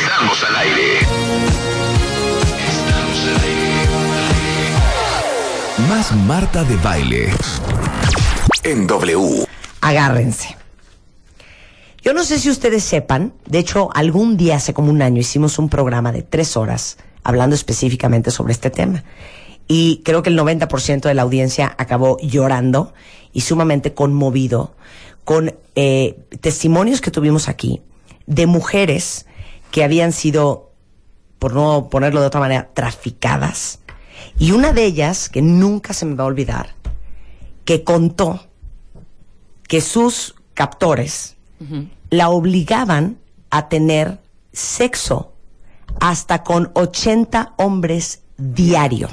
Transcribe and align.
Estamos 0.00 0.44
al 0.44 0.56
aire. 0.56 0.98
Estamos 2.68 3.26
al 3.28 3.40
aire. 3.42 3.86
Más 5.88 6.12
Marta 6.16 6.64
de 6.64 6.76
baile. 6.76 7.30
En 8.64 8.86
W. 8.86 9.46
Agárrense. 9.80 10.56
Yo 12.02 12.12
no 12.12 12.24
sé 12.24 12.38
si 12.38 12.50
ustedes 12.50 12.82
sepan, 12.82 13.34
de 13.46 13.60
hecho, 13.60 13.88
algún 13.94 14.36
día 14.36 14.56
hace 14.56 14.74
como 14.74 14.90
un 14.90 15.00
año 15.00 15.20
hicimos 15.20 15.58
un 15.58 15.68
programa 15.68 16.10
de 16.12 16.22
tres 16.22 16.56
horas 16.56 16.98
hablando 17.22 17.54
específicamente 17.54 18.30
sobre 18.30 18.52
este 18.52 18.70
tema. 18.70 19.04
Y 19.68 20.02
creo 20.04 20.22
que 20.22 20.30
el 20.30 20.38
90% 20.38 21.02
de 21.02 21.14
la 21.14 21.22
audiencia 21.22 21.74
acabó 21.78 22.18
llorando 22.20 22.92
y 23.32 23.42
sumamente 23.42 23.94
conmovido 23.94 24.74
con 25.24 25.54
eh, 25.76 26.18
testimonios 26.40 27.00
que 27.00 27.10
tuvimos 27.10 27.48
aquí 27.48 27.80
de 28.26 28.46
mujeres 28.46 29.26
que 29.74 29.82
habían 29.82 30.12
sido, 30.12 30.70
por 31.40 31.52
no 31.52 31.88
ponerlo 31.90 32.20
de 32.20 32.28
otra 32.28 32.38
manera, 32.38 32.70
traficadas. 32.74 33.80
Y 34.38 34.52
una 34.52 34.72
de 34.72 34.84
ellas, 34.84 35.28
que 35.28 35.42
nunca 35.42 35.92
se 35.92 36.06
me 36.06 36.14
va 36.14 36.22
a 36.22 36.28
olvidar, 36.28 36.76
que 37.64 37.82
contó 37.82 38.46
que 39.66 39.80
sus 39.80 40.36
captores 40.54 41.34
la 42.08 42.28
obligaban 42.28 43.18
a 43.50 43.68
tener 43.68 44.20
sexo 44.52 45.32
hasta 45.98 46.44
con 46.44 46.70
80 46.74 47.54
hombres 47.56 48.22
diario. 48.36 49.08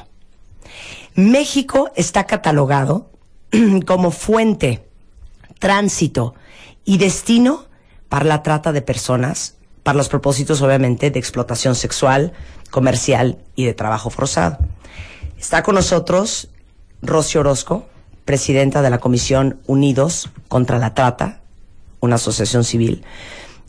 México 1.15 1.89
está 1.95 2.27
catalogado 2.27 3.09
como 3.87 4.11
fuente, 4.11 4.87
tránsito 5.57 6.35
y 6.85 6.99
destino 6.99 7.65
para 8.09 8.25
la 8.25 8.43
trata 8.43 8.71
de 8.71 8.83
personas, 8.83 9.55
para 9.83 9.97
los 9.97 10.09
propósitos 10.09 10.61
obviamente 10.61 11.11
de 11.11 11.19
explotación 11.19 11.75
sexual, 11.75 12.33
comercial 12.69 13.37
y 13.55 13.65
de 13.65 13.73
trabajo 13.73 14.09
forzado. 14.09 14.57
Está 15.39 15.63
con 15.63 15.75
nosotros 15.75 16.49
Rosy 17.01 17.37
Orozco, 17.37 17.87
presidenta 18.25 18.81
de 18.81 18.89
la 18.89 18.99
Comisión 18.99 19.59
Unidos 19.65 20.29
contra 20.47 20.77
la 20.77 20.93
Trata, 20.93 21.41
una 21.99 22.15
asociación 22.15 22.63
civil. 22.63 23.03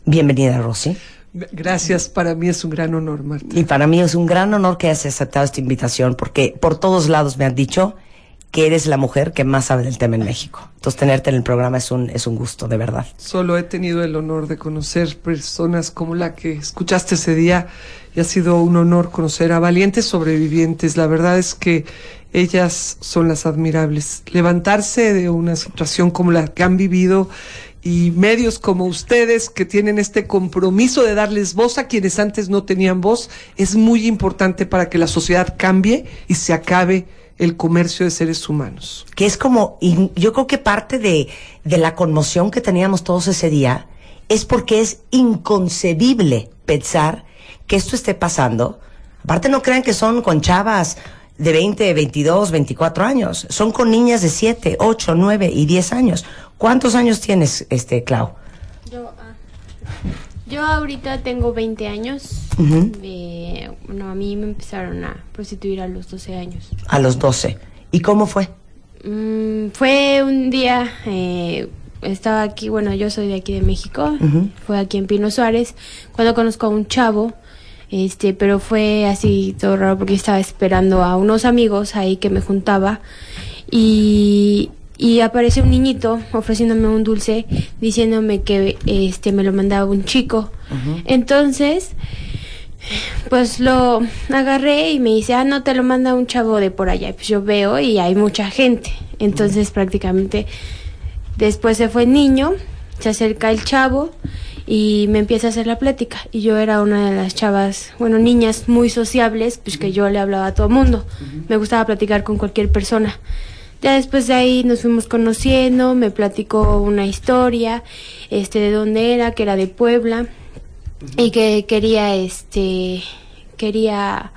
Bienvenida, 0.05 0.59
Rosy. 0.59 0.97
Gracias, 1.33 2.09
para 2.09 2.35
mí 2.35 2.47
es 2.47 2.63
un 2.63 2.69
gran 2.69 2.93
honor, 2.93 3.23
Marta. 3.23 3.47
Y 3.51 3.63
para 3.63 3.87
mí 3.87 3.99
es 3.99 4.13
un 4.13 4.27
gran 4.27 4.53
honor 4.53 4.77
que 4.77 4.87
hayas 4.87 5.07
aceptado 5.07 5.45
esta 5.45 5.59
invitación, 5.59 6.13
porque 6.13 6.55
por 6.59 6.79
todos 6.79 7.09
lados 7.09 7.37
me 7.37 7.45
han 7.45 7.55
dicho 7.55 7.95
que 8.53 8.67
eres 8.67 8.85
la 8.85 8.97
mujer 8.97 9.33
que 9.33 9.43
más 9.43 9.65
sabe 9.65 9.83
del 9.83 9.97
tema 9.97 10.15
en 10.15 10.25
México. 10.25 10.69
Entonces, 10.75 10.99
tenerte 10.99 11.31
en 11.31 11.37
el 11.37 11.41
programa 11.41 11.79
es 11.79 11.89
un, 11.89 12.11
es 12.11 12.27
un 12.27 12.35
gusto, 12.35 12.67
de 12.67 12.77
verdad. 12.77 13.07
Solo 13.17 13.57
he 13.57 13.63
tenido 13.63 14.03
el 14.03 14.15
honor 14.15 14.47
de 14.47 14.57
conocer 14.57 15.17
personas 15.17 15.89
como 15.89 16.13
la 16.13 16.35
que 16.35 16.51
escuchaste 16.51 17.15
ese 17.15 17.33
día 17.33 17.65
y 18.15 18.19
ha 18.19 18.23
sido 18.23 18.61
un 18.61 18.77
honor 18.77 19.09
conocer 19.09 19.51
a 19.53 19.59
valientes 19.59 20.05
sobrevivientes. 20.05 20.97
La 20.97 21.07
verdad 21.07 21.39
es 21.39 21.55
que 21.55 21.85
ellas 22.31 22.97
son 23.01 23.27
las 23.27 23.47
admirables. 23.47 24.21
Levantarse 24.31 25.13
de 25.13 25.31
una 25.31 25.55
situación 25.55 26.11
como 26.11 26.31
la 26.31 26.47
que 26.47 26.61
han 26.61 26.77
vivido 26.77 27.29
y 27.81 28.11
medios 28.15 28.59
como 28.59 28.85
ustedes 28.85 29.49
que 29.49 29.65
tienen 29.65 29.97
este 29.97 30.27
compromiso 30.27 31.01
de 31.01 31.15
darles 31.15 31.55
voz 31.55 31.79
a 31.79 31.87
quienes 31.87 32.19
antes 32.19 32.49
no 32.49 32.65
tenían 32.65 33.01
voz 33.01 33.31
es 33.57 33.75
muy 33.75 34.05
importante 34.05 34.67
para 34.67 34.89
que 34.89 34.99
la 34.99 35.07
sociedad 35.07 35.55
cambie 35.57 36.05
y 36.27 36.35
se 36.35 36.53
acabe 36.53 37.07
el 37.37 37.57
comercio 37.57 38.05
de 38.05 38.11
seres 38.11 38.47
humanos. 38.47 39.05
Que 39.15 39.25
es 39.25 39.37
como, 39.37 39.77
y 39.81 40.11
yo 40.15 40.33
creo 40.33 40.47
que 40.47 40.57
parte 40.57 40.99
de, 40.99 41.29
de 41.63 41.77
la 41.77 41.95
conmoción 41.95 42.51
que 42.51 42.61
teníamos 42.61 43.03
todos 43.03 43.27
ese 43.27 43.49
día 43.49 43.87
es 44.29 44.45
porque 44.45 44.81
es 44.81 44.99
inconcebible 45.11 46.49
pensar 46.65 47.25
que 47.67 47.75
esto 47.75 47.95
esté 47.95 48.13
pasando. 48.13 48.79
Aparte 49.23 49.49
no 49.49 49.61
crean 49.61 49.83
que 49.83 49.93
son 49.93 50.21
con 50.21 50.41
chavas 50.41 50.97
de 51.37 51.51
20, 51.51 51.93
22, 51.93 52.51
24 52.51 53.05
años. 53.05 53.47
Son 53.49 53.71
con 53.71 53.89
niñas 53.89 54.21
de 54.21 54.29
7, 54.29 54.77
8, 54.79 55.15
9 55.15 55.51
y 55.53 55.65
10 55.65 55.93
años. 55.93 56.25
¿Cuántos 56.57 56.95
años 56.95 57.19
tienes, 57.19 57.65
este, 57.69 58.03
Clau? 58.03 58.33
Yo, 58.91 59.11
ah, 59.17 59.33
yo 60.53 60.63
ahorita 60.63 61.23
tengo 61.23 61.51
20 61.51 61.87
años. 61.87 62.47
Eh, 63.01 63.71
bueno, 63.87 64.09
a 64.09 64.15
mí 64.15 64.35
me 64.35 64.43
empezaron 64.43 65.03
a 65.03 65.23
prostituir 65.31 65.81
a 65.81 65.87
los 65.87 66.09
12 66.09 66.35
años. 66.35 66.69
A 66.87 66.99
los 66.99 67.17
12. 67.17 67.57
¿Y 67.91 68.01
cómo 68.01 68.27
fue? 68.27 68.49
Mm, 69.03 69.69
fue 69.73 70.21
un 70.23 70.51
día, 70.51 70.91
eh, 71.07 71.69
estaba 72.03 72.43
aquí, 72.43 72.69
bueno, 72.69 72.93
yo 72.93 73.09
soy 73.09 73.27
de 73.27 73.35
aquí 73.35 73.53
de 73.53 73.61
México, 73.61 74.17
fue 74.65 74.77
aquí 74.77 74.97
en 74.97 75.07
Pino 75.07 75.31
Suárez, 75.31 75.75
cuando 76.13 76.33
conozco 76.33 76.67
a 76.67 76.69
un 76.69 76.87
chavo, 76.87 77.33
este, 77.89 78.33
pero 78.33 78.59
fue 78.59 79.05
así 79.07 79.55
todo 79.59 79.75
raro 79.75 79.97
porque 79.97 80.13
estaba 80.13 80.39
esperando 80.39 81.03
a 81.03 81.17
unos 81.17 81.45
amigos 81.45 81.95
ahí 81.95 82.17
que 82.17 82.29
me 82.29 82.41
juntaba 82.41 83.01
y, 83.69 84.69
y 84.97 85.21
aparece 85.21 85.61
un 85.61 85.71
niñito 85.71 86.19
ofreciéndome 86.31 86.87
un 86.87 87.03
dulce 87.03 87.45
diciéndome 87.81 88.41
que 88.41 88.77
este 88.85 89.31
me 89.31 89.43
lo 89.43 89.51
mandaba 89.51 89.89
un 89.89 90.05
chico. 90.05 90.51
Entonces, 91.05 91.91
pues 93.29 93.59
lo 93.59 94.01
agarré 94.31 94.91
y 94.91 94.99
me 94.99 95.11
dice, 95.11 95.33
ah, 95.33 95.43
no 95.43 95.63
te 95.63 95.73
lo 95.73 95.83
manda 95.83 96.13
un 96.13 96.27
chavo 96.27 96.57
de 96.57 96.71
por 96.71 96.89
allá. 96.89 97.13
Pues 97.13 97.27
yo 97.27 97.43
veo 97.43 97.79
y 97.79 97.99
hay 97.99 98.15
mucha 98.15 98.49
gente. 98.49 98.91
Entonces 99.19 99.71
prácticamente 99.71 100.47
después 101.37 101.77
se 101.77 101.89
fue 101.89 102.03
el 102.03 102.13
niño, 102.13 102.53
se 102.99 103.09
acerca 103.09 103.51
el 103.51 103.63
chavo 103.63 104.11
y 104.65 105.07
me 105.09 105.19
empieza 105.19 105.47
a 105.47 105.49
hacer 105.49 105.67
la 105.67 105.79
plática. 105.79 106.17
Y 106.31 106.41
yo 106.41 106.57
era 106.57 106.81
una 106.81 107.09
de 107.09 107.15
las 107.15 107.35
chavas, 107.35 107.93
bueno, 107.99 108.19
niñas 108.19 108.65
muy 108.67 108.89
sociables, 108.89 109.57
pues 109.57 109.77
que 109.77 109.91
yo 109.91 110.09
le 110.09 110.19
hablaba 110.19 110.47
a 110.47 110.53
todo 110.53 110.67
el 110.67 110.73
mundo. 110.73 111.05
Me 111.49 111.57
gustaba 111.57 111.85
platicar 111.85 112.23
con 112.23 112.37
cualquier 112.37 112.71
persona. 112.71 113.19
Ya 113.83 113.95
después 113.95 114.27
de 114.27 114.33
ahí 114.33 114.63
nos 114.63 114.83
fuimos 114.83 115.07
conociendo, 115.07 115.93
me 115.93 116.09
platicó 116.09 116.77
una 116.77 117.05
historia, 117.05 117.83
este, 118.29 118.59
de 118.59 118.71
dónde 118.71 119.13
era, 119.13 119.31
que 119.31 119.43
era 119.43 119.57
de 119.57 119.67
Puebla, 119.67 120.27
y 121.17 121.31
que 121.31 121.65
quería, 121.67 122.15
este, 122.15 123.03
quería, 123.57 124.31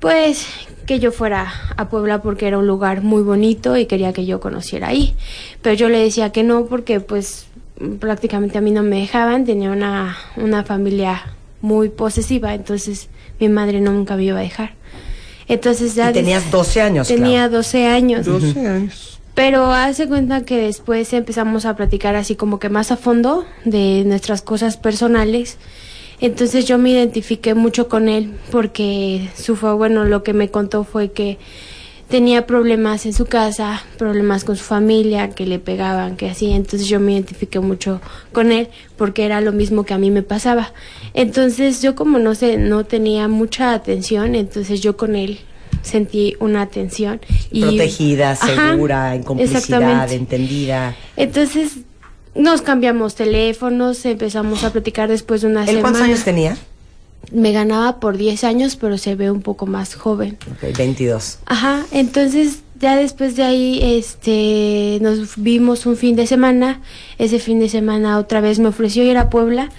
pues, 0.00 0.48
que 0.86 0.98
yo 0.98 1.12
fuera 1.12 1.52
a 1.76 1.88
Puebla 1.88 2.20
porque 2.20 2.48
era 2.48 2.58
un 2.58 2.66
lugar 2.66 3.02
muy 3.02 3.22
bonito 3.22 3.76
y 3.76 3.86
quería 3.86 4.12
que 4.12 4.26
yo 4.26 4.40
conociera 4.40 4.88
ahí. 4.88 5.14
Pero 5.62 5.76
yo 5.76 5.88
le 5.88 5.98
decía 5.98 6.32
que 6.32 6.42
no 6.42 6.66
porque, 6.66 6.98
pues, 6.98 7.46
prácticamente 8.00 8.58
a 8.58 8.60
mí 8.60 8.72
no 8.72 8.82
me 8.82 9.02
dejaban, 9.02 9.44
tenía 9.44 9.70
una, 9.70 10.16
una 10.34 10.64
familia 10.64 11.36
muy 11.60 11.90
posesiva, 11.90 12.54
entonces 12.54 13.08
mi 13.38 13.48
madre 13.48 13.80
nunca 13.80 14.16
me 14.16 14.24
iba 14.24 14.40
a 14.40 14.42
dejar. 14.42 14.81
Entonces 15.48 15.94
ya... 15.94 16.10
Y 16.10 16.14
tenías 16.14 16.50
12 16.50 16.80
años. 16.80 17.08
Tenía 17.08 17.48
12 17.48 17.86
años. 17.86 18.26
12 18.26 18.66
años. 18.66 19.20
Pero 19.34 19.72
hace 19.72 20.08
cuenta 20.08 20.44
que 20.44 20.58
después 20.58 21.12
empezamos 21.12 21.64
a 21.64 21.74
platicar 21.74 22.16
así 22.16 22.36
como 22.36 22.58
que 22.58 22.68
más 22.68 22.92
a 22.92 22.96
fondo 22.96 23.46
de 23.64 24.04
nuestras 24.04 24.42
cosas 24.42 24.76
personales. 24.76 25.56
Entonces 26.20 26.66
yo 26.66 26.78
me 26.78 26.90
identifiqué 26.90 27.54
mucho 27.54 27.88
con 27.88 28.08
él 28.08 28.34
porque 28.50 29.30
su 29.34 29.56
fue 29.56 29.72
bueno, 29.72 30.04
lo 30.04 30.22
que 30.22 30.34
me 30.34 30.50
contó 30.50 30.84
fue 30.84 31.12
que 31.12 31.38
tenía 32.08 32.46
problemas 32.46 33.06
en 33.06 33.14
su 33.14 33.24
casa, 33.24 33.82
problemas 33.96 34.44
con 34.44 34.56
su 34.56 34.64
familia, 34.64 35.30
que 35.30 35.46
le 35.46 35.58
pegaban, 35.58 36.16
que 36.16 36.28
así. 36.28 36.52
Entonces 36.52 36.86
yo 36.86 37.00
me 37.00 37.12
identifiqué 37.12 37.58
mucho 37.58 38.02
con 38.32 38.52
él 38.52 38.68
porque 38.98 39.24
era 39.24 39.40
lo 39.40 39.52
mismo 39.52 39.84
que 39.84 39.94
a 39.94 39.98
mí 39.98 40.10
me 40.10 40.22
pasaba. 40.22 40.74
Entonces 41.14 41.82
yo 41.82 41.94
como 41.94 42.18
no 42.18 42.34
sé, 42.34 42.56
no 42.56 42.84
tenía 42.84 43.28
mucha 43.28 43.74
atención, 43.74 44.34
entonces 44.34 44.80
yo 44.80 44.96
con 44.96 45.16
él 45.16 45.40
sentí 45.82 46.36
una 46.40 46.62
atención. 46.62 47.20
Y, 47.50 47.62
Protegida, 47.62 48.36
segura, 48.36 49.14
en 49.14 49.22
complicidad, 49.22 50.10
entendida. 50.12 50.96
Entonces 51.16 51.78
nos 52.34 52.62
cambiamos 52.62 53.14
teléfonos, 53.14 54.04
empezamos 54.06 54.64
a 54.64 54.70
platicar 54.70 55.08
después 55.08 55.42
de 55.42 55.48
una 55.48 55.64
¿Él 55.64 55.80
¿Cuántos 55.80 56.02
años 56.02 56.24
tenía? 56.24 56.56
me 57.30 57.52
ganaba 57.52 58.00
por 58.00 58.16
10 58.16 58.44
años, 58.44 58.76
pero 58.76 58.98
se 58.98 59.14
ve 59.14 59.30
un 59.30 59.42
poco 59.42 59.66
más 59.66 59.94
joven. 59.94 60.38
Ok, 60.50 60.76
22. 60.76 61.38
Ajá, 61.46 61.84
entonces 61.92 62.60
ya 62.80 62.96
después 62.96 63.36
de 63.36 63.44
ahí 63.44 63.80
este 63.82 64.98
nos 65.00 65.36
vimos 65.36 65.86
un 65.86 65.96
fin 65.96 66.16
de 66.16 66.26
semana, 66.26 66.80
ese 67.18 67.38
fin 67.38 67.60
de 67.60 67.68
semana 67.68 68.18
otra 68.18 68.40
vez 68.40 68.58
me 68.58 68.68
ofreció 68.68 69.04
ir 69.04 69.18
a 69.18 69.30
Puebla. 69.30 69.70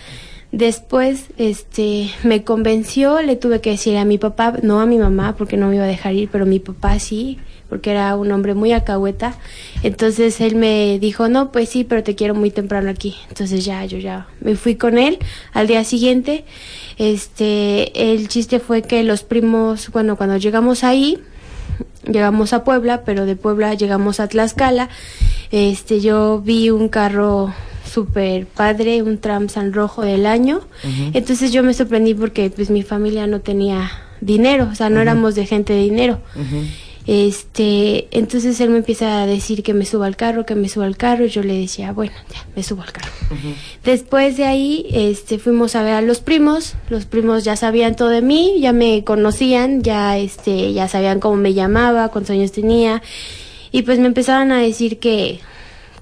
Después 0.54 1.26
este 1.38 2.10
me 2.24 2.44
convenció, 2.44 3.22
le 3.22 3.36
tuve 3.36 3.60
que 3.60 3.72
decir 3.72 3.98
a 3.98 4.06
mi 4.06 4.18
papá, 4.18 4.54
no 4.62 4.80
a 4.80 4.86
mi 4.86 4.98
mamá 4.98 5.36
porque 5.36 5.58
no 5.58 5.68
me 5.68 5.76
iba 5.76 5.84
a 5.84 5.88
dejar 5.88 6.14
ir, 6.14 6.30
pero 6.32 6.46
mi 6.46 6.60
papá 6.60 6.98
sí, 7.00 7.40
porque 7.68 7.92
era 7.92 8.16
un 8.16 8.32
hombre 8.32 8.54
muy 8.54 8.72
acahueta. 8.72 9.36
Entonces 9.82 10.40
él 10.40 10.56
me 10.56 11.00
dijo, 11.00 11.28
"No, 11.28 11.52
pues 11.52 11.70
sí, 11.70 11.84
pero 11.84 12.04
te 12.04 12.16
quiero 12.16 12.36
muy 12.36 12.52
temprano 12.52 12.90
aquí." 12.90 13.16
Entonces 13.30 13.66
ya 13.66 13.84
yo 13.86 13.98
ya 13.98 14.28
me 14.40 14.56
fui 14.56 14.76
con 14.76 14.98
él 14.98 15.18
al 15.54 15.68
día 15.68 15.84
siguiente 15.84 16.46
este, 16.98 18.14
el 18.14 18.28
chiste 18.28 18.60
fue 18.60 18.82
que 18.82 19.04
los 19.04 19.24
primos, 19.24 19.90
bueno, 19.90 20.16
cuando 20.16 20.38
llegamos 20.38 20.84
ahí, 20.84 21.20
llegamos 22.06 22.54
a 22.54 22.64
Puebla, 22.64 23.04
pero 23.04 23.26
de 23.26 23.36
Puebla 23.36 23.74
llegamos 23.74 24.20
a 24.20 24.28
Tlaxcala. 24.28 24.90
Este, 25.52 26.02
yo 26.02 26.42
vi 26.44 26.70
un 26.70 26.90
carro 26.90 27.54
súper 27.94 28.48
padre, 28.48 29.04
un 29.04 29.20
Tramsan 29.20 29.74
rojo 29.74 30.02
del 30.02 30.26
año. 30.26 30.62
Entonces 31.14 31.52
yo 31.52 31.64
me 31.64 31.74
sorprendí 31.74 32.14
porque 32.14 32.50
pues 32.50 32.70
mi 32.70 32.84
familia 32.84 33.28
no 33.28 33.42
tenía 33.42 33.92
dinero, 34.22 34.70
o 34.72 34.76
sea, 34.76 34.90
no 34.90 35.02
éramos 35.02 35.36
de 35.36 35.46
gente 35.46 35.74
de 35.74 35.82
dinero. 35.82 36.20
Este, 37.06 38.08
entonces 38.12 38.60
él 38.62 38.70
me 38.70 38.78
empieza 38.78 39.22
a 39.22 39.26
decir 39.26 39.62
que 39.62 39.74
me 39.74 39.86
suba 39.86 40.06
al 40.08 40.16
carro, 40.16 40.46
que 40.46 40.56
me 40.56 40.70
suba 40.70 40.86
al 40.86 40.96
carro, 40.96 41.26
y 41.26 41.30
yo 41.30 41.44
le 41.44 41.60
decía, 41.60 41.92
bueno, 41.92 42.14
ya, 42.34 42.48
me 42.56 42.64
subo 42.64 42.82
al 42.82 42.92
carro. 42.94 43.12
Después 43.84 44.38
de 44.38 44.46
ahí, 44.46 44.88
este, 44.92 45.38
fuimos 45.38 45.76
a 45.76 45.84
ver 45.84 45.94
a 45.94 46.02
los 46.02 46.22
primos, 46.22 46.76
los 46.90 47.06
primos 47.06 47.44
ya 47.44 47.58
sabían 47.58 47.96
todo 47.96 48.10
de 48.10 48.22
mí, 48.22 48.56
ya 48.62 48.72
me 48.72 49.04
conocían, 49.04 49.84
ya, 49.84 50.18
este, 50.18 50.72
ya 50.72 50.88
sabían 50.88 51.20
cómo 51.20 51.36
me 51.36 51.54
llamaba, 51.54 52.08
cuántos 52.08 52.32
años 52.32 52.54
tenía, 52.54 53.02
y 53.72 53.82
pues 53.82 54.00
me 54.00 54.08
empezaban 54.08 54.52
a 54.52 54.60
decir 54.60 55.00
que 55.00 55.40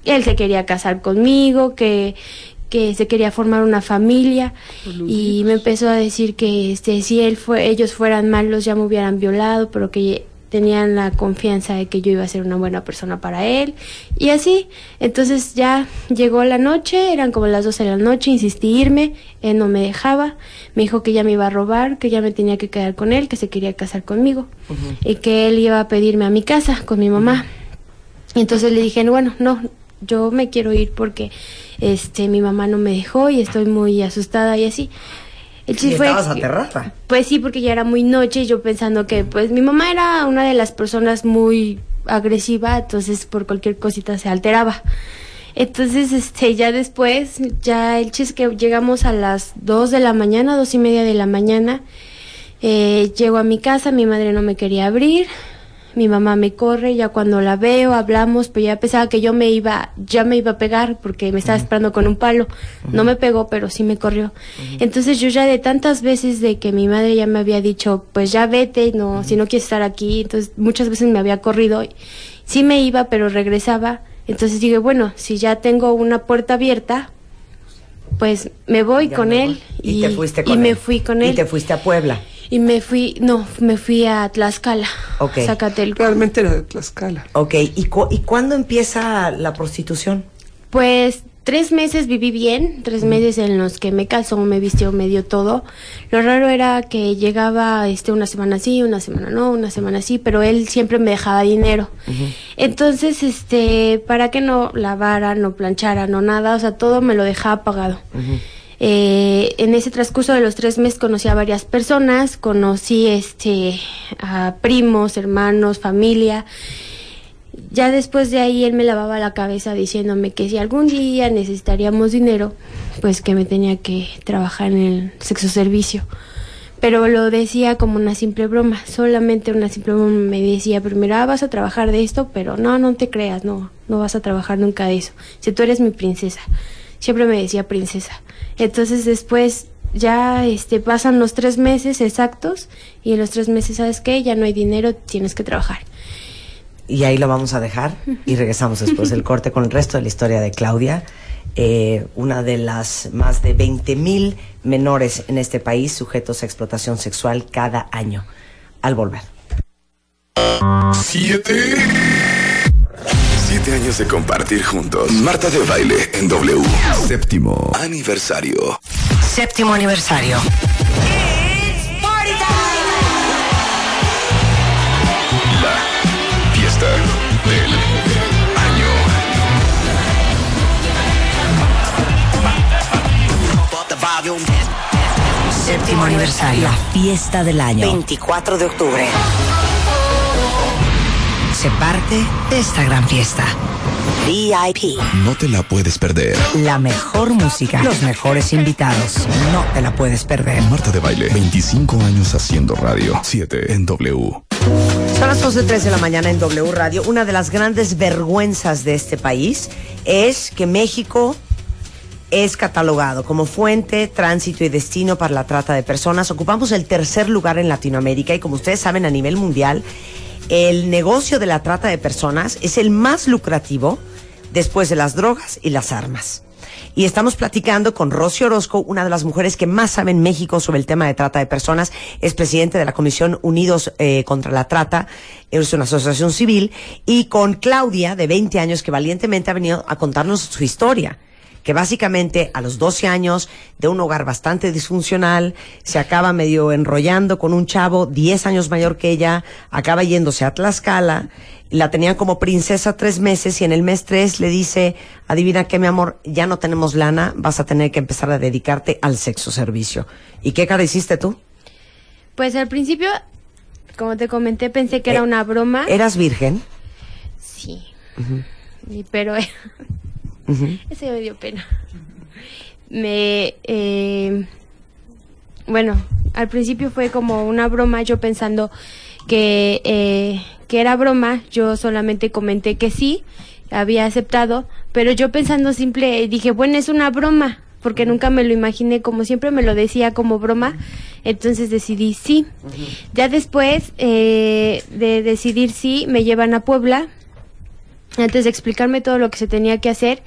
él 0.04 0.24
se 0.24 0.36
quería 0.36 0.66
casar 0.66 1.02
conmigo, 1.02 1.74
que, 1.74 2.14
que 2.72 2.94
se 2.94 3.06
quería 3.06 3.30
formar 3.30 3.62
una 3.64 3.82
familia. 3.82 4.54
Y 5.06 5.42
me 5.44 5.52
empezó 5.52 5.90
a 5.90 5.94
decir 5.94 6.36
que 6.36 6.72
este 6.72 7.02
si 7.02 7.20
él 7.20 7.36
fue 7.36 7.66
ellos 7.66 7.92
fueran 7.92 8.30
malos 8.30 8.64
ya 8.64 8.74
me 8.74 8.80
hubieran 8.80 9.20
violado 9.20 9.70
pero 9.70 9.90
que 9.90 10.24
tenían 10.48 10.94
la 10.94 11.10
confianza 11.10 11.74
de 11.74 11.86
que 11.86 12.00
yo 12.00 12.12
iba 12.12 12.22
a 12.22 12.28
ser 12.28 12.42
una 12.42 12.56
buena 12.56 12.82
persona 12.82 13.20
para 13.20 13.44
él. 13.44 13.74
Y 14.18 14.30
así 14.30 14.68
entonces 15.00 15.54
ya 15.54 15.86
llegó 16.08 16.44
la 16.44 16.56
noche 16.56 17.12
eran 17.12 17.30
como 17.30 17.46
las 17.46 17.66
12 17.66 17.84
de 17.84 17.90
la 17.90 17.96
noche 17.98 18.30
insistí 18.30 18.80
irme 18.80 19.16
él 19.42 19.58
no 19.58 19.68
me 19.68 19.82
dejaba. 19.82 20.36
Me 20.74 20.84
dijo 20.84 21.02
que 21.02 21.12
ya 21.12 21.24
me 21.24 21.32
iba 21.32 21.46
a 21.46 21.50
robar 21.50 21.98
que 21.98 22.08
ya 22.08 22.22
me 22.22 22.32
tenía 22.32 22.56
que 22.56 22.70
quedar 22.70 22.94
con 22.94 23.12
él 23.12 23.28
que 23.28 23.36
se 23.36 23.50
quería 23.50 23.74
casar 23.74 24.02
conmigo. 24.02 24.46
Y 25.04 25.16
que 25.16 25.46
él 25.46 25.58
iba 25.58 25.78
a 25.78 25.88
pedirme 25.88 26.24
a 26.24 26.30
mi 26.30 26.42
casa 26.42 26.82
con 26.86 27.00
mi 27.00 27.10
mamá. 27.10 27.44
Y 28.34 28.40
entonces 28.40 28.72
le 28.72 28.80
dije 28.80 29.06
bueno 29.10 29.34
no 29.38 29.60
yo 30.06 30.30
me 30.30 30.50
quiero 30.50 30.72
ir 30.72 30.92
porque 30.92 31.30
este 31.80 32.28
mi 32.28 32.40
mamá 32.40 32.66
no 32.66 32.78
me 32.78 32.92
dejó 32.92 33.30
y 33.30 33.40
estoy 33.40 33.66
muy 33.66 34.02
asustada 34.02 34.56
y 34.56 34.66
así. 34.66 34.90
El 35.66 35.76
¿Y 35.76 35.78
chiste 35.78 35.96
fue 35.96 36.06
estabas 36.06 36.28
aterrada? 36.28 36.92
Pues 37.06 37.26
sí, 37.26 37.38
porque 37.38 37.60
ya 37.60 37.72
era 37.72 37.84
muy 37.84 38.02
noche 38.02 38.42
y 38.42 38.46
yo 38.46 38.62
pensando 38.62 39.06
que 39.06 39.24
pues 39.24 39.50
mi 39.50 39.62
mamá 39.62 39.90
era 39.90 40.26
una 40.26 40.44
de 40.44 40.54
las 40.54 40.72
personas 40.72 41.24
muy 41.24 41.78
agresiva, 42.06 42.78
entonces 42.78 43.26
por 43.26 43.46
cualquier 43.46 43.78
cosita 43.78 44.18
se 44.18 44.28
alteraba. 44.28 44.82
Entonces, 45.54 46.12
este, 46.12 46.54
ya 46.54 46.72
después, 46.72 47.38
ya 47.60 48.00
el 48.00 48.10
chiste 48.10 48.34
que 48.34 48.56
llegamos 48.56 49.04
a 49.04 49.12
las 49.12 49.52
2 49.56 49.90
de 49.90 50.00
la 50.00 50.14
mañana, 50.14 50.56
dos 50.56 50.72
y 50.74 50.78
media 50.78 51.04
de 51.04 51.14
la 51.14 51.26
mañana, 51.26 51.82
eh, 52.62 53.12
llego 53.16 53.36
a 53.36 53.42
mi 53.42 53.58
casa, 53.58 53.92
mi 53.92 54.06
madre 54.06 54.32
no 54.32 54.40
me 54.40 54.56
quería 54.56 54.86
abrir, 54.86 55.26
mi 55.94 56.08
mamá 56.08 56.36
me 56.36 56.54
corre, 56.54 56.94
ya 56.94 57.08
cuando 57.10 57.40
la 57.40 57.56
veo, 57.56 57.92
hablamos, 57.94 58.48
pues 58.48 58.64
ya 58.64 58.76
pensaba 58.80 59.08
que 59.08 59.20
yo 59.20 59.32
me 59.32 59.50
iba, 59.50 59.90
ya 59.96 60.24
me 60.24 60.36
iba 60.36 60.52
a 60.52 60.58
pegar 60.58 60.98
porque 61.02 61.30
me 61.32 61.38
estaba 61.38 61.58
esperando 61.58 61.92
con 61.92 62.06
un 62.06 62.16
palo. 62.16 62.46
No 62.90 63.04
me 63.04 63.16
pegó, 63.16 63.48
pero 63.48 63.68
sí 63.70 63.82
me 63.82 63.96
corrió. 63.98 64.32
Entonces 64.80 65.20
yo 65.20 65.28
ya 65.28 65.44
de 65.46 65.58
tantas 65.58 66.02
veces 66.02 66.40
de 66.40 66.58
que 66.58 66.72
mi 66.72 66.88
madre 66.88 67.14
ya 67.14 67.26
me 67.26 67.38
había 67.40 67.60
dicho, 67.60 68.04
pues 68.12 68.32
ya 68.32 68.46
vete, 68.46 68.92
no, 68.94 69.22
si 69.24 69.36
no 69.36 69.46
quieres 69.46 69.64
estar 69.64 69.82
aquí, 69.82 70.22
entonces 70.22 70.52
muchas 70.56 70.88
veces 70.88 71.08
me 71.08 71.18
había 71.18 71.38
corrido. 71.42 71.82
Sí 72.44 72.62
me 72.64 72.80
iba, 72.82 73.04
pero 73.04 73.28
regresaba. 73.28 74.00
Entonces 74.26 74.60
dije, 74.60 74.78
bueno, 74.78 75.12
si 75.16 75.36
ya 75.36 75.56
tengo 75.56 75.92
una 75.92 76.20
puerta 76.26 76.54
abierta, 76.54 77.10
pues 78.18 78.50
me 78.66 78.82
voy 78.82 79.08
Ya 79.08 79.16
con 79.16 79.28
me 79.30 79.44
él. 79.44 79.60
Y, 79.82 80.00
te 80.02 80.10
fuiste 80.10 80.42
y 80.42 80.44
con 80.44 80.60
me 80.60 80.70
él. 80.70 80.76
fui 80.76 81.00
con 81.00 81.22
Y 81.22 81.26
él. 81.28 81.34
te 81.34 81.44
fuiste 81.46 81.72
a 81.72 81.82
Puebla. 81.82 82.20
Y 82.52 82.58
me 82.58 82.82
fui, 82.82 83.16
no, 83.18 83.46
me 83.60 83.78
fui 83.78 84.04
a 84.04 84.28
Tlaxcala, 84.28 84.86
Ok. 85.20 85.38
Zacatelco. 85.46 86.02
Realmente 86.02 86.42
era 86.42 86.52
de 86.52 86.60
Tlaxcala. 86.60 87.24
Ok, 87.32 87.54
¿y, 87.74 87.84
cu- 87.86 88.08
¿y 88.10 88.18
cuándo 88.18 88.54
empieza 88.54 89.30
la 89.30 89.54
prostitución? 89.54 90.22
Pues 90.68 91.22
tres 91.44 91.72
meses 91.72 92.08
viví 92.08 92.30
bien, 92.30 92.82
tres 92.82 93.04
meses 93.04 93.38
en 93.38 93.56
los 93.56 93.78
que 93.78 93.90
me 93.90 94.06
casó, 94.06 94.36
me 94.36 94.60
vistió, 94.60 94.92
me 94.92 95.08
dio 95.08 95.24
todo. 95.24 95.64
Lo 96.10 96.20
raro 96.20 96.46
era 96.50 96.82
que 96.82 97.16
llegaba 97.16 97.88
este 97.88 98.12
una 98.12 98.26
semana 98.26 98.58
sí, 98.58 98.82
una 98.82 99.00
semana 99.00 99.30
no, 99.30 99.50
una 99.50 99.70
semana 99.70 100.02
sí, 100.02 100.18
pero 100.18 100.42
él 100.42 100.68
siempre 100.68 100.98
me 100.98 101.12
dejaba 101.12 101.40
dinero. 101.42 101.88
Entonces, 102.58 103.22
este, 103.22 103.98
para 104.06 104.30
que 104.30 104.42
no 104.42 104.72
lavara, 104.74 105.34
no 105.34 105.54
planchara, 105.56 106.06
no 106.06 106.20
nada, 106.20 106.54
o 106.54 106.58
sea, 106.58 106.72
todo 106.76 107.00
me 107.00 107.14
lo 107.14 107.24
dejaba 107.24 107.64
pagado. 107.64 107.98
Eh, 108.84 109.54
en 109.58 109.76
ese 109.76 109.92
transcurso 109.92 110.32
de 110.32 110.40
los 110.40 110.56
tres 110.56 110.76
meses 110.76 110.98
conocí 110.98 111.28
a 111.28 111.36
varias 111.36 111.64
personas, 111.64 112.36
conocí 112.36 113.06
este 113.06 113.78
a 114.18 114.56
primos, 114.60 115.16
hermanos, 115.16 115.78
familia. 115.78 116.46
Ya 117.70 117.92
después 117.92 118.32
de 118.32 118.40
ahí 118.40 118.64
él 118.64 118.72
me 118.72 118.82
lavaba 118.82 119.20
la 119.20 119.34
cabeza 119.34 119.74
diciéndome 119.74 120.32
que 120.32 120.48
si 120.48 120.58
algún 120.58 120.88
día 120.88 121.30
necesitaríamos 121.30 122.10
dinero, 122.10 122.54
pues 123.00 123.22
que 123.22 123.36
me 123.36 123.44
tenía 123.44 123.76
que 123.76 124.08
trabajar 124.24 124.72
en 124.72 124.78
el 124.78 125.12
sexo 125.20 125.48
servicio. 125.48 126.02
Pero 126.80 127.06
lo 127.06 127.30
decía 127.30 127.76
como 127.76 127.94
una 127.94 128.16
simple 128.16 128.48
broma, 128.48 128.84
solamente 128.84 129.52
una 129.52 129.68
simple 129.68 129.94
broma 129.94 130.10
me 130.10 130.42
decía 130.42 130.80
primero, 130.80 131.14
ah, 131.14 131.26
vas 131.26 131.44
a 131.44 131.50
trabajar 131.50 131.92
de 131.92 132.02
esto, 132.02 132.30
pero 132.34 132.56
no, 132.56 132.80
no 132.80 132.94
te 132.94 133.10
creas, 133.10 133.44
no, 133.44 133.70
no 133.86 134.00
vas 134.00 134.16
a 134.16 134.20
trabajar 134.20 134.58
nunca 134.58 134.86
de 134.86 134.96
eso. 134.96 135.12
Si 135.38 135.52
tú 135.52 135.62
eres 135.62 135.78
mi 135.78 135.92
princesa, 135.92 136.40
siempre 137.02 137.26
me 137.26 137.42
decía 137.42 137.66
princesa. 137.66 138.22
Entonces 138.58 139.04
después 139.04 139.66
ya 139.92 140.46
este 140.46 140.78
pasan 140.78 141.18
los 141.18 141.34
tres 141.34 141.58
meses 141.58 142.00
exactos 142.00 142.68
y 143.02 143.12
en 143.12 143.18
los 143.18 143.30
tres 143.30 143.48
meses, 143.48 143.78
¿sabes 143.78 144.00
qué? 144.00 144.22
Ya 144.22 144.36
no 144.36 144.44
hay 144.44 144.52
dinero, 144.52 144.94
tienes 144.94 145.34
que 145.34 145.42
trabajar. 145.42 145.80
Y 146.86 147.02
ahí 147.02 147.18
lo 147.18 147.26
vamos 147.26 147.54
a 147.54 147.60
dejar 147.60 147.96
y 148.24 148.36
regresamos 148.36 148.78
después 148.80 149.10
del 149.10 149.22
corte 149.24 149.50
con 149.50 149.64
el 149.64 149.70
resto 149.70 149.98
de 149.98 150.02
la 150.02 150.08
historia 150.08 150.40
de 150.40 150.52
Claudia, 150.52 151.02
eh, 151.56 152.06
una 152.14 152.44
de 152.44 152.58
las 152.58 153.10
más 153.12 153.42
de 153.42 153.52
20 153.52 153.96
mil 153.96 154.36
menores 154.62 155.24
en 155.26 155.38
este 155.38 155.58
país 155.58 155.92
sujetos 155.92 156.44
a 156.44 156.46
explotación 156.46 156.98
sexual 156.98 157.46
cada 157.50 157.88
año. 157.90 158.24
Al 158.80 158.94
volver. 158.94 159.22
Siete. 160.94 161.74
Siete 163.64 163.80
años 163.80 163.98
de 163.98 164.08
compartir 164.08 164.64
juntos. 164.64 165.12
Marta 165.12 165.48
de 165.48 165.60
baile 165.60 166.10
en 166.14 166.26
W. 166.26 166.60
Séptimo 167.06 167.70
aniversario. 167.80 168.80
Séptimo 169.20 169.72
aniversario. 169.72 170.36
La 175.62 175.76
fiesta 176.52 176.86
del 177.44 177.72
año. 178.56 178.88
Séptimo 185.64 186.02
aniversario. 186.02 186.62
La 186.64 186.76
fiesta 186.92 187.44
del 187.44 187.60
año. 187.60 187.92
24 187.92 188.58
de 188.58 188.64
octubre. 188.64 189.06
Se 191.62 191.70
parte 191.78 192.16
de 192.50 192.58
esta 192.58 192.82
gran 192.82 193.08
fiesta. 193.08 193.44
VIP. 194.26 194.98
No 195.24 195.36
te 195.36 195.48
la 195.48 195.62
puedes 195.62 195.96
perder. 195.96 196.36
La 196.56 196.80
mejor 196.80 197.30
música. 197.34 197.84
Los 197.84 198.02
mejores 198.02 198.52
invitados. 198.52 199.28
No 199.52 199.64
te 199.72 199.80
la 199.80 199.94
puedes 199.94 200.24
perder. 200.24 200.60
Marta 200.62 200.90
de 200.90 200.98
baile, 200.98 201.28
25 201.28 202.00
años 202.00 202.34
haciendo 202.34 202.74
radio. 202.74 203.16
7 203.22 203.74
en 203.74 203.86
W. 203.86 204.42
Son 205.16 205.28
las 205.28 205.44
11.03 205.44 205.82
de 205.82 205.90
la 205.92 205.98
mañana 205.98 206.30
en 206.30 206.40
W 206.40 206.72
Radio. 206.72 207.04
Una 207.06 207.24
de 207.24 207.32
las 207.32 207.50
grandes 207.50 207.96
vergüenzas 207.96 208.82
de 208.82 208.94
este 208.94 209.16
país 209.16 209.70
es 210.04 210.50
que 210.50 210.66
México 210.66 211.36
es 212.32 212.56
catalogado 212.56 213.22
como 213.22 213.46
fuente, 213.46 214.08
tránsito 214.08 214.64
y 214.64 214.68
destino 214.68 215.16
para 215.16 215.32
la 215.32 215.46
trata 215.46 215.74
de 215.74 215.84
personas. 215.84 216.32
Ocupamos 216.32 216.72
el 216.72 216.86
tercer 216.86 217.28
lugar 217.28 217.58
en 217.58 217.68
Latinoamérica 217.68 218.34
y 218.34 218.40
como 218.40 218.56
ustedes 218.56 218.80
saben 218.80 219.04
a 219.06 219.10
nivel 219.10 219.36
mundial, 219.36 219.84
el 220.48 220.90
negocio 220.90 221.38
de 221.38 221.46
la 221.46 221.62
trata 221.62 221.88
de 221.88 221.98
personas 221.98 222.58
es 222.62 222.78
el 222.78 222.90
más 222.90 223.28
lucrativo 223.28 223.98
después 224.52 224.88
de 224.88 224.96
las 224.96 225.14
drogas 225.14 225.58
y 225.62 225.70
las 225.70 225.92
armas. 225.92 226.42
Y 226.94 227.06
estamos 227.06 227.36
platicando 227.36 227.94
con 227.94 228.10
Rosy 228.10 228.44
Orozco, 228.44 228.80
una 228.80 229.02
de 229.02 229.10
las 229.10 229.24
mujeres 229.24 229.56
que 229.56 229.66
más 229.66 229.92
sabe 229.92 230.10
en 230.10 230.20
México 230.20 230.60
sobre 230.60 230.78
el 230.78 230.84
tema 230.84 231.06
de 231.06 231.14
trata 231.14 231.38
de 231.38 231.46
personas. 231.46 231.90
Es 232.20 232.34
presidente 232.34 232.76
de 232.76 232.84
la 232.84 232.92
Comisión 232.92 233.38
Unidos 233.40 233.92
eh, 233.98 234.24
contra 234.24 234.52
la 234.52 234.68
Trata, 234.68 235.06
es 235.50 235.72
una 235.72 235.84
asociación 235.84 236.32
civil. 236.32 236.70
Y 237.06 237.26
con 237.26 237.54
Claudia, 237.54 238.14
de 238.14 238.26
20 238.26 238.58
años, 238.58 238.82
que 238.82 238.90
valientemente 238.90 239.50
ha 239.50 239.54
venido 239.54 239.84
a 239.88 239.96
contarnos 239.96 240.40
su 240.40 240.64
historia 240.64 241.18
que 241.62 241.72
básicamente 241.72 242.50
a 242.54 242.60
los 242.60 242.78
12 242.78 243.06
años 243.08 243.48
de 243.78 243.88
un 243.88 244.00
hogar 244.00 244.24
bastante 244.24 244.72
disfuncional, 244.72 245.54
se 245.82 245.98
acaba 245.98 246.32
medio 246.32 246.72
enrollando 246.72 247.38
con 247.38 247.52
un 247.52 247.66
chavo 247.66 248.06
10 248.06 248.46
años 248.46 248.70
mayor 248.70 248.96
que 248.96 249.10
ella, 249.10 249.44
acaba 249.70 250.02
yéndose 250.02 250.44
a 250.44 250.54
Tlaxcala, 250.54 251.28
la 251.70 251.90
tenían 251.90 252.16
como 252.16 252.38
princesa 252.38 252.96
tres 252.98 253.18
meses 253.18 253.60
y 253.60 253.64
en 253.64 253.72
el 253.72 253.82
mes 253.82 254.04
tres 254.04 254.40
le 254.40 254.48
dice, 254.48 254.94
adivina 255.26 255.64
qué 255.64 255.78
mi 255.78 255.86
amor, 255.86 256.20
ya 256.24 256.46
no 256.46 256.58
tenemos 256.58 256.94
lana, 256.94 257.32
vas 257.34 257.60
a 257.60 257.64
tener 257.64 257.90
que 257.90 257.98
empezar 257.98 258.30
a 258.30 258.38
dedicarte 258.38 258.98
al 259.00 259.16
sexo 259.16 259.50
servicio. 259.50 260.06
¿Y 260.42 260.52
qué 260.52 260.66
cara 260.66 260.82
hiciste 260.82 261.16
tú? 261.16 261.38
Pues 262.34 262.54
al 262.56 262.68
principio, 262.68 263.08
como 263.96 264.16
te 264.18 264.28
comenté, 264.28 264.68
pensé 264.68 265.00
que 265.00 265.10
era 265.10 265.20
Eh, 265.20 265.22
una 265.22 265.44
broma. 265.44 265.86
¿Eras 265.88 266.16
virgen? 266.18 266.62
Sí. 267.40 267.82
Pero 269.10 269.34
Ese 270.90 271.10
me 271.10 271.20
dio 271.20 271.34
pena. 271.36 271.64
Me, 272.90 273.54
eh, 273.64 274.46
bueno, 275.66 275.96
al 276.34 276.48
principio 276.48 276.90
fue 276.90 277.10
como 277.10 277.46
una 277.46 277.68
broma, 277.68 278.02
yo 278.02 278.20
pensando 278.20 278.70
que, 279.26 279.80
eh, 279.84 280.42
que 280.68 280.80
era 280.80 280.96
broma, 280.96 281.42
yo 281.50 281.76
solamente 281.76 282.30
comenté 282.30 282.76
que 282.76 282.90
sí, 282.90 283.22
había 283.70 284.04
aceptado, 284.04 284.68
pero 284.92 285.12
yo 285.12 285.30
pensando 285.30 285.72
simple, 285.72 286.26
dije, 286.28 286.50
bueno, 286.50 286.76
es 286.76 286.88
una 286.88 287.10
broma, 287.10 287.60
porque 287.82 288.06
nunca 288.06 288.30
me 288.30 288.44
lo 288.44 288.52
imaginé, 288.52 289.02
como 289.02 289.24
siempre 289.24 289.50
me 289.50 289.62
lo 289.62 289.74
decía 289.74 290.14
como 290.14 290.38
broma, 290.38 290.76
entonces 291.24 291.70
decidí 291.70 292.14
sí. 292.14 292.46
Ya 293.12 293.28
después 293.28 293.92
eh, 293.98 294.82
de 294.90 295.22
decidir 295.22 295.72
sí, 295.72 296.06
me 296.08 296.24
llevan 296.24 296.54
a 296.54 296.60
Puebla, 296.60 297.08
antes 298.18 298.44
de 298.44 298.50
explicarme 298.50 299.00
todo 299.00 299.18
lo 299.18 299.30
que 299.30 299.38
se 299.38 299.46
tenía 299.46 299.78
que 299.78 299.90
hacer, 299.90 300.22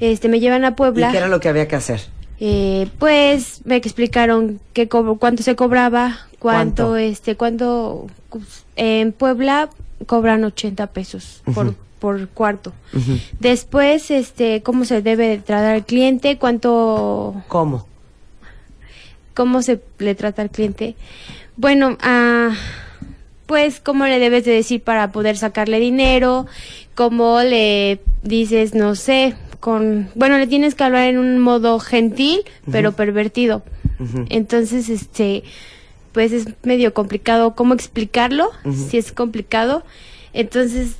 este, 0.00 0.28
me 0.28 0.40
llevan 0.40 0.64
a 0.64 0.76
Puebla. 0.76 1.08
¿Y 1.08 1.12
qué 1.12 1.18
era 1.18 1.28
lo 1.28 1.40
que 1.40 1.48
había 1.48 1.68
que 1.68 1.76
hacer? 1.76 2.00
Eh, 2.38 2.88
pues 2.98 3.62
me 3.64 3.76
explicaron 3.76 4.60
qué 4.74 4.88
co- 4.88 5.16
cuánto 5.18 5.42
se 5.42 5.56
cobraba, 5.56 6.18
cuánto, 6.38 6.88
¿Cuánto? 6.88 6.96
este, 6.96 7.34
cuánto 7.36 8.06
en 8.76 9.12
Puebla 9.12 9.70
cobran 10.06 10.44
80 10.44 10.88
pesos 10.88 11.40
por, 11.54 11.74
por 11.98 12.28
cuarto. 12.28 12.74
Después, 13.40 14.10
este, 14.10 14.62
cómo 14.62 14.84
se 14.84 15.00
debe 15.00 15.28
de 15.28 15.38
tratar 15.38 15.74
al 15.76 15.86
cliente, 15.86 16.36
cuánto, 16.36 17.42
¿Cómo? 17.48 17.86
cómo 19.34 19.62
se 19.62 19.80
le 19.98 20.14
trata 20.14 20.42
al 20.42 20.50
cliente. 20.50 20.94
Bueno, 21.56 21.96
ah, 22.02 22.50
pues 23.46 23.80
cómo 23.80 24.04
le 24.06 24.18
debes 24.18 24.44
de 24.44 24.52
decir 24.52 24.82
para 24.82 25.10
poder 25.12 25.38
sacarle 25.38 25.78
dinero, 25.80 26.46
cómo 26.96 27.40
le 27.42 28.00
dices, 28.24 28.74
no 28.74 28.96
sé, 28.96 29.36
con, 29.60 30.08
bueno, 30.16 30.38
le 30.38 30.48
tienes 30.48 30.74
que 30.74 30.82
hablar 30.82 31.08
en 31.08 31.18
un 31.18 31.38
modo 31.38 31.78
gentil, 31.78 32.40
pero 32.72 32.92
pervertido. 32.92 33.62
Entonces, 34.28 34.88
este, 34.88 35.44
pues 36.12 36.32
es 36.32 36.46
medio 36.64 36.92
complicado 36.94 37.54
cómo 37.54 37.74
explicarlo, 37.74 38.50
si 38.88 38.96
es 38.96 39.12
complicado. 39.12 39.84
Entonces, 40.32 40.96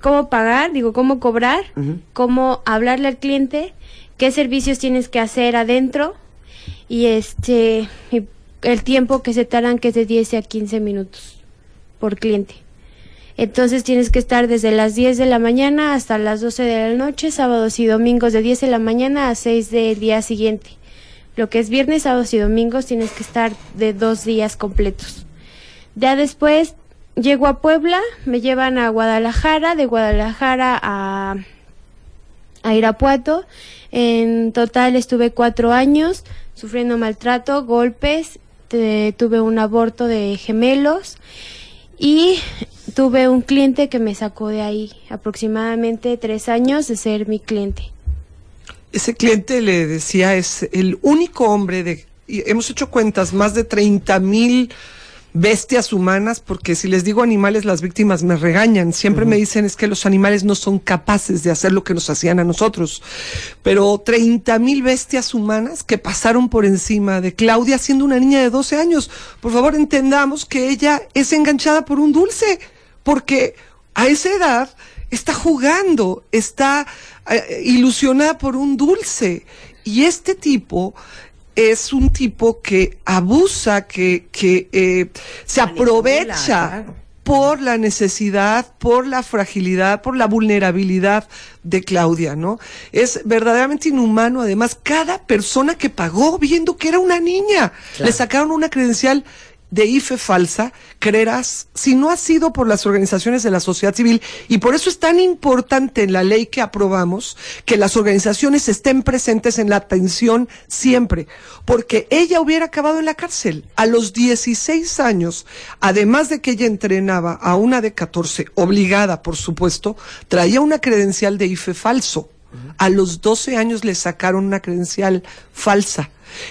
cómo 0.00 0.30
pagar, 0.30 0.72
digo, 0.72 0.92
cómo 0.92 1.20
cobrar, 1.20 1.64
cómo 2.12 2.62
hablarle 2.64 3.08
al 3.08 3.18
cliente, 3.18 3.74
qué 4.16 4.30
servicios 4.30 4.78
tienes 4.78 5.08
que 5.08 5.20
hacer 5.20 5.56
adentro 5.56 6.14
y 6.88 7.06
este 7.06 7.88
y 8.10 8.22
el 8.62 8.84
tiempo 8.84 9.22
que 9.22 9.32
se 9.32 9.44
tardan 9.44 9.78
que 9.78 9.88
es 9.88 9.94
de 9.94 10.06
10 10.06 10.34
a 10.34 10.42
15 10.42 10.78
minutos 10.80 11.38
por 11.98 12.16
cliente. 12.16 12.61
Entonces 13.36 13.82
tienes 13.84 14.10
que 14.10 14.18
estar 14.18 14.46
desde 14.46 14.70
las 14.72 14.94
10 14.94 15.16
de 15.18 15.26
la 15.26 15.38
mañana 15.38 15.94
hasta 15.94 16.18
las 16.18 16.40
12 16.40 16.62
de 16.62 16.90
la 16.90 16.94
noche, 16.96 17.30
sábados 17.30 17.78
y 17.78 17.86
domingos 17.86 18.32
de 18.32 18.42
10 18.42 18.60
de 18.60 18.66
la 18.68 18.78
mañana 18.78 19.28
a 19.30 19.34
6 19.34 19.70
del 19.70 19.98
día 19.98 20.20
siguiente. 20.22 20.70
Lo 21.36 21.48
que 21.48 21.58
es 21.58 21.70
viernes, 21.70 22.02
sábados 22.02 22.34
y 22.34 22.38
domingos 22.38 22.86
tienes 22.86 23.10
que 23.10 23.22
estar 23.22 23.52
de 23.74 23.94
dos 23.94 24.24
días 24.24 24.56
completos. 24.56 25.24
Ya 25.94 26.14
después 26.14 26.74
llego 27.16 27.46
a 27.46 27.60
Puebla, 27.62 28.00
me 28.26 28.40
llevan 28.42 28.76
a 28.76 28.90
Guadalajara, 28.90 29.74
de 29.76 29.86
Guadalajara 29.86 30.78
a, 30.82 31.36
a 32.62 32.74
Irapuato. 32.74 33.44
En 33.92 34.52
total 34.52 34.94
estuve 34.94 35.30
cuatro 35.32 35.72
años 35.72 36.24
sufriendo 36.54 36.98
maltrato, 36.98 37.64
golpes, 37.64 38.38
te- 38.68 39.14
tuve 39.16 39.40
un 39.40 39.58
aborto 39.58 40.06
de 40.06 40.36
gemelos 40.38 41.16
y 41.98 42.38
tuve 42.94 43.28
un 43.28 43.42
cliente 43.42 43.88
que 43.88 43.98
me 43.98 44.14
sacó 44.14 44.48
de 44.48 44.62
ahí 44.62 44.92
aproximadamente 45.08 46.16
tres 46.16 46.48
años 46.48 46.88
de 46.88 46.96
ser 46.96 47.28
mi 47.28 47.38
cliente. 47.38 47.90
Ese 48.92 49.14
cliente 49.14 49.60
le 49.60 49.86
decía, 49.86 50.34
es 50.36 50.68
el 50.72 50.98
único 51.02 51.46
hombre 51.46 51.82
de... 51.82 52.06
y 52.26 52.48
hemos 52.48 52.68
hecho 52.68 52.90
cuentas, 52.90 53.32
más 53.32 53.54
de 53.54 53.64
30 53.64 54.20
mil 54.20 54.70
bestias 55.34 55.92
humanas, 55.92 56.40
porque 56.40 56.74
si 56.74 56.88
les 56.88 57.04
digo 57.04 57.22
animales, 57.22 57.64
las 57.64 57.80
víctimas 57.80 58.22
me 58.22 58.36
regañan. 58.36 58.92
Siempre 58.92 59.24
me 59.24 59.36
dicen 59.36 59.64
es 59.64 59.76
que 59.76 59.86
los 59.86 60.04
animales 60.04 60.44
no 60.44 60.54
son 60.54 60.78
capaces 60.78 61.42
de 61.42 61.50
hacer 61.50 61.72
lo 61.72 61.84
que 61.84 61.94
nos 61.94 62.10
hacían 62.10 62.38
a 62.38 62.44
nosotros. 62.44 63.02
Pero 63.62 63.98
30 63.98 64.58
mil 64.58 64.82
bestias 64.82 65.34
humanas 65.34 65.82
que 65.82 65.98
pasaron 65.98 66.48
por 66.48 66.64
encima 66.64 67.20
de 67.20 67.34
Claudia 67.34 67.78
siendo 67.78 68.04
una 68.04 68.18
niña 68.18 68.40
de 68.40 68.50
12 68.50 68.76
años. 68.76 69.10
Por 69.40 69.52
favor, 69.52 69.74
entendamos 69.74 70.44
que 70.44 70.68
ella 70.68 71.02
es 71.14 71.32
enganchada 71.32 71.84
por 71.84 71.98
un 71.98 72.12
dulce, 72.12 72.60
porque 73.02 73.54
a 73.94 74.06
esa 74.08 74.30
edad 74.30 74.76
está 75.10 75.34
jugando, 75.34 76.24
está 76.32 76.86
eh, 77.30 77.62
ilusionada 77.64 78.38
por 78.38 78.56
un 78.56 78.76
dulce. 78.76 79.46
Y 79.84 80.04
este 80.04 80.34
tipo 80.34 80.94
es 81.56 81.92
un 81.92 82.10
tipo 82.10 82.60
que 82.62 82.98
abusa, 83.04 83.86
que, 83.86 84.26
que 84.32 84.68
eh, 84.72 85.08
se 85.44 85.60
Manipula, 85.60 85.82
aprovecha 85.84 86.68
claro. 86.68 86.94
por 87.22 87.60
la 87.60 87.76
necesidad, 87.78 88.66
por 88.78 89.06
la 89.06 89.22
fragilidad, 89.22 90.02
por 90.02 90.16
la 90.16 90.26
vulnerabilidad 90.26 91.28
de 91.62 91.82
Claudia, 91.82 92.34
¿no? 92.36 92.58
Es 92.90 93.20
verdaderamente 93.24 93.88
inhumano, 93.90 94.40
además, 94.40 94.76
cada 94.82 95.22
persona 95.22 95.76
que 95.76 95.90
pagó 95.90 96.38
viendo 96.38 96.76
que 96.76 96.88
era 96.88 96.98
una 96.98 97.20
niña, 97.20 97.72
Claro. 97.96 98.06
le 98.06 98.12
sacaron 98.12 98.50
una 98.50 98.70
credencial 98.70 99.24
de 99.72 99.86
IFE 99.86 100.18
falsa, 100.18 100.72
creerás, 100.98 101.66
si 101.74 101.94
no 101.94 102.10
ha 102.10 102.18
sido 102.18 102.52
por 102.52 102.68
las 102.68 102.84
organizaciones 102.84 103.42
de 103.42 103.50
la 103.50 103.58
sociedad 103.58 103.94
civil, 103.94 104.20
y 104.46 104.58
por 104.58 104.74
eso 104.74 104.90
es 104.90 104.98
tan 104.98 105.18
importante 105.18 106.02
en 106.02 106.12
la 106.12 106.22
ley 106.22 106.46
que 106.46 106.60
aprobamos 106.60 107.38
que 107.64 107.78
las 107.78 107.96
organizaciones 107.96 108.68
estén 108.68 109.02
presentes 109.02 109.58
en 109.58 109.70
la 109.70 109.76
atención 109.76 110.46
siempre, 110.68 111.26
porque 111.64 112.06
ella 112.10 112.42
hubiera 112.42 112.66
acabado 112.66 112.98
en 112.98 113.06
la 113.06 113.14
cárcel 113.14 113.64
a 113.74 113.86
los 113.86 114.12
16 114.12 115.00
años, 115.00 115.46
además 115.80 116.28
de 116.28 116.42
que 116.42 116.50
ella 116.50 116.66
entrenaba 116.66 117.32
a 117.32 117.56
una 117.56 117.80
de 117.80 117.94
14, 117.94 118.48
obligada 118.54 119.22
por 119.22 119.36
supuesto, 119.36 119.96
traía 120.28 120.60
una 120.60 120.80
credencial 120.80 121.38
de 121.38 121.46
IFE 121.46 121.72
falso. 121.72 122.28
A 122.76 122.90
los 122.90 123.22
12 123.22 123.56
años 123.56 123.82
le 123.82 123.94
sacaron 123.94 124.44
una 124.44 124.60
credencial 124.60 125.22
falsa. 125.54 126.10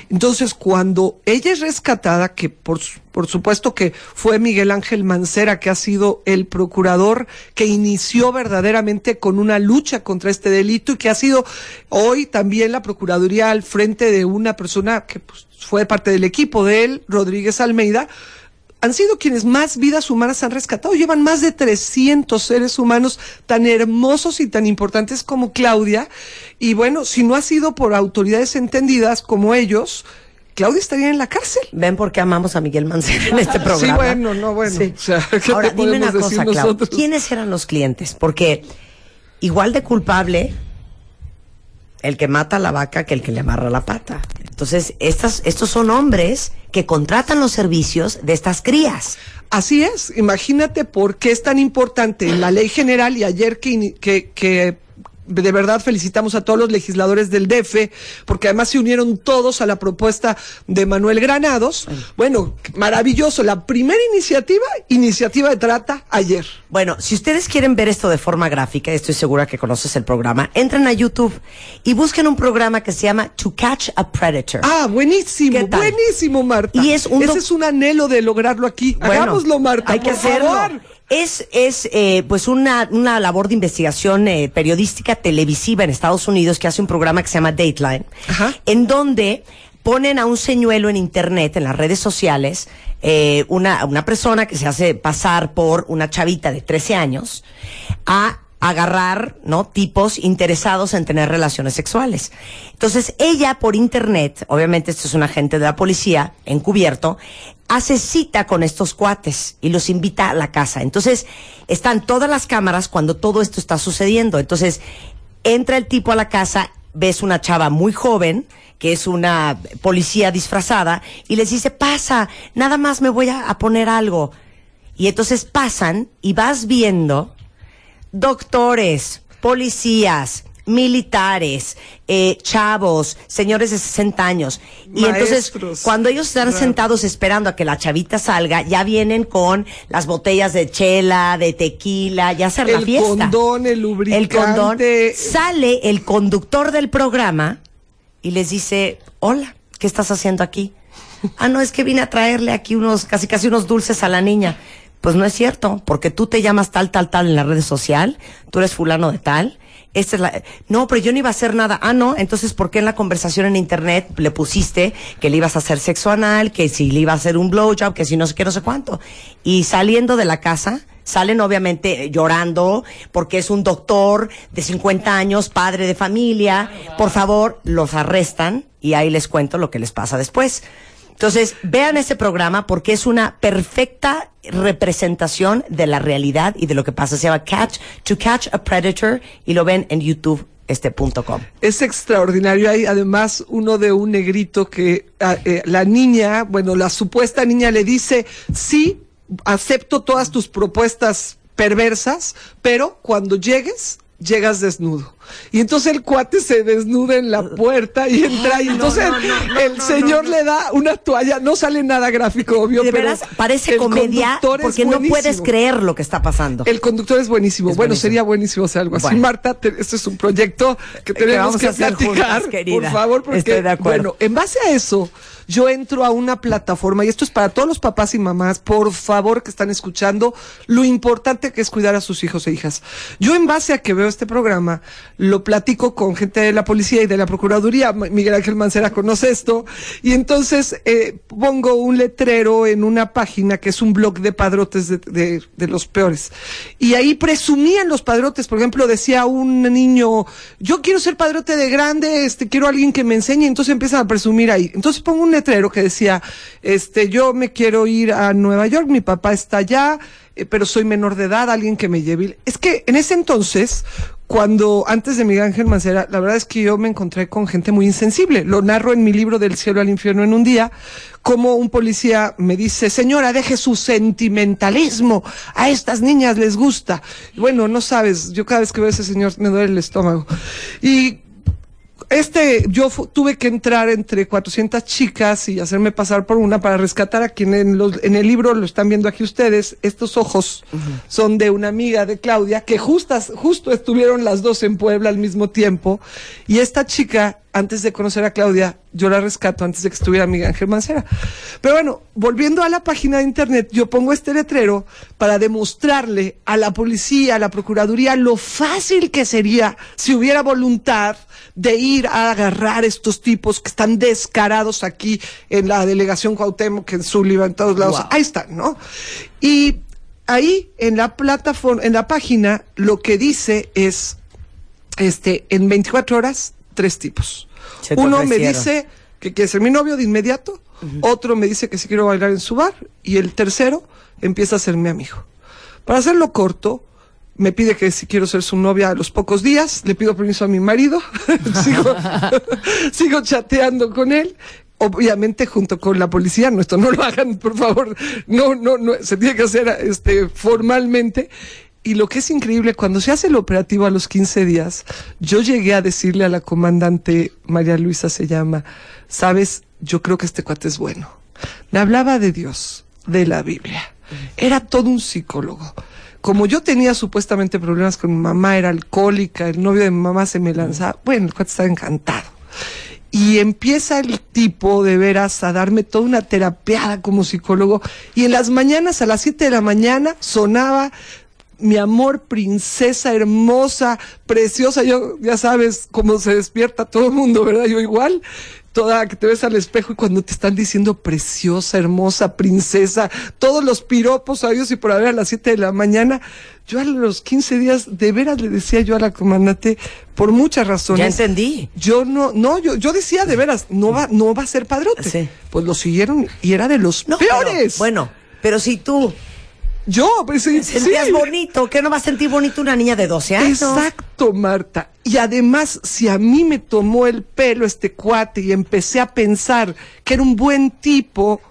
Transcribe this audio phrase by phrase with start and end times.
[0.09, 2.79] Entonces, cuando ella es rescatada, que por,
[3.11, 9.19] por supuesto que fue Miguel Ángel Mancera, que ha sido el procurador que inició verdaderamente
[9.19, 11.45] con una lucha contra este delito y que ha sido
[11.89, 16.65] hoy también la Procuraduría al frente de una persona que pues, fue parte del equipo
[16.65, 18.07] de él, Rodríguez Almeida,
[18.81, 20.95] han sido quienes más vidas humanas han rescatado.
[20.95, 26.09] Llevan más de 300 seres humanos tan hermosos y tan importantes como Claudia.
[26.57, 30.03] Y bueno, si no ha sido por autoridades entendidas como ellos,
[30.55, 31.61] Claudia estaría en la cárcel.
[31.71, 33.79] ¿Ven por qué amamos a Miguel Mancera en este programa?
[33.79, 34.75] Sí, bueno, no, bueno.
[34.75, 34.93] Sí.
[34.95, 36.53] O sea, ¿qué Ahora, dime una cosa, decir Clau.
[36.53, 36.89] nosotros?
[36.89, 38.15] ¿Quiénes eran los clientes?
[38.15, 38.63] Porque
[39.41, 40.53] igual de culpable
[42.01, 44.21] el que mata a la vaca que el que le amarra la pata.
[44.39, 49.17] Entonces, estas, estos son hombres que contratan los servicios de estas crías.
[49.49, 53.93] Así es, imagínate por qué es tan importante en la ley general y ayer que,
[53.99, 54.77] que, que
[55.31, 57.89] de verdad felicitamos a todos los legisladores del DF,
[58.25, 61.87] porque además se unieron todos a la propuesta de Manuel Granados.
[62.17, 66.45] Bueno, maravilloso, la primera iniciativa, iniciativa de trata ayer.
[66.69, 70.49] Bueno, si ustedes quieren ver esto de forma gráfica, estoy segura que conoces el programa,
[70.53, 71.33] entren a YouTube
[71.83, 74.61] y busquen un programa que se llama To Catch a Predator.
[74.63, 76.81] Ah, buenísimo, buenísimo, Marta.
[76.81, 78.95] Y es un Ese es un anhelo de lograrlo aquí.
[78.99, 79.91] Bueno, Hagámoslo, Marta.
[79.91, 80.47] Hay que por hacerlo.
[80.47, 80.81] favor.
[81.11, 86.57] Es, es eh, pues una, una labor de investigación eh, periodística televisiva en Estados Unidos
[86.57, 88.55] que hace un programa que se llama Dateline, Ajá.
[88.65, 89.43] en donde
[89.83, 92.69] ponen a un señuelo en internet, en las redes sociales,
[93.01, 97.43] eh, una, una persona que se hace pasar por una chavita de 13 años,
[98.05, 99.65] a agarrar, ¿no?
[99.65, 102.31] Tipos interesados en tener relaciones sexuales.
[102.71, 107.17] Entonces, ella por internet, obviamente esto es un agente de la policía, encubierto,
[107.67, 110.83] hace cita con estos cuates y los invita a la casa.
[110.83, 111.25] Entonces,
[111.67, 114.37] están todas las cámaras cuando todo esto está sucediendo.
[114.37, 114.79] Entonces,
[115.43, 118.45] entra el tipo a la casa, ves una chava muy joven,
[118.77, 123.57] que es una policía disfrazada, y les dice, pasa, nada más me voy a, a
[123.57, 124.31] poner algo.
[124.95, 127.33] Y entonces pasan y vas viendo
[128.11, 131.75] doctores, policías, militares,
[132.07, 134.61] eh, chavos, señores de 60 años.
[134.93, 135.51] Y entonces,
[135.83, 136.59] cuando ellos están Claro.
[136.59, 141.53] sentados esperando a que la chavita salga, ya vienen con las botellas de chela, de
[141.53, 143.07] tequila, ya hacer la El fiesta.
[143.07, 144.17] condón, el lubricante.
[144.23, 144.77] El condón.
[145.15, 147.59] Sale el conductor del programa
[148.21, 150.73] y les dice, hola, ¿qué estás haciendo aquí?
[151.37, 154.21] ah, no, es que vine a traerle aquí unos, casi casi unos dulces a la
[154.21, 154.57] niña.
[155.01, 158.17] Pues no es cierto, porque tú te llamas tal, tal, tal en la red social,
[158.51, 159.57] tú eres fulano de tal.
[159.93, 161.77] Esta es la, no, pero yo no iba a hacer nada.
[161.81, 165.55] Ah, no, entonces, ¿por qué en la conversación en internet le pusiste que le ibas
[165.55, 168.25] a hacer sexo anal, que si le iba a hacer un blowjob, que si no
[168.25, 169.01] sé qué, no sé cuánto?
[169.43, 175.17] Y saliendo de la casa, salen obviamente eh, llorando porque es un doctor de 50
[175.17, 176.71] años, padre de familia.
[176.97, 180.63] Por favor, los arrestan y ahí les cuento lo que les pasa después.
[181.11, 186.83] Entonces, vean ese programa porque es una perfecta representación de la realidad y de lo
[186.83, 187.17] que pasa.
[187.17, 191.41] Se llama Catch, To Catch a Predator y lo ven en YouTube este punto com.
[191.59, 192.69] Es extraordinario.
[192.69, 197.71] Hay además uno de un negrito que ah, eh, la niña, bueno, la supuesta niña
[197.71, 199.03] le dice, sí,
[199.45, 205.13] acepto todas tus propuestas perversas, pero cuando llegues, llegas desnudo.
[205.51, 209.05] Y entonces el cuate se desnuda en la puerta y entra y entonces
[209.61, 213.77] el señor le da una toalla, no sale nada gráfico, obvio, De pero veras, parece
[213.77, 216.63] comedia porque no puedes creer lo que está pasando.
[216.65, 217.69] El conductor es buenísimo.
[217.71, 218.01] Es bueno, buenísimo.
[218.01, 219.05] sería buenísimo hacer algo así.
[219.07, 219.21] Bueno.
[219.21, 222.05] Marta, te- este es un proyecto que tenemos que, platicar.
[222.05, 222.75] juntas, querida.
[222.81, 224.03] por favor, porque Estoy de acuerdo.
[224.03, 225.09] bueno, en base a eso,
[225.51, 228.93] yo entro a una plataforma y esto es para todos los papás y mamás, por
[228.93, 230.33] favor, que están escuchando
[230.67, 232.81] lo importante que es cuidar a sus hijos e hijas.
[233.19, 234.81] Yo en base a que veo este programa,
[235.17, 237.91] lo platico con gente de la policía y de la procuraduría.
[237.91, 239.65] Miguel Ángel Mancera conoce esto
[240.01, 244.87] y entonces eh, pongo un letrero en una página que es un blog de padrotes
[244.87, 246.31] de los peores.
[246.79, 250.25] Y ahí presumían los padrotes, por ejemplo, decía un niño,
[250.59, 254.07] yo quiero ser padrote de grande, este, quiero alguien que me enseñe, entonces empiezan a
[254.07, 254.71] presumir ahí.
[254.73, 256.21] Entonces pongo un letrero que decía,
[256.61, 259.97] este, yo me quiero ir a Nueva York, mi papá está allá,
[260.35, 262.37] eh, pero soy menor de edad, alguien que me lleve.
[262.45, 263.83] Es que en ese entonces,
[264.27, 267.71] cuando antes de Miguel Ángel Mancera, la verdad es que yo me encontré con gente
[267.71, 268.45] muy insensible.
[268.45, 270.71] Lo narro en mi libro Del cielo al infierno en un día,
[271.23, 275.23] como un policía me dice, señora, deje su sentimentalismo,
[275.55, 277.01] a estas niñas les gusta.
[277.35, 280.27] Bueno, no sabes, yo cada vez que veo a ese señor me duele el estómago.
[280.81, 281.19] Y
[282.11, 287.23] este, yo tuve que entrar entre 400 chicas y hacerme pasar por una para rescatar
[287.23, 289.77] a quien en, los- en el libro lo están viendo aquí ustedes.
[289.81, 290.63] Estos ojos
[291.07, 295.17] son de una amiga de Claudia que justas, justo estuvieron las dos en Puebla al
[295.17, 295.99] mismo tiempo.
[296.47, 300.27] Y esta chica, antes de conocer a Claudia, yo la rescato antes de que estuviera
[300.27, 301.05] Miguel Ángel Mancera.
[301.59, 304.85] Pero bueno, volviendo a la página de internet, yo pongo este letrero
[305.17, 311.17] para demostrarle a la policía, a la procuraduría, lo fácil que sería si hubiera voluntad
[311.55, 317.03] de ir a agarrar estos tipos que están descarados aquí en la delegación Cuauhtémoc, en
[317.03, 317.97] Sullivan, en todos lados.
[317.97, 318.07] Wow.
[318.11, 318.77] Ahí están, ¿no?
[319.41, 319.77] Y
[320.27, 324.17] ahí en la plataforma, en la página, lo que dice es,
[324.97, 327.47] este, en 24 horas, tres tipos.
[327.95, 328.87] Uno me dice
[329.19, 330.61] que quiere ser mi novio de inmediato,
[331.01, 333.83] otro me dice que si quiero bailar en su bar, y el tercero
[334.21, 335.25] empieza a ser mi amigo.
[335.85, 336.83] Para hacerlo corto,
[337.35, 340.45] me pide que si quiero ser su novia a los pocos días, le pido permiso
[340.45, 341.01] a mi marido,
[341.63, 341.95] sigo,
[342.91, 344.35] sigo chateando con él.
[344.77, 348.93] Obviamente junto con la policía, no, esto no lo hagan, por favor, no, no, no,
[348.99, 351.29] se tiene que hacer este formalmente.
[351.83, 354.85] Y lo que es increíble, cuando se hace el operativo a los 15 días,
[355.19, 358.63] yo llegué a decirle a la comandante, María Luisa se llama,
[359.07, 361.09] sabes, yo creo que este cuate es bueno.
[361.71, 363.81] Le hablaba de Dios, de la Biblia.
[364.37, 365.73] Era todo un psicólogo.
[366.21, 370.27] Como yo tenía supuestamente problemas con mi mamá, era alcohólica, el novio de mi mamá
[370.27, 372.29] se me lanzaba, bueno, el cuate estaba encantado.
[373.09, 377.81] Y empieza el tipo de veras a darme toda una terapiada como psicólogo.
[378.15, 380.91] Y en las mañanas, a las 7 de la mañana, sonaba
[381.61, 384.83] mi amor, princesa hermosa, preciosa.
[384.83, 387.65] Yo, ya sabes cómo se despierta todo el mundo, ¿verdad?
[387.65, 388.21] Yo igual.
[388.73, 393.63] toda, que te ves al espejo y cuando te están diciendo preciosa, hermosa, princesa, todos
[393.65, 396.21] los piropos a Dios y por haber a las 7 de la mañana,
[396.67, 399.77] yo a los 15 días, de veras le decía yo a la comandante,
[400.15, 400.99] por muchas razones.
[400.99, 401.69] Ya entendí.
[401.75, 405.03] Yo no, no, yo, yo decía de veras, no va, no va a ser padrote.
[405.03, 405.27] Sí.
[405.49, 407.77] Pues lo siguieron y era de los No, pero, peores.
[407.77, 408.09] bueno,
[408.41, 409.13] pero si tú
[409.91, 411.11] yo, pues sí, sentías sí.
[411.11, 413.61] bonito, ¿qué no va a sentir bonito una niña de 12 años?
[413.61, 414.89] Exacto, Marta.
[415.03, 419.75] Y además, si a mí me tomó el pelo este cuate y empecé a pensar
[420.03, 421.41] que era un buen tipo,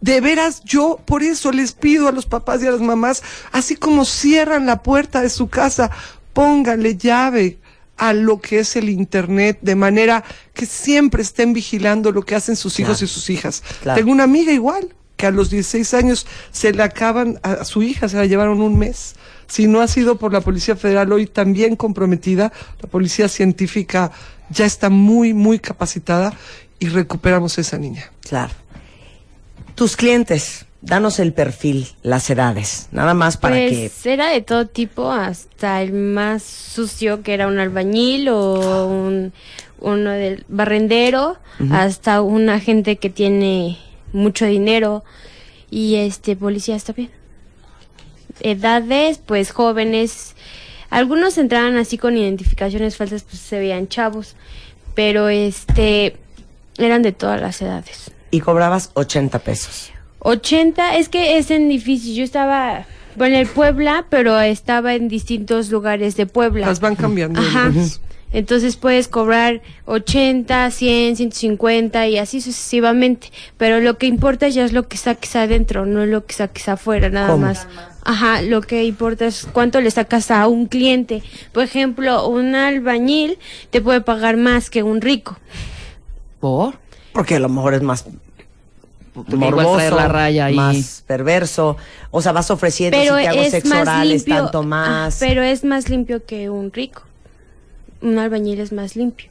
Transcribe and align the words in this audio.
de 0.00 0.20
veras 0.20 0.62
yo 0.64 1.00
por 1.04 1.22
eso 1.22 1.50
les 1.50 1.72
pido 1.72 2.06
a 2.08 2.12
los 2.12 2.26
papás 2.26 2.62
y 2.62 2.66
a 2.66 2.70
las 2.70 2.80
mamás, 2.80 3.22
así 3.50 3.74
como 3.76 4.04
cierran 4.04 4.64
la 4.66 4.82
puerta 4.82 5.20
de 5.22 5.28
su 5.30 5.48
casa, 5.48 5.90
póngale 6.32 6.96
llave 6.96 7.58
a 7.96 8.12
lo 8.12 8.40
que 8.40 8.60
es 8.60 8.76
el 8.76 8.90
internet, 8.90 9.58
de 9.60 9.74
manera 9.74 10.22
que 10.54 10.66
siempre 10.66 11.20
estén 11.22 11.52
vigilando 11.52 12.12
lo 12.12 12.22
que 12.22 12.36
hacen 12.36 12.54
sus 12.54 12.78
hijos 12.78 12.98
Claro. 12.98 13.04
y 13.06 13.08
sus 13.08 13.28
hijas. 13.30 13.62
Claro. 13.82 13.98
Tengo 13.98 14.12
una 14.12 14.22
amiga 14.22 14.52
igual, 14.52 14.94
que 15.18 15.26
a 15.26 15.30
los 15.30 15.50
16 15.50 15.92
años 15.94 16.26
se 16.52 16.72
le 16.72 16.82
acaban, 16.82 17.38
a 17.42 17.64
su 17.64 17.82
hija 17.82 18.08
se 18.08 18.16
la 18.16 18.24
llevaron 18.24 18.62
un 18.62 18.78
mes. 18.78 19.16
Si 19.48 19.66
no 19.66 19.80
ha 19.80 19.88
sido 19.88 20.16
por 20.16 20.32
la 20.32 20.40
Policía 20.40 20.76
Federal 20.76 21.12
hoy 21.12 21.26
también 21.26 21.76
comprometida, 21.76 22.52
la 22.80 22.88
Policía 22.88 23.28
Científica 23.28 24.12
ya 24.48 24.64
está 24.64 24.88
muy, 24.88 25.34
muy 25.34 25.58
capacitada 25.58 26.32
y 26.78 26.88
recuperamos 26.88 27.58
a 27.58 27.62
esa 27.62 27.78
niña. 27.78 28.10
Claro. 28.20 28.52
Tus 29.74 29.96
clientes, 29.96 30.66
danos 30.82 31.18
el 31.18 31.32
perfil, 31.32 31.88
las 32.02 32.30
edades, 32.30 32.88
nada 32.92 33.14
más 33.14 33.36
para 33.36 33.56
que... 33.56 33.90
pues 33.90 34.06
era 34.06 34.28
de 34.28 34.40
todo 34.40 34.66
tipo, 34.66 35.10
hasta 35.10 35.82
el 35.82 35.92
más 35.92 36.44
sucio 36.44 37.22
que 37.22 37.34
era 37.34 37.48
un 37.48 37.58
albañil 37.58 38.28
o 38.28 38.86
un, 38.86 39.32
uno 39.80 40.10
del 40.10 40.44
barrendero, 40.48 41.38
hasta 41.72 42.22
una 42.22 42.60
gente 42.60 42.98
que 42.98 43.10
tiene 43.10 43.78
mucho 44.12 44.46
dinero 44.46 45.04
y 45.70 45.96
este 45.96 46.36
policías 46.36 46.84
también. 46.84 47.10
Edades, 48.40 49.18
pues 49.18 49.50
jóvenes, 49.50 50.34
algunos 50.90 51.38
entraban 51.38 51.76
así 51.76 51.98
con 51.98 52.16
identificaciones 52.16 52.96
falsas, 52.96 53.22
pues 53.24 53.38
se 53.38 53.58
veían 53.58 53.88
chavos, 53.88 54.36
pero 54.94 55.28
este 55.28 56.16
eran 56.78 57.02
de 57.02 57.12
todas 57.12 57.40
las 57.40 57.60
edades. 57.60 58.10
Y 58.30 58.40
cobrabas 58.40 58.90
80 58.94 59.38
pesos. 59.40 59.90
80, 60.20 60.96
es 60.96 61.08
que 61.08 61.38
es 61.38 61.50
en 61.50 61.68
difícil. 61.68 62.14
Yo 62.14 62.24
estaba 62.24 62.86
bueno, 63.16 63.34
en 63.34 63.42
el 63.42 63.46
Puebla, 63.48 64.06
pero 64.08 64.38
estaba 64.40 64.94
en 64.94 65.08
distintos 65.08 65.70
lugares 65.70 66.16
de 66.16 66.26
Puebla. 66.26 66.66
Las 66.66 66.80
van 66.80 66.96
cambiando. 66.96 67.40
Ajá. 67.40 67.72
Entonces 68.32 68.76
puedes 68.76 69.08
cobrar 69.08 69.62
80, 69.86 70.70
100, 70.70 71.16
150 71.16 72.08
y 72.08 72.18
así 72.18 72.40
sucesivamente. 72.40 73.30
Pero 73.56 73.80
lo 73.80 73.98
que 73.98 74.06
importa 74.06 74.48
ya 74.48 74.64
es 74.64 74.72
lo 74.72 74.86
que 74.88 74.96
saques 74.96 75.34
adentro, 75.36 75.86
no 75.86 76.04
lo 76.06 76.26
que 76.26 76.34
saques 76.34 76.68
afuera, 76.68 77.08
nada 77.08 77.28
¿Cómo? 77.28 77.46
más. 77.46 77.66
Ajá, 78.04 78.42
lo 78.42 78.60
que 78.60 78.84
importa 78.84 79.26
es 79.26 79.46
cuánto 79.52 79.80
le 79.80 79.90
sacas 79.90 80.30
a 80.30 80.46
un 80.46 80.66
cliente. 80.66 81.22
Por 81.52 81.64
ejemplo, 81.64 82.28
un 82.28 82.54
albañil 82.54 83.38
te 83.70 83.80
puede 83.80 84.00
pagar 84.00 84.36
más 84.36 84.70
que 84.70 84.82
un 84.82 85.00
rico. 85.00 85.38
¿Por? 86.40 86.74
Porque 87.12 87.36
a 87.36 87.40
lo 87.40 87.48
mejor 87.48 87.74
es 87.74 87.82
más 87.82 88.06
la 89.26 90.08
raya 90.08 90.46
ahí. 90.46 90.54
más 90.54 91.02
perverso. 91.06 91.76
O 92.10 92.22
sea, 92.22 92.32
vas 92.32 92.50
ofreciendo 92.50 92.96
pero 92.96 93.16
si 93.16 93.22
te 93.22 93.28
hago 93.28 93.50
sexo 93.50 93.80
oral, 93.80 94.12
es 94.12 94.24
tanto 94.24 94.58
ah, 94.58 94.62
más. 94.62 95.16
pero 95.18 95.42
es 95.42 95.64
más 95.64 95.88
limpio 95.88 96.24
que 96.24 96.48
un 96.50 96.72
rico. 96.72 97.02
Un 98.00 98.18
albañil 98.18 98.60
es 98.60 98.72
más 98.72 98.96
limpio. 98.96 99.28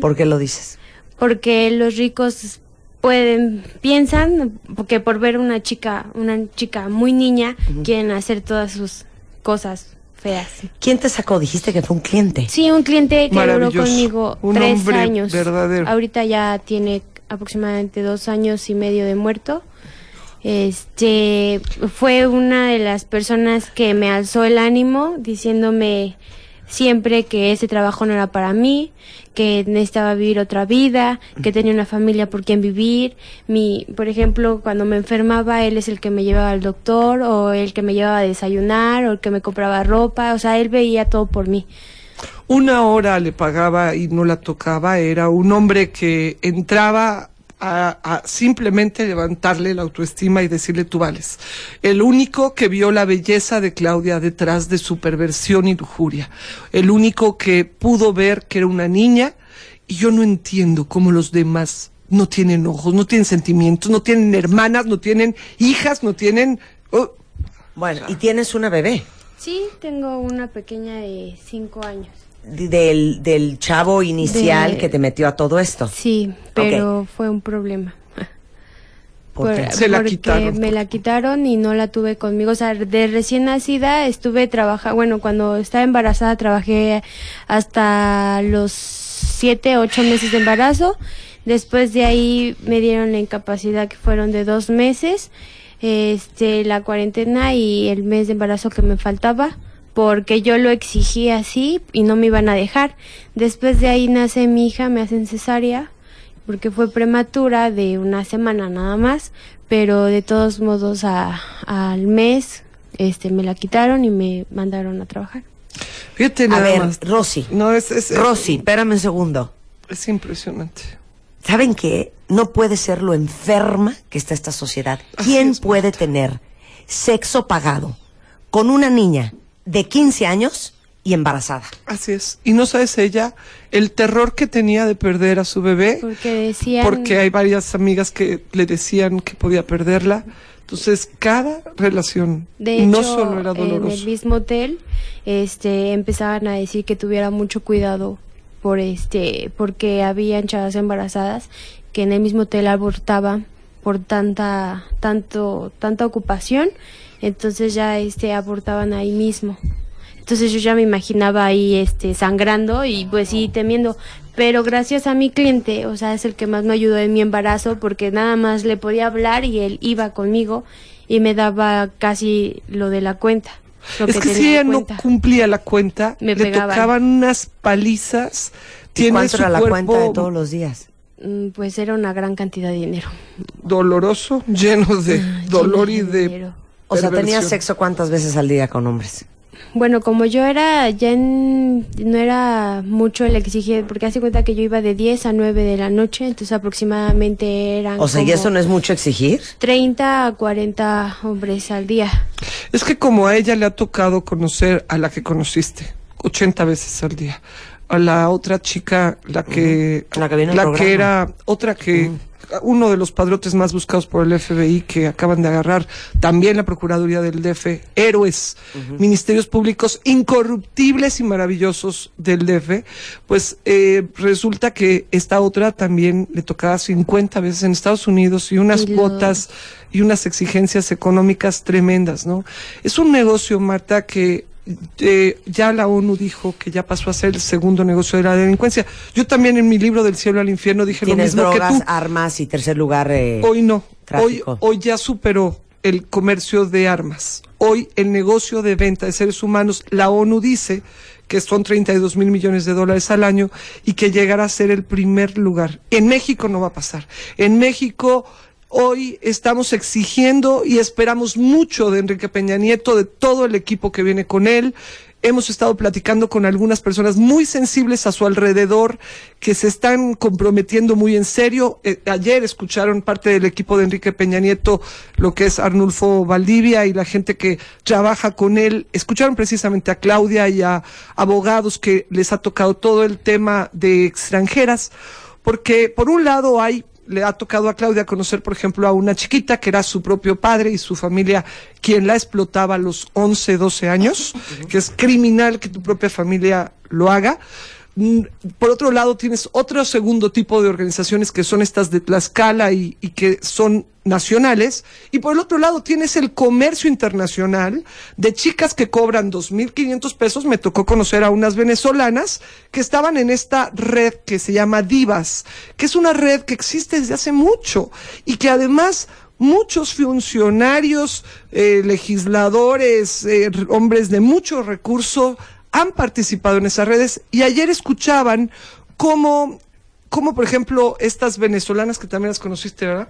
¿Por 0.00 0.16
qué 0.16 0.24
lo 0.24 0.38
dices? 0.38 0.78
Porque 1.18 1.70
los 1.70 1.96
ricos 1.96 2.60
pueden 3.00 3.62
piensan 3.80 4.58
que 4.88 5.00
por 5.00 5.18
ver 5.18 5.38
una 5.38 5.62
chica, 5.62 6.06
una 6.14 6.38
chica 6.56 6.88
muy 6.88 7.12
niña, 7.12 7.56
quieren 7.84 8.10
hacer 8.10 8.40
todas 8.40 8.72
sus 8.72 9.04
cosas 9.42 9.96
feas. 10.16 10.48
¿Quién 10.80 10.98
te 10.98 11.08
sacó? 11.08 11.38
Dijiste 11.38 11.72
que 11.72 11.82
fue 11.82 11.96
un 11.96 12.02
cliente. 12.02 12.46
Sí, 12.48 12.70
un 12.70 12.82
cliente 12.82 13.28
que 13.30 13.46
duró 13.46 13.72
conmigo 13.72 14.38
Un 14.42 14.54
tres 14.54 14.78
hombre 14.80 14.96
años. 14.96 15.32
verdadero. 15.32 15.88
Ahorita 15.88 16.24
ya 16.24 16.60
tiene 16.64 17.02
aproximadamente 17.28 18.02
dos 18.02 18.28
años 18.28 18.68
y 18.70 18.74
medio 18.74 19.04
de 19.04 19.14
muerto. 19.14 19.62
Este 20.42 21.60
fue 21.94 22.26
una 22.26 22.68
de 22.68 22.78
las 22.80 23.04
personas 23.04 23.70
que 23.70 23.94
me 23.94 24.10
alzó 24.10 24.42
el 24.44 24.58
ánimo, 24.58 25.14
diciéndome 25.18 26.16
siempre 26.72 27.24
que 27.24 27.52
ese 27.52 27.68
trabajo 27.68 28.06
no 28.06 28.14
era 28.14 28.28
para 28.28 28.54
mí, 28.54 28.92
que 29.34 29.62
necesitaba 29.66 30.14
vivir 30.14 30.38
otra 30.38 30.64
vida, 30.64 31.20
que 31.42 31.52
tenía 31.52 31.74
una 31.74 31.84
familia 31.84 32.30
por 32.30 32.44
quien 32.44 32.62
vivir. 32.62 33.14
Mi, 33.46 33.86
por 33.94 34.08
ejemplo, 34.08 34.60
cuando 34.62 34.86
me 34.86 34.96
enfermaba, 34.96 35.64
él 35.64 35.76
es 35.76 35.88
el 35.88 36.00
que 36.00 36.10
me 36.10 36.24
llevaba 36.24 36.50
al 36.50 36.62
doctor, 36.62 37.20
o 37.20 37.52
el 37.52 37.74
que 37.74 37.82
me 37.82 37.92
llevaba 37.92 38.18
a 38.18 38.22
desayunar, 38.22 39.04
o 39.04 39.12
el 39.12 39.20
que 39.20 39.30
me 39.30 39.42
compraba 39.42 39.84
ropa, 39.84 40.32
o 40.32 40.38
sea, 40.38 40.58
él 40.58 40.70
veía 40.70 41.04
todo 41.04 41.26
por 41.26 41.46
mí. 41.46 41.66
Una 42.46 42.86
hora 42.86 43.20
le 43.20 43.32
pagaba 43.32 43.94
y 43.94 44.08
no 44.08 44.24
la 44.24 44.40
tocaba. 44.40 44.98
Era 44.98 45.28
un 45.28 45.52
hombre 45.52 45.90
que 45.90 46.38
entraba 46.40 47.30
a, 47.62 48.00
a 48.02 48.26
simplemente 48.26 49.06
levantarle 49.06 49.72
la 49.72 49.82
autoestima 49.82 50.42
y 50.42 50.48
decirle 50.48 50.84
tú 50.84 50.98
vales. 50.98 51.38
El 51.80 52.02
único 52.02 52.54
que 52.54 52.66
vio 52.66 52.90
la 52.90 53.04
belleza 53.04 53.60
de 53.60 53.72
Claudia 53.72 54.18
detrás 54.18 54.68
de 54.68 54.78
su 54.78 54.98
perversión 54.98 55.68
y 55.68 55.76
lujuria. 55.76 56.28
El 56.72 56.90
único 56.90 57.38
que 57.38 57.64
pudo 57.64 58.12
ver 58.12 58.46
que 58.48 58.58
era 58.58 58.66
una 58.66 58.88
niña. 58.88 59.34
Y 59.86 59.94
yo 59.94 60.10
no 60.10 60.24
entiendo 60.24 60.88
cómo 60.88 61.12
los 61.12 61.30
demás 61.30 61.92
no 62.08 62.28
tienen 62.28 62.66
ojos, 62.66 62.94
no 62.94 63.06
tienen 63.06 63.24
sentimientos, 63.24 63.90
no 63.90 64.02
tienen 64.02 64.34
hermanas, 64.34 64.86
no 64.86 64.98
tienen 64.98 65.36
hijas, 65.58 66.02
no 66.02 66.14
tienen... 66.14 66.58
oh, 66.90 67.12
Bueno, 67.76 68.02
y 68.08 68.16
tienes 68.16 68.54
una 68.54 68.68
bebé 68.68 69.02
Sí, 69.38 69.62
tengo 69.80 70.18
una 70.18 70.48
pequeña 70.48 70.96
de 70.96 71.36
cinco 71.44 71.84
años. 71.84 72.12
De- 72.44 72.68
del, 72.68 73.22
del 73.22 73.58
chavo 73.58 74.02
inicial 74.02 74.72
De- 74.72 74.78
que 74.78 74.88
te 74.88 74.98
metió 74.98 75.28
a 75.28 75.36
todo 75.36 75.58
esto. 75.58 75.88
Sí, 75.88 76.32
pero 76.54 77.06
fue 77.16 77.28
un 77.28 77.40
problema. 77.40 77.94
¿Por 79.34 79.54
qué? 79.54 79.62
Por- 79.62 79.72
Se 79.72 79.88
la 79.88 79.98
porque 79.98 80.10
quitaron. 80.10 80.58
me 80.58 80.70
la 80.72 80.84
quitaron 80.84 81.46
y 81.46 81.56
no 81.56 81.72
la 81.72 81.88
tuve 81.88 82.16
conmigo. 82.16 82.50
O 82.50 82.54
sea, 82.54 82.74
de 82.74 83.06
recién 83.06 83.46
nacida 83.46 84.06
estuve 84.06 84.46
trabajando, 84.46 84.94
bueno, 84.96 85.20
cuando 85.20 85.56
estaba 85.56 85.82
embarazada 85.84 86.36
trabajé 86.36 87.02
hasta 87.48 88.42
los 88.42 88.72
siete, 88.72 89.78
ocho 89.78 90.02
meses 90.02 90.32
de 90.32 90.38
embarazo. 90.38 90.98
Después 91.46 91.92
de 91.94 92.04
ahí 92.04 92.56
me 92.66 92.80
dieron 92.80 93.10
la 93.12 93.18
incapacidad 93.18 93.88
que 93.88 93.96
fueron 93.96 94.32
de 94.32 94.44
dos 94.44 94.68
meses, 94.68 95.30
este, 95.80 96.62
la 96.64 96.82
cuarentena 96.82 97.54
y 97.54 97.88
el 97.88 98.02
mes 98.04 98.26
de 98.26 98.34
embarazo 98.34 98.68
que 98.70 98.82
me 98.82 98.96
faltaba 98.98 99.56
porque 99.94 100.42
yo 100.42 100.58
lo 100.58 100.70
exigí 100.70 101.30
así 101.30 101.80
y 101.92 102.02
no 102.02 102.16
me 102.16 102.26
iban 102.26 102.48
a 102.48 102.54
dejar. 102.54 102.96
Después 103.34 103.80
de 103.80 103.88
ahí 103.88 104.08
nace 104.08 104.46
mi 104.48 104.66
hija, 104.66 104.88
me 104.88 105.00
hacen 105.02 105.26
cesárea 105.26 105.90
porque 106.46 106.70
fue 106.70 106.90
prematura 106.90 107.70
de 107.70 107.98
una 107.98 108.24
semana 108.24 108.68
nada 108.68 108.96
más, 108.96 109.32
pero 109.68 110.04
de 110.04 110.22
todos 110.22 110.60
modos 110.60 111.04
a- 111.04 111.40
al 111.66 112.06
mes 112.06 112.62
este 112.98 113.30
me 113.30 113.42
la 113.42 113.54
quitaron 113.54 114.04
y 114.04 114.10
me 114.10 114.44
mandaron 114.50 115.00
a 115.00 115.06
trabajar. 115.06 115.42
Fíjate 116.14 116.48
A 116.50 116.60
ver, 116.60 116.78
más. 116.80 117.00
Rosy. 117.00 117.46
No, 117.50 117.72
es, 117.72 117.90
es, 117.90 118.10
es- 118.10 118.18
Rosy, 118.18 118.56
espérame 118.56 118.92
un 118.92 118.98
segundo. 118.98 119.52
es 119.88 120.08
impresionante. 120.08 120.82
¿Saben 121.44 121.74
qué? 121.74 122.12
No 122.28 122.52
puede 122.52 122.76
ser 122.76 123.02
lo 123.02 123.14
enferma 123.14 123.94
que 124.10 124.18
está 124.18 124.32
esta 124.34 124.52
sociedad. 124.52 125.00
¿Quién 125.24 125.50
es, 125.50 125.60
puede 125.60 125.90
tener 125.92 126.40
sexo 126.86 127.46
pagado 127.46 127.96
con 128.50 128.68
una 128.70 128.90
niña 128.90 129.32
de 129.64 129.84
15 129.84 130.26
años 130.26 130.74
y 131.04 131.14
embarazada? 131.14 131.64
Así 131.86 132.12
es. 132.12 132.38
Y 132.44 132.52
no 132.52 132.66
sabes 132.66 132.96
ella 132.98 133.34
el 133.70 133.90
terror 133.90 134.34
que 134.34 134.46
tenía 134.46 134.86
de 134.86 134.94
perder 134.94 135.38
a 135.38 135.44
su 135.44 135.62
bebé, 135.62 135.98
Porque 136.00 136.32
decían 136.32 136.84
porque 136.84 137.18
hay 137.18 137.30
varias 137.30 137.74
amigas 137.74 138.10
que 138.10 138.44
le 138.52 138.66
decían 138.66 139.20
que 139.20 139.34
podía 139.34 139.66
perderla. 139.66 140.24
Entonces, 140.60 141.10
cada 141.18 141.62
relación 141.76 142.46
De 142.58 142.86
no 142.86 143.00
hecho, 143.00 143.14
solo 143.14 143.40
era 143.40 143.50
en 143.50 143.56
el 143.56 143.68
doloroso. 143.68 144.06
mismo 144.06 144.36
hotel, 144.36 144.78
este, 145.26 145.92
empezaban 145.92 146.46
a 146.46 146.54
decir 146.54 146.84
que 146.84 146.96
tuviera 146.96 147.30
mucho 147.30 147.60
cuidado 147.62 148.18
por 148.62 148.78
este, 148.78 149.50
porque 149.56 150.02
habían 150.02 150.46
chavas 150.46 150.74
embarazadas 150.76 151.50
que 151.92 152.02
en 152.02 152.12
el 152.12 152.20
mismo 152.20 152.42
hotel 152.42 152.68
abortaban 152.68 153.44
por 153.82 153.98
tanta, 153.98 154.84
tanto, 155.00 155.72
tanta 155.78 156.06
ocupación, 156.06 156.70
entonces 157.22 157.72
ya 157.72 157.98
este 157.98 158.34
abortaban 158.34 158.92
ahí 158.92 159.12
mismo. 159.12 159.56
Entonces 160.18 160.52
yo 160.52 160.58
ya 160.58 160.74
me 160.74 160.82
imaginaba 160.82 161.44
ahí 161.46 161.76
este 161.76 162.14
sangrando 162.14 162.84
y 162.84 163.06
pues 163.06 163.30
sí 163.30 163.50
temiendo, 163.52 163.96
pero 164.36 164.62
gracias 164.62 165.06
a 165.06 165.14
mi 165.14 165.30
cliente, 165.30 165.86
o 165.86 165.96
sea, 165.96 166.14
es 166.14 166.24
el 166.24 166.34
que 166.34 166.46
más 166.46 166.64
me 166.64 166.74
ayudó 166.74 166.98
en 166.98 167.12
mi 167.12 167.20
embarazo 167.20 167.78
porque 167.80 168.10
nada 168.10 168.36
más 168.36 168.64
le 168.64 168.76
podía 168.76 169.06
hablar 169.06 169.44
y 169.44 169.60
él 169.60 169.78
iba 169.80 170.10
conmigo 170.10 170.64
y 171.08 171.20
me 171.20 171.34
daba 171.34 171.90
casi 171.98 172.62
lo 172.68 172.88
de 172.90 173.00
la 173.00 173.14
cuenta. 173.14 173.50
es 174.06 174.18
que, 174.18 174.34
si 174.34 174.50
ella 174.50 174.64
no 174.64 174.86
cumplía 175.02 175.46
la 175.46 175.58
cuenta, 175.58 176.16
le 176.20 176.36
tocaban 176.36 177.02
unas 177.02 177.50
palizas. 177.60 178.52
¿Y 178.94 179.10
cuánto 179.10 179.38
era 179.38 179.48
la 179.48 179.60
cuenta 179.60 179.98
de 179.98 180.12
todos 180.12 180.32
los 180.32 180.50
días? 180.50 180.88
Mm, 181.22 181.48
pues 181.48 181.78
era 181.78 181.94
una 181.94 182.12
gran 182.12 182.36
cantidad 182.36 182.70
de 182.70 182.76
dinero. 182.76 183.08
Doloroso, 183.62 184.44
lleno 184.46 184.96
de 184.96 185.22
dolor 185.48 185.90
y 185.90 186.02
de... 186.02 186.52
O 186.92 186.96
sea, 186.96 187.10
¿tenía 187.10 187.42
sexo 187.42 187.76
cuántas 187.76 188.10
veces 188.10 188.36
al 188.36 188.48
día 188.48 188.68
con 188.68 188.86
hombres? 188.86 189.24
Bueno, 189.74 190.02
como 190.02 190.26
yo 190.26 190.44
era, 190.44 190.90
ya 190.90 191.14
no 191.16 192.18
era 192.18 192.82
mucho 192.84 193.24
el 193.24 193.36
exigir, 193.36 193.86
porque 193.86 194.04
hace 194.04 194.20
cuenta 194.20 194.44
que 194.44 194.54
yo 194.54 194.62
iba 194.62 194.82
de 194.82 194.94
10 194.94 195.26
a 195.26 195.32
9 195.32 195.64
de 195.64 195.76
la 195.78 195.88
noche, 195.88 196.26
entonces 196.26 196.52
aproximadamente 196.52 197.78
eran. 197.78 197.98
O 197.98 198.06
sea, 198.06 198.22
¿y 198.22 198.30
eso 198.30 198.50
no 198.50 198.58
es 198.58 198.66
mucho 198.66 198.92
exigir? 198.92 199.40
30 199.58 200.26
a 200.26 200.32
40 200.32 201.18
hombres 201.22 201.70
al 201.70 201.86
día. 201.86 202.10
Es 202.72 202.84
que 202.84 202.98
como 202.98 203.26
a 203.26 203.36
ella 203.36 203.56
le 203.56 203.64
ha 203.64 203.70
tocado 203.70 204.24
conocer 204.24 204.84
a 204.88 204.98
la 204.98 205.08
que 205.08 205.22
conociste, 205.22 205.94
80 206.22 206.64
veces 206.66 207.02
al 207.02 207.16
día, 207.16 207.40
a 207.88 207.98
la 207.98 208.28
otra 208.28 208.60
chica, 208.60 209.16
la 209.24 209.42
que. 209.42 210.06
La 210.16 210.28
que, 210.28 210.46
la 210.46 210.72
que 210.72 210.92
era 210.92 211.30
otra 211.46 211.74
que 211.74 212.10
uno 212.62 212.90
de 212.90 212.96
los 212.96 213.12
padrotes 213.12 213.54
más 213.54 213.72
buscados 213.72 214.06
por 214.06 214.26
el 214.26 214.38
FBI 214.38 214.82
que 214.82 215.06
acaban 215.06 215.42
de 215.42 215.48
agarrar, 215.48 215.86
también 216.20 216.56
la 216.56 216.64
Procuraduría 216.64 217.20
del 217.20 217.42
DF, 217.42 217.80
héroes, 217.96 218.56
ministerios 218.98 219.46
públicos 219.46 220.00
incorruptibles 220.04 221.20
y 221.20 221.24
maravillosos 221.24 222.12
del 222.16 222.46
DF, 222.46 222.84
pues 223.26 223.58
eh, 223.64 224.06
resulta 224.16 224.72
que 224.72 225.06
esta 225.10 225.40
otra 225.40 225.72
también 225.72 226.28
le 226.32 226.42
tocaba 226.42 226.78
50 226.78 227.40
veces 227.40 227.62
en 227.62 227.72
Estados 227.72 228.06
Unidos 228.06 228.52
y 228.52 228.58
unas 228.58 228.86
cuotas 228.86 229.50
y 229.90 230.00
unas 230.00 230.26
exigencias 230.26 230.90
económicas 230.90 231.64
tremendas, 231.64 232.26
¿no? 232.26 232.44
Es 232.82 232.98
un 232.98 233.12
negocio, 233.12 233.60
Marta, 233.60 234.06
que 234.06 234.46
eh, 234.98 235.40
ya 235.46 235.72
la 235.72 235.88
ONU 235.88 236.16
dijo 236.16 236.54
que 236.56 236.70
ya 236.70 236.86
pasó 236.86 237.10
a 237.10 237.12
ser 237.12 237.34
el 237.34 237.40
segundo 237.40 237.84
negocio 237.84 238.16
de 238.16 238.22
la 238.22 238.36
delincuencia. 238.36 238.86
Yo 239.14 239.26
también 239.26 239.56
en 239.56 239.68
mi 239.68 239.78
libro 239.78 240.02
del 240.04 240.16
cielo 240.16 240.40
al 240.40 240.48
infierno 240.48 240.86
dije 240.86 241.06
lo 241.06 241.16
mismo 241.16 241.50
que 241.50 241.58
tú. 241.58 241.82
armas 241.86 242.38
y 242.40 242.46
tercer 242.46 242.76
lugar. 242.76 243.10
Eh, 243.10 243.40
hoy 243.44 243.62
no. 243.62 243.82
Hoy, 244.14 244.42
hoy 244.60 244.78
ya 244.78 244.98
superó 244.98 245.60
el 245.82 246.06
comercio 246.06 246.66
de 246.66 246.86
armas. 246.86 247.42
Hoy 247.58 247.88
el 247.96 248.12
negocio 248.12 248.62
de 248.62 248.76
venta 248.76 249.06
de 249.06 249.12
seres 249.12 249.42
humanos, 249.42 249.84
la 249.90 250.10
ONU 250.10 250.40
dice 250.40 250.82
que 251.28 251.40
son 251.40 251.62
32 251.62 252.16
mil 252.16 252.30
millones 252.30 252.64
de 252.64 252.74
dólares 252.74 253.10
al 253.10 253.24
año 253.24 253.50
y 253.84 253.94
que 253.94 254.10
llegará 254.10 254.44
a 254.44 254.48
ser 254.48 254.70
el 254.70 254.84
primer 254.84 255.38
lugar. 255.38 255.80
En 255.90 256.06
México 256.06 256.48
no 256.48 256.60
va 256.60 256.68
a 256.68 256.72
pasar. 256.72 257.08
En 257.36 257.58
México 257.58 258.26
Hoy 258.74 259.18
estamos 259.20 259.74
exigiendo 259.74 260.62
y 260.64 260.78
esperamos 260.78 261.36
mucho 261.36 261.90
de 261.90 261.98
Enrique 261.98 262.30
Peña 262.30 262.56
Nieto, 262.56 262.96
de 262.96 263.04
todo 263.04 263.44
el 263.44 263.54
equipo 263.54 263.92
que 263.92 264.02
viene 264.02 264.26
con 264.26 264.46
él. 264.46 264.74
Hemos 265.20 265.50
estado 265.50 265.76
platicando 265.76 266.30
con 266.30 266.46
algunas 266.46 266.80
personas 266.80 267.16
muy 267.16 267.44
sensibles 267.44 268.06
a 268.06 268.12
su 268.12 268.24
alrededor 268.24 268.98
que 269.40 269.54
se 269.54 269.68
están 269.68 270.14
comprometiendo 270.14 270.96
muy 270.96 271.16
en 271.16 271.26
serio. 271.26 271.80
Eh, 271.84 272.00
ayer 272.06 272.44
escucharon 272.44 273.02
parte 273.02 273.28
del 273.28 273.44
equipo 273.44 273.76
de 273.76 273.84
Enrique 273.84 274.14
Peña 274.14 274.40
Nieto, 274.40 274.80
lo 275.16 275.34
que 275.34 275.44
es 275.44 275.58
Arnulfo 275.58 276.24
Valdivia 276.24 276.86
y 276.86 276.94
la 276.94 277.04
gente 277.04 277.36
que 277.36 277.58
trabaja 277.84 278.30
con 278.30 278.56
él. 278.56 278.86
Escucharon 278.94 279.36
precisamente 279.36 279.90
a 279.90 279.96
Claudia 279.96 280.48
y 280.48 280.62
a 280.62 280.82
abogados 281.14 281.78
que 281.78 282.06
les 282.08 282.32
ha 282.32 282.38
tocado 282.38 282.72
todo 282.72 283.04
el 283.04 283.18
tema 283.18 283.68
de 283.74 284.06
extranjeras, 284.06 284.92
porque 285.42 285.90
por 285.90 286.08
un 286.08 286.24
lado 286.24 286.62
hay 286.62 286.86
le 287.12 287.22
ha 287.22 287.32
tocado 287.32 287.68
a 287.68 287.74
Claudia 287.74 288.06
conocer, 288.06 288.42
por 288.42 288.52
ejemplo, 288.52 288.88
a 288.88 288.92
una 288.92 289.14
chiquita 289.14 289.58
que 289.58 289.70
era 289.70 289.82
su 289.82 290.02
propio 290.02 290.40
padre 290.40 290.70
y 290.70 290.78
su 290.78 290.96
familia 290.96 291.44
quien 291.80 292.06
la 292.06 292.14
explotaba 292.14 292.76
a 292.76 292.78
los 292.78 293.08
11, 293.12 293.56
12 293.58 293.88
años, 293.88 294.32
que 294.68 294.78
es 294.78 294.92
criminal 294.94 295.58
que 295.58 295.68
tu 295.68 295.82
propia 295.82 296.10
familia 296.10 296.72
lo 296.88 297.10
haga. 297.10 297.38
Mm, 297.94 298.22
por 298.58 298.70
otro 298.70 298.90
lado, 298.90 299.16
tienes 299.16 299.48
otro 299.52 299.84
segundo 299.84 300.32
tipo 300.32 300.62
de 300.62 300.68
organizaciones 300.68 301.30
que 301.30 301.44
son 301.44 301.60
estas 301.60 301.90
de 301.90 302.00
Tlaxcala 302.00 302.72
y, 302.72 302.96
y, 303.00 303.10
que 303.10 303.38
son 303.42 303.86
nacionales. 304.04 304.84
Y 305.10 305.18
por 305.18 305.34
el 305.34 305.38
otro 305.38 305.58
lado, 305.58 305.82
tienes 305.82 306.16
el 306.16 306.32
comercio 306.32 306.88
internacional 306.88 307.84
de 308.16 308.32
chicas 308.32 308.72
que 308.72 308.88
cobran 308.88 309.30
2.500 309.30 310.16
pesos. 310.16 310.44
Me 310.46 310.58
tocó 310.58 310.86
conocer 310.86 311.22
a 311.22 311.30
unas 311.30 311.54
venezolanas 311.54 312.40
que 312.70 312.80
estaban 312.80 313.18
en 313.18 313.28
esta 313.28 313.70
red 313.74 314.14
que 314.24 314.38
se 314.38 314.54
llama 314.54 314.82
Divas, 314.82 315.44
que 315.76 315.86
es 315.86 315.94
una 315.94 316.14
red 316.14 316.42
que 316.42 316.54
existe 316.54 316.98
desde 316.98 317.14
hace 317.14 317.32
mucho 317.32 317.90
y 318.24 318.38
que 318.38 318.48
además 318.48 319.08
muchos 319.42 319.94
funcionarios, 319.94 321.24
eh, 321.50 321.82
legisladores, 321.84 323.24
eh, 323.24 323.50
hombres 323.68 324.08
de 324.08 324.20
mucho 324.20 324.62
recurso 324.62 325.36
han 325.72 325.92
participado 325.92 326.58
en 326.58 326.66
esas 326.66 326.86
redes 326.86 327.22
y 327.30 327.42
ayer 327.42 327.70
escuchaban 327.70 328.50
cómo 328.96 329.58
como 330.08 330.34
por 330.34 330.44
ejemplo 330.44 330.96
estas 331.00 331.38
venezolanas 331.38 331.98
que 331.98 332.06
también 332.06 332.28
las 332.28 332.38
conociste, 332.38 332.84
¿verdad? 332.84 333.08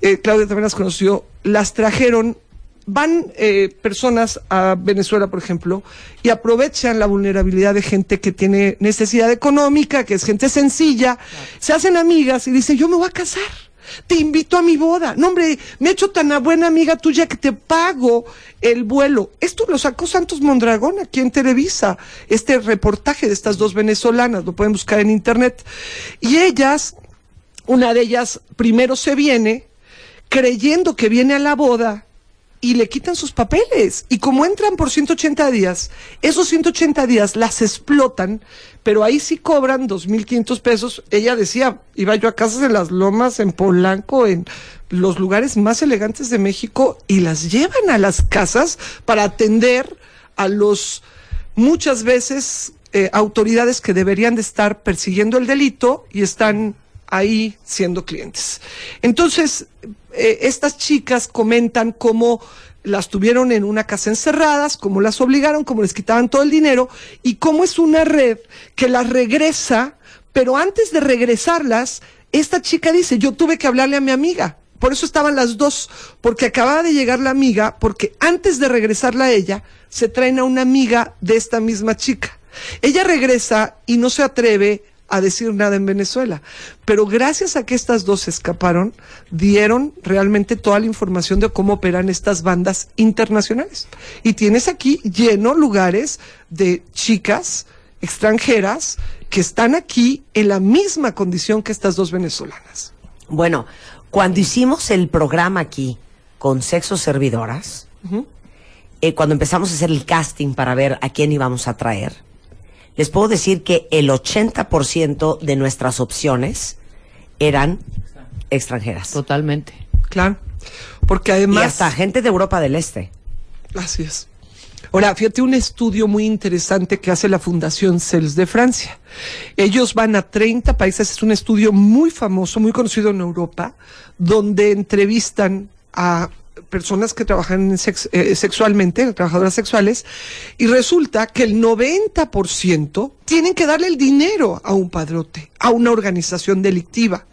Eh, 0.00 0.20
Claudia 0.20 0.48
también 0.48 0.64
las 0.64 0.74
conoció, 0.74 1.24
las 1.44 1.72
trajeron, 1.72 2.36
van 2.84 3.26
eh, 3.36 3.72
personas 3.80 4.40
a 4.48 4.74
Venezuela, 4.76 5.28
por 5.28 5.38
ejemplo, 5.38 5.84
y 6.24 6.30
aprovechan 6.30 6.98
la 6.98 7.06
vulnerabilidad 7.06 7.74
de 7.74 7.82
gente 7.82 8.18
que 8.18 8.32
tiene 8.32 8.76
necesidad 8.80 9.30
económica, 9.30 10.02
que 10.02 10.14
es 10.14 10.24
gente 10.24 10.48
sencilla, 10.48 11.16
se 11.60 11.74
hacen 11.74 11.96
amigas 11.96 12.48
y 12.48 12.50
dicen, 12.50 12.76
yo 12.76 12.88
me 12.88 12.96
voy 12.96 13.06
a 13.06 13.12
casar 13.12 13.42
te 14.06 14.16
invito 14.16 14.56
a 14.56 14.62
mi 14.62 14.76
boda. 14.76 15.14
No, 15.16 15.28
hombre, 15.28 15.58
me 15.78 15.88
he 15.88 15.92
hecho 15.92 16.10
tan 16.10 16.42
buena 16.42 16.66
amiga 16.66 16.96
tuya 16.96 17.26
que 17.26 17.36
te 17.36 17.52
pago 17.52 18.24
el 18.60 18.84
vuelo. 18.84 19.30
Esto 19.40 19.64
lo 19.68 19.78
sacó 19.78 20.06
Santos 20.06 20.40
Mondragón 20.40 20.98
aquí 21.00 21.20
en 21.20 21.30
Televisa, 21.30 21.98
este 22.28 22.58
reportaje 22.58 23.26
de 23.26 23.32
estas 23.32 23.58
dos 23.58 23.74
venezolanas, 23.74 24.44
lo 24.44 24.52
pueden 24.52 24.72
buscar 24.72 25.00
en 25.00 25.10
internet. 25.10 25.64
Y 26.20 26.38
ellas, 26.38 26.96
una 27.66 27.94
de 27.94 28.00
ellas 28.02 28.40
primero 28.56 28.96
se 28.96 29.14
viene 29.14 29.66
creyendo 30.28 30.96
que 30.96 31.08
viene 31.08 31.34
a 31.34 31.38
la 31.38 31.54
boda 31.54 32.06
y 32.62 32.74
le 32.74 32.88
quitan 32.88 33.16
sus 33.16 33.32
papeles. 33.32 34.06
Y 34.08 34.18
como 34.18 34.46
entran 34.46 34.76
por 34.76 34.88
180 34.88 35.50
días, 35.50 35.90
esos 36.22 36.48
180 36.48 37.06
días 37.08 37.36
las 37.36 37.60
explotan, 37.60 38.40
pero 38.84 39.02
ahí 39.02 39.20
sí 39.20 39.36
cobran 39.36 39.88
2.500 39.88 40.60
pesos. 40.62 41.02
Ella 41.10 41.34
decía, 41.36 41.80
iba 41.96 42.14
yo 42.14 42.28
a 42.28 42.36
casas 42.36 42.60
de 42.60 42.68
las 42.68 42.92
lomas, 42.92 43.40
en 43.40 43.52
Polanco, 43.52 44.28
en 44.28 44.46
los 44.90 45.18
lugares 45.18 45.56
más 45.56 45.82
elegantes 45.82 46.30
de 46.30 46.38
México, 46.38 46.98
y 47.08 47.20
las 47.20 47.50
llevan 47.50 47.90
a 47.90 47.98
las 47.98 48.22
casas 48.22 48.78
para 49.04 49.24
atender 49.24 49.98
a 50.36 50.46
los 50.46 51.02
muchas 51.56 52.04
veces 52.04 52.74
eh, 52.92 53.10
autoridades 53.12 53.80
que 53.80 53.92
deberían 53.92 54.36
de 54.36 54.40
estar 54.40 54.84
persiguiendo 54.84 55.36
el 55.36 55.48
delito 55.48 56.06
y 56.12 56.22
están 56.22 56.76
ahí 57.12 57.58
siendo 57.62 58.06
clientes. 58.06 58.62
Entonces, 59.02 59.66
eh, 60.12 60.38
estas 60.40 60.78
chicas 60.78 61.28
comentan 61.28 61.92
cómo 61.92 62.40
las 62.84 63.10
tuvieron 63.10 63.52
en 63.52 63.64
una 63.64 63.84
casa 63.84 64.08
encerradas, 64.08 64.78
cómo 64.78 65.02
las 65.02 65.20
obligaron, 65.20 65.62
cómo 65.62 65.82
les 65.82 65.92
quitaban 65.92 66.30
todo 66.30 66.42
el 66.42 66.50
dinero 66.50 66.88
y 67.22 67.36
cómo 67.36 67.64
es 67.64 67.78
una 67.78 68.04
red 68.04 68.38
que 68.74 68.88
las 68.88 69.10
regresa, 69.10 69.96
pero 70.32 70.56
antes 70.56 70.90
de 70.90 71.00
regresarlas, 71.00 72.00
esta 72.32 72.62
chica 72.62 72.92
dice, 72.92 73.18
yo 73.18 73.32
tuve 73.32 73.58
que 73.58 73.66
hablarle 73.66 73.98
a 73.98 74.00
mi 74.00 74.10
amiga. 74.10 74.56
Por 74.78 74.94
eso 74.94 75.04
estaban 75.04 75.36
las 75.36 75.58
dos, 75.58 75.90
porque 76.22 76.46
acababa 76.46 76.82
de 76.82 76.94
llegar 76.94 77.20
la 77.20 77.30
amiga, 77.30 77.76
porque 77.78 78.16
antes 78.20 78.58
de 78.58 78.68
regresarla 78.68 79.26
a 79.26 79.32
ella, 79.32 79.62
se 79.90 80.08
traen 80.08 80.38
a 80.38 80.44
una 80.44 80.62
amiga 80.62 81.14
de 81.20 81.36
esta 81.36 81.60
misma 81.60 81.94
chica. 81.94 82.38
Ella 82.80 83.04
regresa 83.04 83.76
y 83.86 83.98
no 83.98 84.08
se 84.08 84.22
atreve 84.22 84.82
a 85.12 85.20
decir 85.20 85.52
nada 85.52 85.76
en 85.76 85.84
Venezuela. 85.84 86.40
Pero 86.86 87.06
gracias 87.06 87.54
a 87.54 87.66
que 87.66 87.74
estas 87.74 88.06
dos 88.06 88.28
escaparon, 88.28 88.94
dieron 89.30 89.92
realmente 90.02 90.56
toda 90.56 90.80
la 90.80 90.86
información 90.86 91.38
de 91.38 91.50
cómo 91.50 91.74
operan 91.74 92.08
estas 92.08 92.42
bandas 92.42 92.88
internacionales. 92.96 93.88
Y 94.22 94.32
tienes 94.32 94.68
aquí 94.68 95.00
lleno 95.04 95.52
lugares 95.52 96.18
de 96.48 96.82
chicas 96.92 97.66
extranjeras 98.00 98.96
que 99.28 99.42
están 99.42 99.74
aquí 99.74 100.24
en 100.32 100.48
la 100.48 100.60
misma 100.60 101.14
condición 101.14 101.62
que 101.62 101.72
estas 101.72 101.94
dos 101.94 102.10
venezolanas. 102.10 102.94
Bueno, 103.28 103.66
cuando 104.10 104.40
hicimos 104.40 104.90
el 104.90 105.08
programa 105.08 105.60
aquí 105.60 105.98
con 106.38 106.62
sexo 106.62 106.96
servidoras, 106.96 107.86
eh, 109.02 109.14
cuando 109.14 109.34
empezamos 109.34 109.70
a 109.70 109.74
hacer 109.74 109.90
el 109.90 110.06
casting 110.06 110.54
para 110.54 110.74
ver 110.74 110.98
a 111.02 111.10
quién 111.10 111.32
íbamos 111.32 111.68
a 111.68 111.76
traer, 111.76 112.14
les 112.96 113.10
puedo 113.10 113.28
decir 113.28 113.62
que 113.62 113.88
el 113.90 114.10
80% 114.10 115.40
de 115.40 115.56
nuestras 115.56 116.00
opciones 116.00 116.76
eran 117.38 117.78
extranjeras. 118.50 119.10
Totalmente. 119.10 119.72
Claro. 120.08 120.36
Porque 121.06 121.32
además. 121.32 121.64
Y 121.64 121.66
hasta 121.66 121.90
gente 121.90 122.22
de 122.22 122.28
Europa 122.28 122.60
del 122.60 122.74
Este. 122.74 123.10
Así 123.74 124.02
es. 124.02 124.28
Ahora, 124.92 125.14
fíjate 125.14 125.40
un 125.40 125.54
estudio 125.54 126.06
muy 126.08 126.26
interesante 126.26 127.00
que 127.00 127.10
hace 127.10 127.28
la 127.28 127.38
Fundación 127.38 128.00
CELS 128.00 128.34
de 128.34 128.46
Francia. 128.46 128.98
Ellos 129.56 129.94
van 129.94 130.16
a 130.16 130.22
30 130.22 130.76
países, 130.76 131.10
es 131.10 131.22
un 131.22 131.32
estudio 131.32 131.72
muy 131.72 132.10
famoso, 132.10 132.60
muy 132.60 132.72
conocido 132.72 133.10
en 133.10 133.20
Europa, 133.20 133.74
donde 134.18 134.72
entrevistan 134.72 135.70
a 135.94 136.28
personas 136.68 137.14
que 137.14 137.24
trabajan 137.24 137.72
eh, 137.72 138.34
sexualmente, 138.34 139.12
trabajadoras 139.12 139.54
sexuales, 139.54 140.04
y 140.58 140.66
resulta 140.66 141.26
que 141.26 141.44
el 141.44 141.54
90% 141.62 143.12
tienen 143.24 143.54
que 143.54 143.66
darle 143.66 143.88
el 143.88 143.96
dinero 143.96 144.60
a 144.64 144.74
un 144.74 144.90
padrote, 144.90 145.50
a 145.58 145.70
una 145.70 145.90
organización 145.90 146.62
delictiva. 146.62 147.26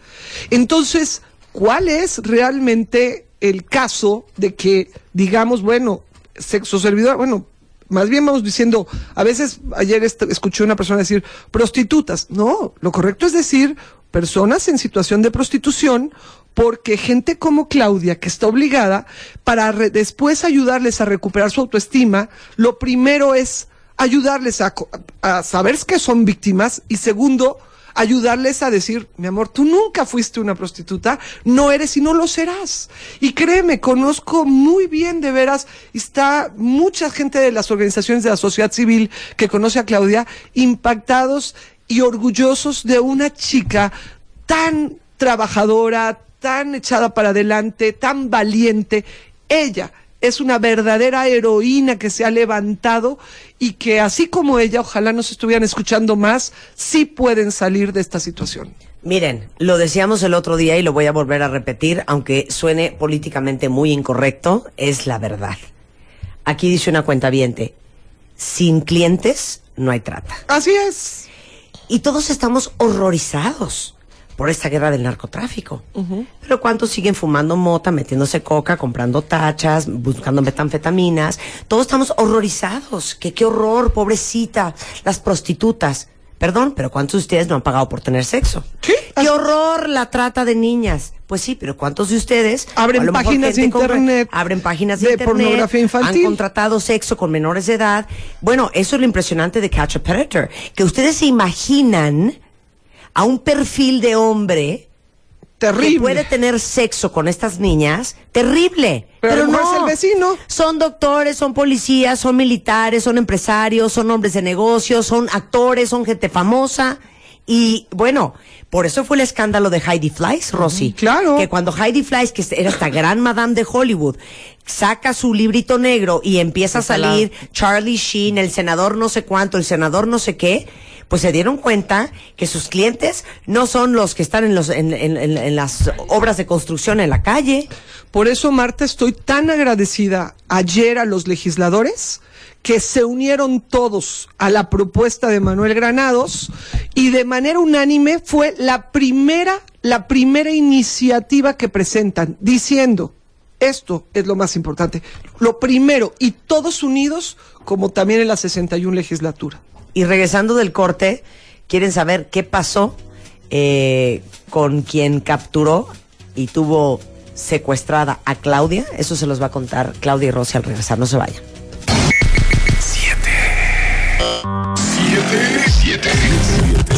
Entonces, 0.49 1.21
¿cuál 1.51 1.87
es 1.87 2.19
realmente 2.19 3.27
el 3.41 3.65
caso 3.65 4.25
de 4.37 4.55
que, 4.55 4.91
digamos, 5.13 5.61
bueno, 5.61 6.03
sexo 6.35 6.79
servidor, 6.79 7.17
bueno, 7.17 7.45
más 7.89 8.09
bien 8.09 8.25
vamos 8.25 8.43
diciendo, 8.43 8.87
a 9.15 9.23
veces 9.23 9.59
ayer 9.75 10.03
escuché 10.03 10.63
una 10.63 10.75
persona 10.75 10.99
decir 10.99 11.23
prostitutas. 11.51 12.27
No, 12.29 12.73
lo 12.79 12.91
correcto 12.91 13.25
es 13.25 13.33
decir 13.33 13.75
personas 14.11 14.67
en 14.67 14.77
situación 14.77 15.21
de 15.21 15.31
prostitución 15.31 16.13
porque 16.53 16.97
gente 16.97 17.37
como 17.37 17.67
Claudia, 17.67 18.19
que 18.19 18.27
está 18.27 18.47
obligada, 18.47 19.05
para 19.43 19.71
después 19.71 20.43
ayudarles 20.43 21.01
a 21.01 21.05
recuperar 21.05 21.51
su 21.51 21.61
autoestima, 21.61 22.29
lo 22.55 22.79
primero 22.79 23.35
es 23.35 23.67
ayudarles 23.97 24.61
a, 24.61 24.73
a 25.21 25.43
saber 25.43 25.77
que 25.85 25.99
son 25.99 26.25
víctimas 26.25 26.81
y 26.87 26.97
segundo, 26.97 27.59
ayudarles 27.95 28.63
a 28.63 28.71
decir, 28.71 29.09
mi 29.17 29.27
amor, 29.27 29.49
tú 29.49 29.65
nunca 29.65 30.05
fuiste 30.05 30.39
una 30.39 30.55
prostituta, 30.55 31.19
no 31.43 31.71
eres 31.71 31.97
y 31.97 32.01
no 32.01 32.13
lo 32.13 32.27
serás. 32.27 32.89
Y 33.19 33.33
créeme, 33.33 33.79
conozco 33.79 34.45
muy 34.45 34.87
bien 34.87 35.19
de 35.21 35.31
veras, 35.31 35.67
está 35.93 36.51
mucha 36.55 37.09
gente 37.09 37.39
de 37.39 37.51
las 37.51 37.71
organizaciones 37.71 38.23
de 38.23 38.29
la 38.29 38.37
sociedad 38.37 38.71
civil 38.71 39.09
que 39.35 39.49
conoce 39.49 39.79
a 39.79 39.85
Claudia, 39.85 40.27
impactados 40.53 41.55
y 41.87 42.01
orgullosos 42.01 42.83
de 42.83 42.99
una 42.99 43.33
chica 43.33 43.91
tan 44.45 44.97
trabajadora, 45.17 46.19
tan 46.39 46.75
echada 46.75 47.13
para 47.13 47.29
adelante, 47.29 47.93
tan 47.93 48.29
valiente. 48.29 49.05
Ella 49.47 49.91
es 50.21 50.41
una 50.41 50.59
verdadera 50.59 51.27
heroína 51.27 51.97
que 51.97 52.09
se 52.09 52.25
ha 52.25 52.31
levantado 52.31 53.19
y 53.57 53.73
que 53.73 53.99
así 53.99 54.27
como 54.27 54.59
ella, 54.59 54.81
ojalá 54.81 55.13
nos 55.13 55.31
estuvieran 55.31 55.63
escuchando 55.63 56.15
más, 56.15 56.53
sí 56.75 57.05
pueden 57.05 57.51
salir 57.51 57.93
de 57.93 58.01
esta 58.01 58.19
situación. 58.19 58.73
Miren, 59.01 59.49
lo 59.59 59.77
decíamos 59.77 60.21
el 60.23 60.33
otro 60.33 60.57
día 60.57 60.77
y 60.77 60.81
lo 60.81 60.91
voy 60.91 61.05
a 61.05 61.13
volver 61.13 61.41
a 61.41 61.47
repetir, 61.47 62.03
aunque 62.07 62.47
suene 62.49 62.91
políticamente 62.91 63.69
muy 63.69 63.91
incorrecto, 63.91 64.65
es 64.75 65.07
la 65.07 65.17
verdad. 65.19 65.57
Aquí 66.43 66.69
dice 66.69 66.89
una 66.89 67.03
cuenta 67.03 67.29
viente, 67.29 67.75
sin 68.35 68.81
clientes 68.81 69.61
no 69.77 69.91
hay 69.91 70.01
trata. 70.01 70.35
Así 70.47 70.71
es. 70.71 71.27
Y 71.87 71.99
todos 71.99 72.29
estamos 72.29 72.73
horrorizados 72.77 73.95
por 74.39 74.49
esta 74.49 74.69
guerra 74.69 74.89
del 74.89 75.03
narcotráfico. 75.03 75.83
Pero 76.39 76.61
¿cuántos 76.61 76.91
siguen 76.91 77.13
fumando 77.13 77.57
mota, 77.57 77.91
metiéndose 77.91 78.41
coca, 78.41 78.77
comprando 78.77 79.21
tachas, 79.21 79.85
buscando 79.85 80.41
metanfetaminas? 80.41 81.37
Todos 81.67 81.81
estamos 81.81 82.13
horrorizados. 82.15 83.15
Que 83.15 83.33
qué 83.33 83.43
horror, 83.43 83.91
pobrecita, 83.91 84.73
las 85.03 85.19
prostitutas. 85.19 86.07
Perdón, 86.37 86.71
pero 86.73 86.89
¿cuántos 86.89 87.19
de 87.19 87.23
ustedes 87.23 87.49
no 87.49 87.55
han 87.55 87.61
pagado 87.61 87.89
por 87.89 87.99
tener 87.99 88.23
sexo? 88.23 88.63
¿Qué? 88.79 88.93
¡Qué 89.13 89.29
horror 89.29 89.89
la 89.89 90.09
trata 90.09 90.45
de 90.45 90.55
niñas! 90.55 91.11
Pues 91.27 91.41
sí, 91.41 91.55
pero 91.55 91.75
¿cuántos 91.75 92.07
de 92.07 92.15
ustedes 92.15 92.69
abren 92.75 93.11
páginas 93.11 93.57
de 93.57 93.63
internet? 93.63 94.29
abren 94.31 94.61
páginas 94.61 95.01
de, 95.01 95.17
pornografía 95.17 95.81
infantil. 95.81 96.21
Han 96.21 96.23
contratado 96.23 96.79
sexo 96.79 97.17
con 97.17 97.29
menores 97.29 97.65
de 97.65 97.73
edad. 97.73 98.07
Bueno, 98.39 98.71
eso 98.73 98.95
es 98.95 99.01
lo 99.01 99.05
impresionante 99.05 99.59
de 99.59 99.69
Catch 99.69 99.97
a 99.97 99.99
Predator. 99.99 100.49
Que 100.75 100.85
ustedes 100.85 101.17
se 101.17 101.25
imaginan 101.25 102.39
a 103.13 103.23
un 103.23 103.39
perfil 103.39 104.01
de 104.01 104.15
hombre 104.15 104.89
terrible. 105.59 105.93
que 105.93 105.99
puede 105.99 106.23
tener 106.23 106.59
sexo 106.59 107.11
con 107.11 107.27
estas 107.27 107.59
niñas, 107.59 108.15
terrible. 108.31 109.07
Pero, 109.19 109.47
no 109.47 109.59
es 109.59 109.79
el 109.79 109.85
vecino. 109.85 110.37
Son 110.47 110.79
doctores, 110.79 111.37
son 111.37 111.53
policías, 111.53 112.19
son 112.19 112.35
militares, 112.35 113.03
son 113.03 113.17
empresarios, 113.17 113.93
son 113.93 114.09
hombres 114.09 114.33
de 114.33 114.41
negocios, 114.41 115.05
son 115.05 115.27
actores, 115.31 115.89
son 115.89 116.05
gente 116.05 116.29
famosa. 116.29 116.99
Y 117.45 117.87
bueno, 117.91 118.35
por 118.69 118.85
eso 118.85 119.03
fue 119.03 119.17
el 119.17 119.21
escándalo 119.21 119.69
de 119.69 119.79
Heidi 119.79 120.09
Fleiss, 120.09 120.51
Rosy. 120.51 120.93
claro. 120.93 121.37
Que 121.37 121.49
cuando 121.49 121.75
Heidi 121.75 122.03
Fleiss, 122.03 122.31
que 122.31 122.45
era 122.51 122.69
esta 122.69 122.89
gran 122.89 123.19
madame 123.19 123.55
de 123.55 123.65
Hollywood, 123.67 124.17
saca 124.65 125.13
su 125.13 125.33
librito 125.33 125.79
negro 125.79 126.21
y 126.23 126.37
empieza 126.37 126.79
a 126.79 126.81
salir 126.83 127.31
Charlie 127.51 127.97
Sheen, 127.97 128.37
el 128.37 128.51
senador 128.51 128.95
no 128.95 129.09
sé 129.09 129.23
cuánto, 129.25 129.57
el 129.57 129.65
senador 129.65 130.07
no 130.07 130.19
sé 130.19 130.37
qué, 130.37 130.67
pues 131.07 131.23
se 131.23 131.31
dieron 131.31 131.57
cuenta 131.57 132.11
que 132.35 132.45
sus 132.45 132.67
clientes 132.67 133.25
no 133.47 133.65
son 133.65 133.93
los 133.93 134.13
que 134.13 134.21
están 134.21 134.43
en, 134.43 134.53
los, 134.53 134.69
en, 134.69 134.93
en, 134.93 135.55
las 135.55 135.91
obras 136.07 136.37
de 136.37 136.45
construcción 136.45 136.99
en 136.99 137.09
la 137.09 137.23
calle. 137.23 137.67
Por 138.11 138.27
eso, 138.27 138.51
Marta, 138.51 138.85
estoy 138.85 139.13
tan 139.13 139.49
agradecida 139.49 140.35
ayer 140.47 140.99
a 140.99 141.05
los 141.05 141.27
legisladores 141.27 142.21
que 142.61 142.79
se 142.79 143.03
unieron 143.03 143.61
todos 143.61 144.29
a 144.37 144.49
la 144.49 144.69
propuesta 144.69 145.27
de 145.27 145.39
Manuel 145.39 145.73
Granados 145.73 146.51
y 146.93 147.09
de 147.09 147.25
manera 147.25 147.59
unánime 147.59 148.19
fue 148.19 148.53
la 148.57 148.91
primera, 148.91 149.61
la 149.81 150.07
primera 150.07 150.51
iniciativa 150.51 151.55
que 151.55 151.69
presentan 151.69 152.37
diciendo 152.39 153.13
esto 153.59 154.07
es 154.13 154.25
lo 154.25 154.35
más 154.35 154.55
importante. 154.55 155.03
Lo 155.39 155.59
primero, 155.59 156.13
y 156.17 156.31
todos 156.31 156.83
unidos, 156.83 157.37
como 157.65 157.89
también 157.89 158.21
en 158.21 158.27
la 158.27 158.37
61 158.37 158.95
legislatura. 158.95 159.59
Y 159.93 160.05
regresando 160.05 160.55
del 160.55 160.71
corte, 160.71 161.23
quieren 161.67 161.91
saber 161.91 162.29
qué 162.29 162.43
pasó 162.43 162.95
eh, 163.49 164.23
con 164.49 164.81
quien 164.81 165.19
capturó 165.19 165.87
y 166.35 166.47
tuvo 166.47 167.01
secuestrada 167.33 168.19
a 168.25 168.35
Claudia. 168.35 168.85
Eso 168.97 169.15
se 169.15 169.27
los 169.27 169.41
va 169.41 169.47
a 169.47 169.51
contar 169.51 169.93
Claudia 169.99 170.29
y 170.29 170.31
Rosy 170.31 170.57
al 170.57 170.63
regresar. 170.63 170.97
No 170.97 171.05
se 171.05 171.17
vayan. 171.17 171.58
7, 175.29 175.61
7, 175.83 176.09
7, 176.89 176.95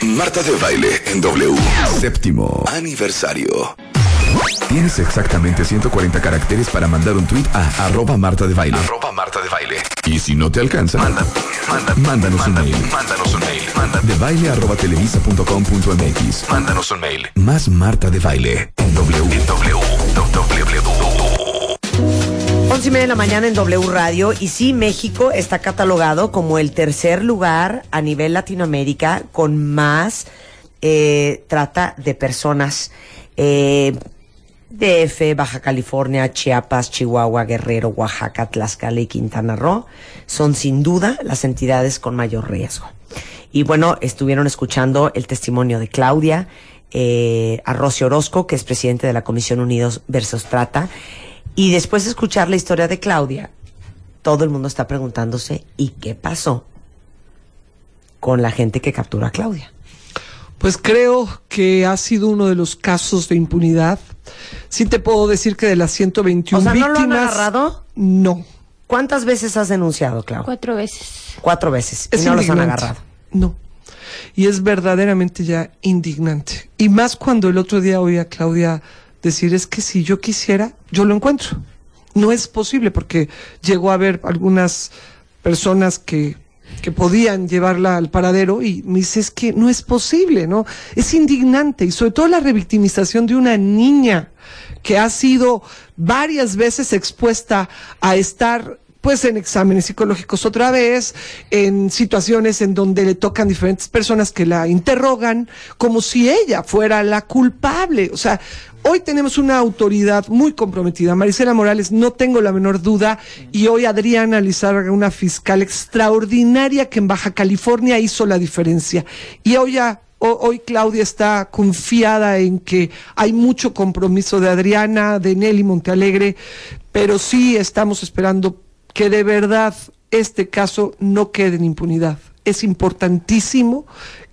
7, 0.00 0.06
Marta 0.16 0.42
de 0.42 0.56
baile 0.56 0.88
en 1.06 1.20
W. 1.20 1.54
Séptimo 2.00 2.64
aniversario. 2.66 3.76
Tienes 4.68 4.98
exactamente 4.98 5.64
140 5.64 6.20
caracteres 6.20 6.68
para 6.70 6.88
mandar 6.88 7.16
un 7.16 7.28
tweet 7.28 7.44
a 7.54 7.86
arroba 7.86 8.16
Marta 8.16 8.48
de 8.48 8.54
Baile. 8.54 8.76
Arroba 8.78 9.12
Marta 9.12 9.40
de 9.40 9.48
Baile. 9.48 9.76
Y 10.04 10.18
si 10.18 10.34
no 10.34 10.50
te 10.50 10.58
alcanza, 10.58 10.98
manda, 10.98 11.24
manda, 11.68 11.94
mándanos, 11.94 12.44
un 12.48 12.54
mail. 12.54 12.74
mándanos 12.90 13.32
un 13.32 13.40
mail. 13.40 13.62
Manda, 13.76 14.00
de 14.00 14.14
baile 14.16 14.50
arroba 14.50 14.74
televisa.com.mx. 14.74 16.50
Mándanos 16.50 16.90
un 16.90 16.98
mail. 16.98 17.28
Más 17.36 17.68
Marta 17.68 18.10
de 18.10 18.18
Baile. 18.18 18.72
En 18.78 18.94
W. 18.94 19.44
W 19.46 19.80
11 22.72 22.86
y 22.86 22.90
media 22.92 23.02
de 23.02 23.08
la 23.08 23.16
mañana 23.16 23.48
en 23.48 23.54
W 23.54 23.90
Radio. 23.90 24.32
Y 24.38 24.46
sí, 24.46 24.72
México 24.72 25.32
está 25.32 25.58
catalogado 25.58 26.30
como 26.30 26.56
el 26.56 26.70
tercer 26.70 27.24
lugar 27.24 27.82
a 27.90 28.00
nivel 28.00 28.32
Latinoamérica 28.32 29.24
con 29.32 29.74
más 29.74 30.28
eh, 30.80 31.44
trata 31.48 31.94
de 31.96 32.14
personas. 32.14 32.92
Eh, 33.36 33.98
DF, 34.70 35.34
Baja 35.34 35.58
California, 35.58 36.32
Chiapas, 36.32 36.92
Chihuahua, 36.92 37.42
Guerrero, 37.42 37.88
Oaxaca, 37.88 38.46
Tlaxcala 38.46 39.00
y 39.00 39.08
Quintana 39.08 39.56
Roo 39.56 39.86
son 40.26 40.54
sin 40.54 40.84
duda 40.84 41.18
las 41.24 41.44
entidades 41.44 41.98
con 41.98 42.14
mayor 42.14 42.48
riesgo. 42.48 42.86
Y 43.50 43.64
bueno, 43.64 43.96
estuvieron 44.00 44.46
escuchando 44.46 45.10
el 45.16 45.26
testimonio 45.26 45.80
de 45.80 45.88
Claudia, 45.88 46.46
eh, 46.92 47.62
a 47.64 47.72
Orozco, 47.72 48.46
que 48.46 48.54
es 48.54 48.62
presidente 48.62 49.08
de 49.08 49.12
la 49.12 49.24
Comisión 49.24 49.58
Unidos 49.58 50.02
versus 50.06 50.44
Trata. 50.44 50.88
Y 51.60 51.72
después 51.72 52.04
de 52.04 52.10
escuchar 52.10 52.48
la 52.48 52.56
historia 52.56 52.88
de 52.88 52.98
Claudia, 52.98 53.50
todo 54.22 54.44
el 54.44 54.50
mundo 54.50 54.66
está 54.66 54.86
preguntándose, 54.86 55.66
¿y 55.76 55.90
qué 55.90 56.14
pasó 56.14 56.64
con 58.18 58.40
la 58.40 58.50
gente 58.50 58.80
que 58.80 58.94
captura 58.94 59.26
a 59.26 59.30
Claudia? 59.30 59.70
Pues 60.56 60.78
creo 60.78 61.28
que 61.48 61.84
ha 61.84 61.98
sido 61.98 62.28
uno 62.28 62.46
de 62.46 62.54
los 62.54 62.76
casos 62.76 63.28
de 63.28 63.36
impunidad 63.36 63.98
Sí 64.70 64.86
te 64.86 65.00
puedo 65.00 65.26
decir 65.26 65.54
que 65.54 65.66
de 65.66 65.76
las 65.76 65.90
121 65.90 66.58
o 66.58 66.72
víctimas... 66.72 66.88
¿no 66.88 66.94
lo 66.94 67.00
han 67.00 67.12
agarrado? 67.12 67.84
No. 67.94 68.42
¿Cuántas 68.86 69.26
veces 69.26 69.58
has 69.58 69.68
denunciado, 69.68 70.22
Clau? 70.22 70.44
Cuatro 70.44 70.74
veces. 70.76 71.34
Cuatro 71.42 71.70
veces. 71.70 72.08
y 72.10 72.24
no 72.24 72.36
los 72.36 72.48
han 72.48 72.60
agarrado. 72.60 72.96
No. 73.32 73.54
Y 74.34 74.46
es 74.46 74.62
verdaderamente 74.62 75.44
ya 75.44 75.72
indignante. 75.82 76.70
Y 76.78 76.88
más 76.88 77.16
cuando 77.16 77.50
el 77.50 77.58
otro 77.58 77.82
día 77.82 78.00
oí 78.00 78.16
a 78.16 78.24
Claudia 78.24 78.82
decir, 79.22 79.54
es 79.54 79.66
que 79.66 79.80
si 79.80 80.02
yo 80.02 80.20
quisiera, 80.20 80.74
yo 80.90 81.04
lo 81.04 81.14
encuentro. 81.14 81.62
No 82.14 82.32
es 82.32 82.48
posible 82.48 82.90
porque 82.90 83.28
llegó 83.62 83.90
a 83.90 83.94
haber 83.94 84.20
algunas 84.24 84.90
personas 85.42 85.98
que 85.98 86.36
que 86.82 86.92
podían 86.92 87.48
llevarla 87.48 87.96
al 87.96 88.10
paradero 88.10 88.62
y 88.62 88.82
me 88.84 89.00
dice 89.00 89.20
es 89.20 89.30
que 89.30 89.52
no 89.52 89.68
es 89.68 89.82
posible, 89.82 90.46
¿no? 90.46 90.64
Es 90.94 91.12
indignante 91.12 91.84
y 91.84 91.90
sobre 91.90 92.12
todo 92.12 92.28
la 92.28 92.40
revictimización 92.40 93.26
de 93.26 93.36
una 93.36 93.56
niña 93.58 94.30
que 94.82 94.98
ha 94.98 95.10
sido 95.10 95.62
varias 95.96 96.56
veces 96.56 96.92
expuesta 96.92 97.68
a 98.00 98.16
estar 98.16 98.78
pues 99.00 99.24
en 99.24 99.36
exámenes 99.36 99.86
psicológicos 99.86 100.44
otra 100.44 100.70
vez, 100.70 101.14
en 101.50 101.90
situaciones 101.90 102.60
en 102.60 102.74
donde 102.74 103.04
le 103.04 103.14
tocan 103.14 103.48
diferentes 103.48 103.88
personas 103.88 104.32
que 104.32 104.46
la 104.46 104.68
interrogan 104.68 105.48
como 105.78 106.02
si 106.02 106.28
ella 106.28 106.62
fuera 106.62 107.02
la 107.02 107.22
culpable. 107.22 108.10
O 108.12 108.16
sea, 108.16 108.40
hoy 108.82 109.00
tenemos 109.00 109.38
una 109.38 109.58
autoridad 109.58 110.28
muy 110.28 110.52
comprometida. 110.52 111.14
Marisela 111.14 111.54
Morales, 111.54 111.92
no 111.92 112.12
tengo 112.12 112.40
la 112.40 112.52
menor 112.52 112.82
duda, 112.82 113.18
y 113.52 113.66
hoy 113.68 113.86
Adriana 113.86 114.40
Lizarga, 114.40 114.90
una 114.92 115.10
fiscal 115.10 115.62
extraordinaria 115.62 116.88
que 116.88 116.98
en 116.98 117.08
Baja 117.08 117.32
California 117.32 117.98
hizo 117.98 118.26
la 118.26 118.38
diferencia. 118.38 119.04
Y 119.42 119.56
hoy 119.56 119.72
ya 119.72 120.02
Hoy 120.22 120.58
Claudia 120.58 121.02
está 121.02 121.48
confiada 121.50 122.36
en 122.36 122.58
que 122.58 122.90
hay 123.16 123.32
mucho 123.32 123.72
compromiso 123.72 124.38
de 124.38 124.50
Adriana, 124.50 125.18
de 125.18 125.34
Nelly 125.34 125.64
Montealegre, 125.64 126.36
pero 126.92 127.18
sí 127.18 127.56
estamos 127.56 128.02
esperando 128.02 128.60
que 128.94 129.10
de 129.10 129.22
verdad 129.22 129.74
este 130.10 130.48
caso 130.48 130.94
no 130.98 131.30
quede 131.32 131.56
en 131.56 131.64
impunidad. 131.64 132.18
Es 132.44 132.64
importantísimo 132.64 133.86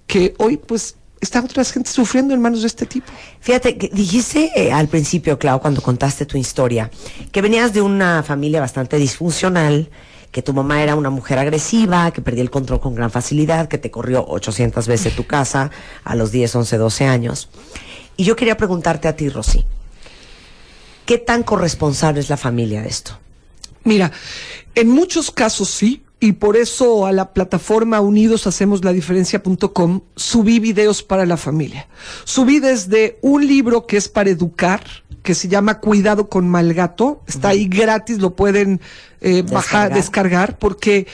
que 0.07 0.33
hoy 0.37 0.57
pues 0.57 0.95
está 1.19 1.39
otra 1.41 1.63
gente 1.63 1.89
sufriendo 1.89 2.33
en 2.33 2.41
manos 2.41 2.61
de 2.61 2.67
este 2.67 2.85
tipo. 2.85 3.07
Fíjate, 3.39 3.73
dijiste 3.91 4.51
eh, 4.55 4.71
al 4.71 4.87
principio, 4.87 5.37
Clau, 5.37 5.59
cuando 5.59 5.81
contaste 5.81 6.25
tu 6.25 6.37
historia, 6.37 6.89
que 7.31 7.41
venías 7.41 7.73
de 7.73 7.81
una 7.81 8.23
familia 8.23 8.59
bastante 8.59 8.97
disfuncional, 8.97 9.89
que 10.31 10.41
tu 10.41 10.53
mamá 10.53 10.83
era 10.83 10.95
una 10.95 11.09
mujer 11.09 11.39
agresiva, 11.39 12.11
que 12.11 12.21
perdía 12.21 12.43
el 12.43 12.51
control 12.51 12.79
con 12.79 12.95
gran 12.95 13.11
facilidad, 13.11 13.67
que 13.67 13.77
te 13.77 13.89
corrió 13.89 14.25
800 14.27 14.87
veces 14.87 15.15
tu 15.15 15.25
casa 15.25 15.71
a 16.03 16.15
los 16.15 16.31
10, 16.31 16.55
11, 16.55 16.77
12 16.77 17.05
años. 17.05 17.49
Y 18.17 18.23
yo 18.23 18.35
quería 18.35 18.57
preguntarte 18.57 19.07
a 19.07 19.15
ti, 19.15 19.29
Rosy, 19.29 19.65
¿qué 21.05 21.17
tan 21.17 21.43
corresponsable 21.43 22.19
es 22.19 22.29
la 22.29 22.37
familia 22.37 22.81
de 22.81 22.89
esto? 22.89 23.19
Mira, 23.87 24.11
en 24.75 24.89
muchos 24.89 25.31
casos 25.31 25.69
sí, 25.69 26.03
y 26.19 26.33
por 26.33 26.57
eso 26.57 27.05
a 27.05 27.13
la 27.13 27.31
plataforma 27.33 28.01
Unidos 28.01 28.47
Hacemos 28.47 28.83
la 28.83 28.91
Diferencia.com 28.91 30.01
subí 30.15 30.59
videos 30.59 31.03
para 31.03 31.25
la 31.25 31.37
familia. 31.37 31.87
Subí 32.25 32.59
desde 32.59 33.17
un 33.21 33.47
libro 33.47 33.85
que 33.85 33.95
es 33.95 34.09
para 34.09 34.29
educar, 34.29 34.81
que 35.23 35.33
se 35.33 35.47
llama 35.47 35.79
Cuidado 35.79 36.27
con 36.27 36.49
Malgato. 36.49 37.21
Está 37.27 37.49
ahí 37.49 37.67
gratis, 37.67 38.17
lo 38.17 38.35
pueden 38.35 38.81
eh, 39.21 39.43
bajar, 39.43 39.93
descargar, 39.93 40.57
porque 40.57 41.07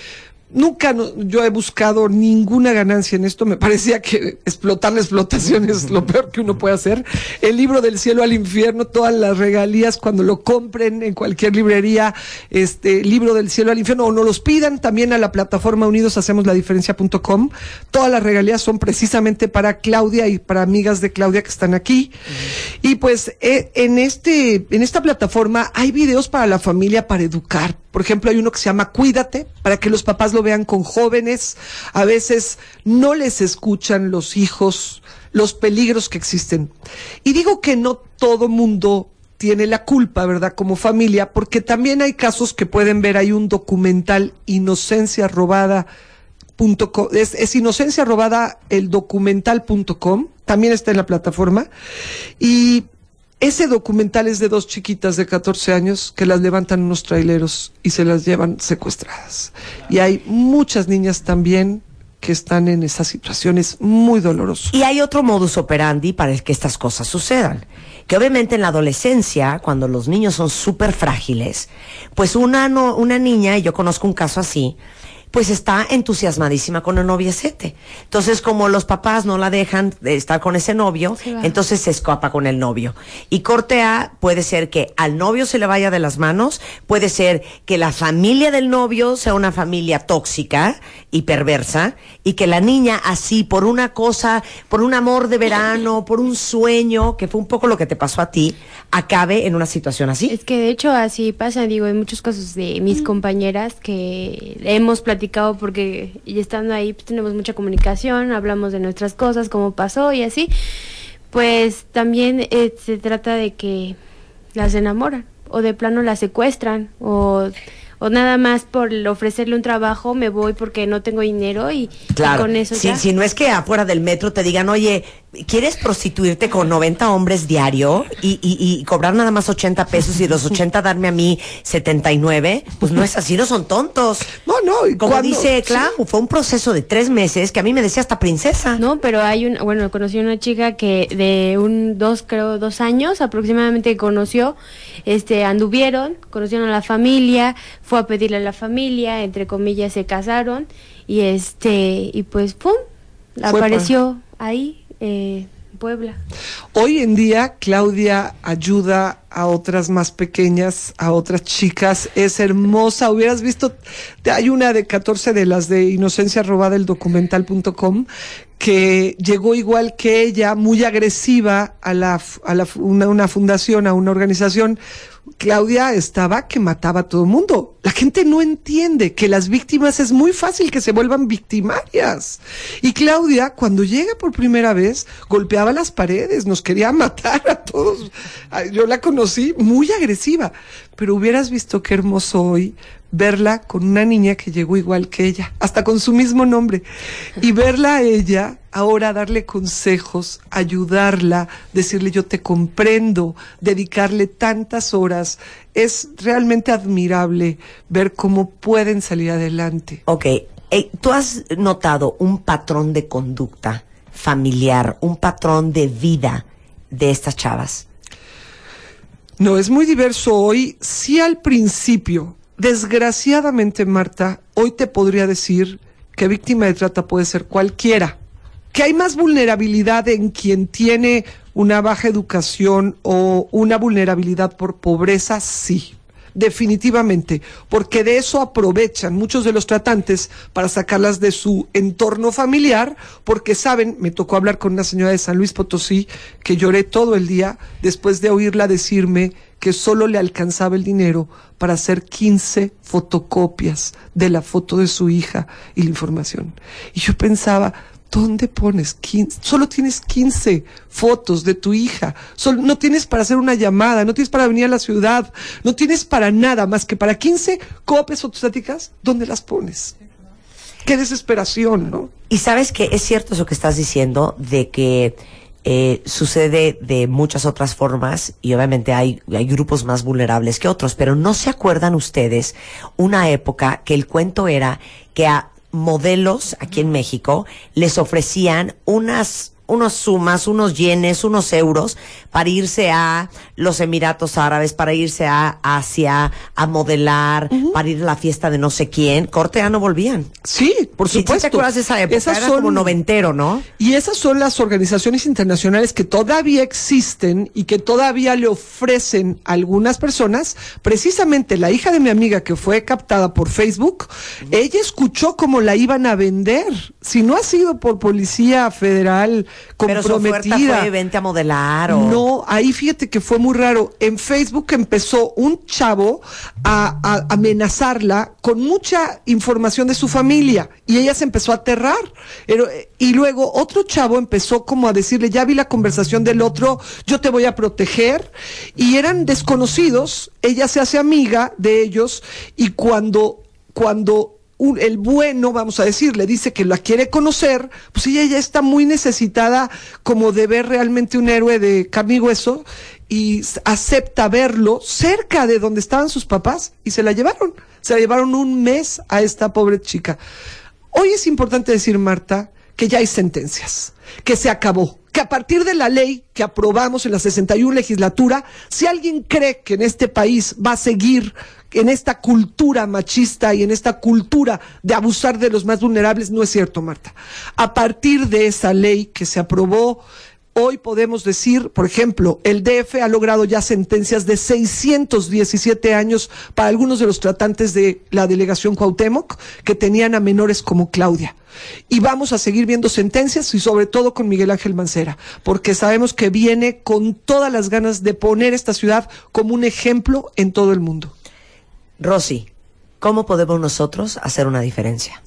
nunca 0.54 0.96
yo 1.18 1.44
he 1.44 1.50
buscado 1.50 2.10
ninguna 2.10 2.74
ganancia 2.74 3.16
en 3.16 3.26
esto. 3.26 3.46
Me 3.46 3.58
parecía 3.58 4.02
que 4.02 4.38
explotar 4.46 4.94
la 4.94 5.00
explotación 5.00 5.70
es 5.70 5.90
lo 5.90 6.06
peor 6.06 6.32
que 6.32 6.42
uno 6.42 6.58
puede 6.58 6.76
hacer. 6.76 7.06
El 7.42 7.58
libro 7.58 7.82
del 7.82 8.00
cielo 8.00 8.24
al 8.24 8.34
infierno, 8.34 8.86
todas 8.86 9.14
las 9.14 9.38
regalías 9.38 9.98
cuando 9.98 10.24
lo 10.24 10.42
compren 10.42 11.04
en 11.04 11.14
cualquier 11.14 11.56
librería, 11.56 12.14
este 12.50 13.04
libro 13.04 13.34
del 13.34 13.50
cielo 13.50 13.72
al 13.72 13.80
infierno, 13.80 14.06
o 14.06 14.12
no 14.12 14.24
los 14.24 14.40
pidan 14.40 14.80
también 14.80 15.14
a 15.14 15.18
la 15.18 15.32
plataforma 15.32 15.88
Unidos 15.88 16.18
Hacemos 16.18 16.46
la 16.46 16.54
Diferencia.com. 16.54 17.50
Todas 17.92 18.12
las 18.12 18.24
regalías 18.24 18.62
son 18.62 18.80
precisamente 18.80 19.48
para 19.48 19.80
Claudia 19.80 20.28
y 20.28 20.40
para 20.40 20.62
amigas 20.62 21.02
de 21.02 21.12
Claudia 21.12 21.42
que 21.42 21.50
están 21.50 21.74
aquí. 21.74 22.12
Y 22.82 22.96
pues 22.96 23.36
eh, 23.42 23.72
en 23.76 23.98
este, 24.00 24.66
en 24.70 24.84
esta 24.84 25.02
plataforma 25.02 25.72
hay 25.74 25.92
videos 25.92 26.30
para 26.30 26.48
la 26.48 26.60
familia 26.60 27.08
para 27.08 27.24
educar. 27.24 27.76
Por 27.94 28.02
ejemplo, 28.02 28.32
hay 28.32 28.38
uno 28.38 28.52
que 28.52 28.58
se 28.58 28.66
llama 28.66 28.90
Cuídate, 28.90 29.46
para 29.62 29.78
que 29.78 29.92
los 29.92 30.02
papás 30.02 30.34
lo 30.34 30.42
vean 30.44 30.66
con 30.66 30.84
jóvenes, 30.84 31.58
a 31.94 32.06
veces 32.06 32.60
no 32.84 33.16
les 33.16 33.42
escuchan 33.42 34.12
los 34.12 34.38
hijos 34.38 35.02
los 35.34 35.54
peligros 35.54 36.08
que 36.08 36.18
existen. 36.18 36.72
Y 37.24 37.34
digo 37.34 37.60
que 37.60 37.76
no 37.76 37.96
todo 37.96 38.48
mundo 38.48 39.10
tiene 39.38 39.68
la 39.68 39.84
culpa, 39.84 40.26
¿verdad? 40.26 40.54
Como 40.54 40.78
familia, 40.78 41.34
porque 41.34 41.60
también 41.60 42.02
hay 42.02 42.14
casos 42.14 42.54
que 42.54 42.66
pueden 42.66 43.02
ver, 43.02 43.18
hay 43.18 43.34
un 43.34 43.50
documental 43.50 44.34
Inocencia 44.46 45.28
Robada. 45.28 45.88
es, 47.12 47.34
es 47.34 47.56
inocencia 47.56 48.06
robada 48.06 48.60
el 48.70 48.90
documental.com, 48.90 50.28
también 50.46 50.72
está 50.72 50.92
en 50.92 50.98
la 50.98 51.06
plataforma. 51.06 51.68
Y 52.40 52.86
ese 53.44 53.68
documental 53.68 54.28
es 54.30 54.40
de 54.40 54.48
dos 54.48 54.68
chiquitas 54.68 55.18
de 55.18 55.26
14 55.26 55.74
años 55.74 56.14
que 56.16 56.26
las 56.26 56.40
levantan 56.40 56.82
unos 56.82 57.04
traileros 57.04 57.74
y 57.84 57.90
se 57.90 58.06
las 58.06 58.24
llevan 58.24 58.62
secuestradas. 58.62 59.52
Y 59.90 60.00
hay 60.00 60.24
muchas 60.26 60.88
niñas 60.88 61.24
también 61.24 61.84
que 62.22 62.32
están 62.32 62.70
en 62.70 62.84
esas 62.84 63.10
situaciones 63.10 63.82
muy 63.82 64.22
dolorosas. 64.22 64.74
Y 64.74 64.84
hay 64.84 65.02
otro 65.02 65.24
modus 65.24 65.58
operandi 65.58 66.14
para 66.14 66.38
que 66.38 66.54
estas 66.54 66.78
cosas 66.78 67.06
sucedan. 67.06 67.66
Que 68.08 68.16
obviamente 68.16 68.56
en 68.56 68.62
la 68.62 68.70
adolescencia, 68.70 69.60
cuando 69.60 69.90
los 69.90 70.08
niños 70.08 70.36
son 70.36 70.50
súper 70.50 70.94
frágiles, 70.94 71.68
pues 72.16 72.38
una, 72.38 72.70
no, 72.70 72.96
una 72.96 73.20
niña, 73.20 73.58
y 73.58 73.62
yo 73.62 73.74
conozco 73.74 74.08
un 74.08 74.14
caso 74.14 74.40
así, 74.40 74.78
pues 75.34 75.50
está 75.50 75.84
entusiasmadísima 75.90 76.84
con 76.84 77.00
el 77.00 77.08
noviecete. 77.08 77.74
Entonces, 78.04 78.40
como 78.40 78.70
los 78.70 78.86
papás 78.86 79.26
no 79.26 79.40
la 79.40 79.50
dejan 79.50 79.92
de 80.00 80.16
estar 80.16 80.40
con 80.40 80.56
ese 80.56 80.76
novio, 80.76 81.18
entonces 81.42 81.82
se 81.82 81.90
escapa 81.90 82.30
con 82.30 82.46
el 82.46 82.60
novio. 82.60 82.94
Y 83.32 83.40
corte 83.40 83.82
A 83.82 84.14
puede 84.20 84.44
ser 84.44 84.70
que 84.70 84.94
al 84.96 85.18
novio 85.18 85.48
se 85.48 85.58
le 85.58 85.66
vaya 85.66 85.90
de 85.90 85.98
las 85.98 86.20
manos, 86.20 86.62
puede 86.86 87.10
ser 87.10 87.42
que 87.66 87.80
la 87.80 87.92
familia 87.92 88.52
del 88.52 88.70
novio 88.70 89.18
sea 89.18 89.34
una 89.34 89.52
familia 89.52 89.98
tóxica 89.98 90.80
y 91.10 91.24
perversa, 91.24 91.96
y 92.24 92.34
que 92.34 92.46
la 92.46 92.62
niña 92.62 93.02
así, 93.04 93.44
por 93.44 93.66
una 93.66 93.92
cosa, 93.92 94.44
por 94.70 94.84
un 94.84 94.94
amor 94.94 95.30
de 95.30 95.40
verano, 95.40 96.06
por 96.06 96.20
un 96.20 96.36
sueño, 96.36 97.18
que 97.18 97.28
fue 97.28 97.42
un 97.42 97.48
poco 97.48 97.66
lo 97.66 97.76
que 97.76 97.88
te 97.88 97.96
pasó 97.96 98.22
a 98.22 98.30
ti, 98.30 98.56
acabe 98.92 99.48
en 99.48 99.56
una 99.56 99.66
situación 99.66 100.12
así. 100.12 100.30
Es 100.32 100.46
que 100.46 100.60
de 100.60 100.70
hecho 100.70 100.92
así 100.92 101.32
pasa, 101.32 101.66
digo, 101.66 101.88
en 101.88 101.98
muchos 101.98 102.22
casos 102.22 102.54
de 102.54 102.80
mis 102.82 103.02
compañeras 103.02 103.74
que 103.82 104.60
hemos 104.64 105.02
platicado 105.02 105.23
porque 105.30 106.22
y 106.26 106.40
estando 106.40 106.74
ahí 106.74 106.94
pues, 106.94 107.06
tenemos 107.06 107.34
mucha 107.34 107.54
comunicación, 107.54 108.32
hablamos 108.32 108.72
de 108.72 108.80
nuestras 108.80 109.14
cosas, 109.14 109.50
cómo 109.50 109.72
pasó 109.72 110.14
y 110.14 110.24
así, 110.24 110.50
pues 111.30 111.86
también 111.92 112.48
eh, 112.52 112.74
se 112.78 112.98
trata 112.98 113.36
de 113.36 113.54
que 113.54 113.96
las 114.54 114.76
enamoran 114.76 115.26
o 115.50 115.62
de 115.62 115.74
plano 115.74 116.02
las 116.02 116.20
secuestran 116.20 116.90
o 117.00 117.50
o 118.04 118.10
nada 118.10 118.38
más 118.38 118.64
por 118.64 118.92
ofrecerle 119.08 119.56
un 119.56 119.62
trabajo 119.62 120.14
me 120.14 120.28
voy 120.28 120.52
porque 120.52 120.86
no 120.88 121.02
tengo 121.02 121.22
dinero 121.22 121.72
y, 121.72 121.90
con 122.38 122.58
eso 122.58 122.76
si, 122.76 122.94
si 122.98 123.14
no 123.14 123.24
es 123.24 123.34
que 123.34 123.48
afuera 123.48 123.86
del 123.86 124.02
metro 124.02 124.34
te 124.34 124.44
digan, 124.44 124.68
oye, 124.68 125.06
¿quieres 125.48 125.78
prostituirte 125.78 126.50
con 126.50 126.70
90 126.70 127.12
hombres 127.12 127.48
diario 127.48 128.06
y, 128.22 128.40
y, 128.42 128.84
cobrar 128.86 129.14
nada 129.14 129.32
más 129.32 129.50
80 129.50 129.86
pesos 129.88 130.20
y 130.20 130.28
los 130.28 130.46
80 130.46 130.82
darme 130.82 131.08
a 131.08 131.12
mí 131.12 131.40
79? 131.64 132.64
Pues 132.80 132.92
no 132.92 133.04
es 133.04 133.18
así, 133.18 133.36
no 133.36 133.46
son 133.46 133.66
tontos. 133.66 134.20
No, 134.46 134.56
no. 134.64 134.88
Y 134.88 134.98
Como 134.98 135.22
dice 135.22 135.64
Clau, 135.64 136.06
fue 136.06 136.20
un 136.20 136.28
proceso 136.28 136.74
de 136.74 136.82
tres 136.82 137.10
meses 137.10 137.52
que 137.52 137.60
a 137.60 137.64
mí 137.64 137.74
me 137.74 137.82
decía 137.82 138.02
hasta 138.02 138.20
princesa. 138.20 138.78
No, 138.78 139.00
pero 139.00 139.22
hay 139.22 139.46
un, 139.46 139.58
bueno, 139.64 139.90
conocí 139.90 140.20
una 140.20 140.38
chica 140.38 140.74
que 140.74 141.08
de 141.10 141.58
un, 141.58 141.98
dos, 141.98 142.24
creo, 142.26 142.60
dos 142.60 142.82
años 142.82 143.22
aproximadamente 143.22 143.98
conoció, 143.98 144.56
este, 145.06 145.44
anduvieron, 145.46 146.18
conocieron 146.30 146.70
a 146.70 146.72
la 146.72 146.82
familia, 146.82 147.56
fue 147.94 148.00
a 148.00 148.08
pedirle 148.08 148.38
a 148.38 148.40
la 148.40 148.54
familia, 148.54 149.24
entre 149.24 149.46
comillas 149.46 149.94
se 149.94 150.08
casaron 150.08 150.66
y 151.06 151.20
este 151.20 152.10
y 152.12 152.24
pues 152.24 152.56
pum, 152.56 152.74
apareció 153.40 154.20
ahí 154.40 154.84
eh, 155.00 155.46
Puebla. 155.78 156.16
Hoy 156.74 157.00
en 157.00 157.14
día 157.14 157.56
Claudia 157.60 158.34
ayuda 158.42 159.20
a 159.30 159.46
otras 159.46 159.92
más 159.92 160.10
pequeñas, 160.12 160.96
a 160.98 161.12
otras 161.12 161.44
chicas, 161.44 162.10
es 162.16 162.40
hermosa. 162.40 163.12
Hubieras 163.12 163.44
visto, 163.44 163.76
hay 164.26 164.50
una 164.50 164.74
de 164.74 164.88
14 164.88 165.34
de 165.34 165.46
las 165.46 165.68
de 165.68 165.90
Inocencia 165.90 166.42
Robada, 166.42 166.76
el 166.76 166.88
documental.com, 166.88 168.06
que 168.58 169.16
llegó 169.20 169.54
igual 169.54 169.96
que 169.98 170.24
ella, 170.24 170.56
muy 170.56 170.84
agresiva 170.84 171.76
a 171.82 171.94
la, 171.94 172.20
a 172.44 172.56
la 172.56 172.68
una, 172.76 173.08
una 173.08 173.28
fundación, 173.28 173.86
a 173.86 173.94
una 173.94 174.10
organización, 174.10 174.80
Claudia 175.44 175.94
estaba 175.94 176.48
que 176.48 176.62
mataba 176.62 177.02
a 177.02 177.10
todo 177.10 177.26
el 177.26 177.30
mundo. 177.30 177.78
La 177.84 177.92
gente 177.92 178.24
no 178.24 178.42
entiende 178.42 179.14
que 179.14 179.28
las 179.28 179.50
víctimas 179.50 180.00
es 180.00 180.14
muy 180.14 180.32
fácil 180.32 180.72
que 180.72 180.80
se 180.80 180.94
vuelvan 180.94 181.28
victimarias. 181.28 182.40
Y 182.82 182.94
Claudia, 182.94 183.50
cuando 183.50 183.84
llega 183.84 184.18
por 184.18 184.32
primera 184.32 184.72
vez, 184.72 185.06
golpeaba 185.28 185.74
las 185.74 185.92
paredes, 185.92 186.46
nos 186.46 186.62
quería 186.62 186.94
matar 186.94 187.44
a 187.50 187.56
todos. 187.56 188.10
Yo 188.72 188.86
la 188.86 189.02
conocí 189.02 189.54
muy 189.58 189.92
agresiva, 189.92 190.54
pero 190.96 191.14
hubieras 191.14 191.50
visto 191.50 191.84
qué 191.84 191.96
hermoso 191.96 192.42
hoy 192.42 192.74
verla 193.14 193.62
con 193.62 193.88
una 193.88 194.04
niña 194.04 194.36
que 194.36 194.52
llegó 194.52 194.76
igual 194.76 195.08
que 195.08 195.26
ella, 195.26 195.54
hasta 195.60 195.86
con 195.86 196.02
su 196.02 196.12
mismo 196.12 196.46
nombre, 196.46 196.84
y 197.42 197.54
verla 197.54 197.98
a 197.98 198.02
ella 198.02 198.58
ahora 198.72 199.14
darle 199.14 199.46
consejos, 199.46 200.42
ayudarla, 200.50 201.48
decirle 201.74 202.12
yo 202.12 202.26
te 202.26 202.42
comprendo, 202.42 203.36
dedicarle 203.62 204.28
tantas 204.28 204.94
horas, 204.94 205.38
es 205.76 206.10
realmente 206.18 206.72
admirable 206.72 207.60
ver 207.88 208.14
cómo 208.14 208.50
pueden 208.50 209.02
salir 209.02 209.32
adelante. 209.32 210.02
Ok, 210.06 210.26
Eh, 210.76 210.90
¿Tú 211.02 211.12
has 211.12 211.44
notado 211.56 212.16
un 212.18 212.40
patrón 212.40 212.94
de 212.94 213.08
conducta 213.08 213.84
familiar, 214.12 214.98
un 215.02 215.18
patrón 215.18 215.72
de 215.72 215.86
vida 215.86 216.48
de 216.90 217.12
estas 217.12 217.36
chavas? 217.36 217.88
No, 219.38 219.60
es 219.60 219.70
muy 219.70 219.86
diverso 219.86 220.34
hoy. 220.36 220.76
Sí 220.82 221.20
al 221.20 221.42
principio, 221.44 222.38
desgraciadamente 222.64 223.86
Marta, 223.86 224.40
hoy 224.54 224.72
te 224.72 224.88
podría 224.88 225.28
decir 225.28 225.82
que 226.16 226.30
víctima 226.30 226.66
de 226.66 226.74
trata 226.74 227.06
puede 227.08 227.26
ser 227.26 227.44
cualquiera. 227.44 228.18
Que 228.72 228.84
hay 228.84 228.94
más 228.94 229.18
vulnerabilidad 229.18 230.08
en 230.08 230.30
quien 230.30 230.68
tiene 230.68 231.26
una 231.54 231.82
baja 231.82 232.08
educación 232.08 232.96
o 233.02 233.50
una 233.52 233.78
vulnerabilidad 233.78 234.56
por 234.56 234.78
pobreza, 234.78 235.42
sí 235.42 235.98
definitivamente, 236.34 237.42
porque 237.70 238.04
de 238.04 238.18
eso 238.18 238.42
aprovechan 238.42 239.14
muchos 239.14 239.44
de 239.44 239.54
los 239.54 239.68
tratantes 239.68 240.30
para 240.54 240.70
sacarlas 240.70 241.20
de 241.20 241.32
su 241.32 241.68
entorno 241.74 242.32
familiar, 242.32 242.96
porque 243.24 243.56
saben, 243.56 243.98
me 244.00 244.12
tocó 244.12 244.36
hablar 244.36 244.58
con 244.58 244.74
una 244.74 244.84
señora 244.84 245.12
de 245.12 245.18
San 245.18 245.38
Luis 245.38 245.54
Potosí 245.54 246.08
que 246.44 246.58
lloré 246.58 246.84
todo 246.84 247.16
el 247.16 247.28
día 247.28 247.58
después 247.82 248.22
de 248.22 248.30
oírla 248.30 248.68
decirme 248.68 249.34
que 249.60 249.72
solo 249.72 250.08
le 250.08 250.18
alcanzaba 250.18 250.76
el 250.76 250.84
dinero 250.84 251.30
para 251.58 251.74
hacer 251.76 252.04
15 252.04 252.74
fotocopias 252.82 253.94
de 254.14 254.30
la 254.30 254.42
foto 254.42 254.76
de 254.76 254.88
su 254.88 255.10
hija 255.10 255.48
y 255.76 255.84
la 255.84 255.90
información. 255.90 256.54
Y 256.94 257.00
yo 257.00 257.18
pensaba, 257.18 257.74
¿dónde 258.14 258.48
pones 258.48 258.94
15? 258.94 259.40
Solo 259.42 259.68
tienes 259.68 260.00
15 260.00 260.64
fotos 260.88 261.44
de 261.44 261.56
tu 261.56 261.74
hija. 261.74 262.14
No 262.58 262.78
tienes 262.78 263.08
para 263.08 263.24
hacer 263.24 263.38
una 263.38 263.56
llamada, 263.56 264.06
no 264.06 264.14
tienes 264.14 264.30
para 264.30 264.48
venir 264.48 264.66
a 264.66 264.70
la 264.70 264.80
ciudad, 264.80 265.34
no 265.64 265.76
tienes 265.76 266.06
para 266.06 266.32
nada 266.32 266.68
más 266.68 266.86
que 266.86 266.96
para 266.96 267.16
15 267.16 267.60
copias 267.84 268.22
fotostáticas. 268.22 268.92
¿Dónde 269.02 269.26
las 269.26 269.42
pones? 269.42 269.96
Qué 270.86 270.96
desesperación, 270.96 271.90
¿no? 271.90 272.10
Y 272.30 272.38
sabes 272.38 272.72
que 272.72 272.90
es 272.92 273.02
cierto 273.02 273.34
eso 273.34 273.46
que 273.46 273.56
estás 273.56 273.78
diciendo 273.78 274.36
de 274.38 274.70
que 274.70 275.16
eh, 275.64 276.04
sucede 276.06 276.78
de 276.82 277.08
muchas 277.08 277.46
otras 277.46 277.74
formas 277.74 278.34
y 278.42 278.54
obviamente 278.54 278.94
hay, 278.94 279.22
hay 279.34 279.46
grupos 279.46 279.86
más 279.86 280.04
vulnerables 280.04 280.60
que 280.60 280.68
otros, 280.68 280.94
pero 280.94 281.16
no 281.16 281.34
se 281.34 281.50
acuerdan 281.50 281.96
ustedes 281.96 282.54
una 282.98 283.30
época 283.30 283.82
que 283.86 283.94
el 283.94 284.06
cuento 284.06 284.48
era 284.48 284.80
que 285.14 285.26
a 285.26 285.53
modelos 285.74 286.56
aquí 286.60 286.80
en 286.80 286.92
México 286.92 287.46
les 287.74 287.98
ofrecían 287.98 288.76
unas 288.86 289.53
unos 289.74 289.94
sumas, 289.94 290.48
unos 290.48 290.76
yenes, 290.76 291.24
unos 291.24 291.52
euros 291.54 291.98
para 292.32 292.50
irse 292.50 292.92
a 292.92 293.30
los 293.56 293.80
Emiratos 293.80 294.38
Árabes, 294.38 294.74
para 294.74 294.94
irse 294.94 295.28
a 295.28 295.60
Asia, 295.62 296.32
a 296.56 296.68
modelar, 296.68 297.50
para 297.74 297.90
ir 297.90 298.02
a 298.02 298.06
la 298.06 298.16
fiesta 298.16 298.50
de 298.50 298.58
no 298.58 298.70
sé 298.70 298.90
quién. 298.90 299.28
Corte 299.28 299.60
ya 299.60 299.70
no 299.70 299.80
volvían. 299.80 300.26
Sí, 300.44 300.90
por 300.96 301.10
supuesto. 301.10 301.42
¿Te 301.42 301.48
acuerdas 301.48 301.76
de 301.76 301.82
esa 301.82 302.02
época? 302.02 302.18
Esas 302.18 302.38
Era 302.38 302.48
como 302.48 302.72
noventero, 302.72 303.34
¿no? 303.34 303.62
Y 303.78 303.94
esas 303.94 304.18
son 304.18 304.40
las 304.40 304.60
organizaciones 304.60 305.26
internacionales 305.26 305.94
que 305.94 306.04
todavía 306.04 306.64
existen 306.64 307.52
y 307.54 307.66
que 307.66 307.80
todavía 307.80 308.36
le 308.36 308.48
ofrecen 308.48 309.40
a 309.46 309.54
algunas 309.54 309.98
personas. 309.98 310.56
Precisamente 310.82 311.58
la 311.58 311.72
hija 311.72 311.92
de 311.92 312.00
mi 312.00 312.10
amiga 312.10 312.42
que 312.42 312.56
fue 312.56 312.84
captada 312.86 313.34
por 313.34 313.50
Facebook, 313.50 314.08
ella 314.52 314.80
escuchó 314.80 315.36
cómo 315.36 315.62
la 315.62 315.76
iban 315.76 316.06
a 316.06 316.16
vender. 316.16 316.66
Si 317.02 317.22
no 317.24 317.36
ha 317.36 317.44
sido 317.44 317.80
por 317.80 318.00
Policía 318.00 318.70
Federal 318.72 319.46
comprometida. 319.78 320.58
Pero 320.58 320.80
fue 320.80 320.90
vente 320.90 321.18
a 321.18 321.22
modelar 321.22 321.92
o... 321.92 322.10
No, 322.10 322.44
ahí 322.48 322.74
fíjate 322.74 323.10
que 323.10 323.22
fue 323.22 323.40
muy 323.40 323.56
raro. 323.56 323.94
En 324.00 324.18
Facebook 324.18 324.68
empezó 324.72 325.34
un 325.36 325.66
chavo 325.66 326.22
a, 326.64 327.00
a, 327.04 327.34
amenazarla 327.34 328.34
con 328.42 328.60
mucha 328.60 329.22
información 329.26 329.88
de 329.88 329.96
su 329.96 330.08
familia 330.08 330.70
y 330.86 330.98
ella 330.98 331.14
se 331.14 331.24
empezó 331.24 331.52
a 331.52 331.56
aterrar. 331.56 332.14
Pero, 332.46 332.68
y 332.98 333.14
luego 333.14 333.52
otro 333.54 333.84
chavo 333.84 334.18
empezó 334.18 334.66
como 334.66 334.88
a 334.88 334.94
decirle, 334.94 335.30
ya 335.30 335.46
vi 335.46 335.56
la 335.56 335.68
conversación 335.68 336.24
del 336.24 336.42
otro, 336.42 336.80
yo 337.06 337.20
te 337.22 337.30
voy 337.30 337.46
a 337.46 337.56
proteger. 337.56 338.32
Y 338.76 338.98
eran 338.98 339.26
desconocidos, 339.26 340.32
ella 340.42 340.68
se 340.68 340.80
hace 340.80 340.98
amiga 340.98 341.54
de 341.58 341.82
ellos 341.82 342.24
y 342.56 342.70
cuando, 342.72 343.44
cuando 343.74 344.33
el 344.80 344.98
bueno, 344.98 345.52
vamos 345.52 345.80
a 345.80 345.86
decir, 345.86 346.16
le 346.16 346.26
dice 346.26 346.54
que 346.54 346.66
la 346.66 346.78
quiere 346.78 347.10
conocer, 347.10 347.70
pues 347.92 348.08
ella 348.08 348.24
ya 348.26 348.38
está 348.38 348.62
muy 348.62 348.86
necesitada 348.86 349.70
como 350.04 350.32
de 350.32 350.48
ver 350.48 350.68
realmente 350.68 351.18
un 351.18 351.30
héroe 351.30 351.60
de 351.60 351.90
carne 351.90 352.16
y 352.16 352.20
hueso 352.20 352.64
y 353.10 353.42
acepta 353.66 354.30
verlo 354.30 354.80
cerca 354.82 355.48
de 355.48 355.60
donde 355.60 355.80
estaban 355.80 356.10
sus 356.10 356.26
papás 356.26 356.74
y 356.84 356.92
se 356.92 357.04
la 357.04 357.12
llevaron. 357.12 357.54
Se 357.82 357.94
la 357.94 358.00
llevaron 358.00 358.34
un 358.34 358.64
mes 358.64 359.02
a 359.10 359.22
esta 359.22 359.52
pobre 359.52 359.82
chica. 359.82 360.18
Hoy 360.92 361.10
es 361.10 361.28
importante 361.28 361.72
decir, 361.72 361.98
Marta, 361.98 362.52
que 362.76 362.88
ya 362.88 363.00
hay 363.00 363.08
sentencias, 363.08 363.94
que 364.24 364.36
se 364.36 364.50
acabó, 364.50 365.00
que 365.12 365.22
a 365.22 365.30
partir 365.30 365.64
de 365.64 365.76
la 365.76 365.90
ley 365.90 366.24
que 366.34 366.44
aprobamos 366.44 367.06
en 367.06 367.12
la 367.12 367.20
61 367.20 367.74
legislatura, 367.74 368.46
si 368.70 368.88
alguien 368.88 369.22
cree 369.24 369.62
que 369.62 369.76
en 369.76 369.82
este 369.82 370.08
país 370.08 370.56
va 370.66 370.72
a 370.72 370.78
seguir 370.78 371.34
en 371.74 371.90
esta 371.90 372.20
cultura 372.20 372.88
machista 372.88 373.54
y 373.54 373.64
en 373.64 373.72
esta 373.72 374.00
cultura 374.00 374.60
de 374.82 374.94
abusar 374.94 375.40
de 375.40 375.50
los 375.50 375.66
más 375.66 375.80
vulnerables, 375.80 376.32
no 376.32 376.44
es 376.44 376.50
cierto, 376.50 376.82
Marta. 376.82 377.14
A 377.56 377.74
partir 377.74 378.28
de 378.28 378.48
esa 378.48 378.74
ley 378.74 379.06
que 379.06 379.26
se 379.26 379.40
aprobó, 379.40 380.04
Hoy 380.56 380.78
podemos 380.78 381.24
decir, 381.24 381.72
por 381.72 381.84
ejemplo, 381.84 382.40
el 382.44 382.62
DF 382.64 383.02
ha 383.02 383.08
logrado 383.08 383.44
ya 383.44 383.60
sentencias 383.60 384.28
de 384.28 384.38
617 384.38 385.96
años 385.96 386.30
para 386.54 386.70
algunos 386.70 387.00
de 387.00 387.08
los 387.08 387.20
tratantes 387.20 387.74
de 387.74 388.04
la 388.12 388.28
delegación 388.28 388.76
Cuauhtémoc 388.76 389.40
que 389.64 389.74
tenían 389.74 390.14
a 390.14 390.20
menores 390.20 390.62
como 390.62 390.92
Claudia. 390.92 391.36
Y 391.90 392.02
vamos 392.02 392.34
a 392.34 392.38
seguir 392.38 392.68
viendo 392.68 392.88
sentencias 392.88 393.52
y 393.56 393.60
sobre 393.60 393.88
todo 393.88 394.14
con 394.14 394.28
Miguel 394.30 394.52
Ángel 394.52 394.76
Mancera, 394.76 395.18
porque 395.42 395.74
sabemos 395.74 396.14
que 396.14 396.30
viene 396.30 396.82
con 396.84 397.16
todas 397.16 397.52
las 397.52 397.70
ganas 397.70 398.04
de 398.04 398.14
poner 398.14 398.54
esta 398.54 398.76
ciudad 398.76 399.10
como 399.32 399.56
un 399.56 399.64
ejemplo 399.64 400.32
en 400.36 400.52
todo 400.52 400.72
el 400.72 400.80
mundo. 400.80 401.16
Rosy, 402.00 402.48
¿cómo 403.00 403.26
podemos 403.26 403.60
nosotros 403.60 404.18
hacer 404.22 404.48
una 404.48 404.62
diferencia? 404.62 405.22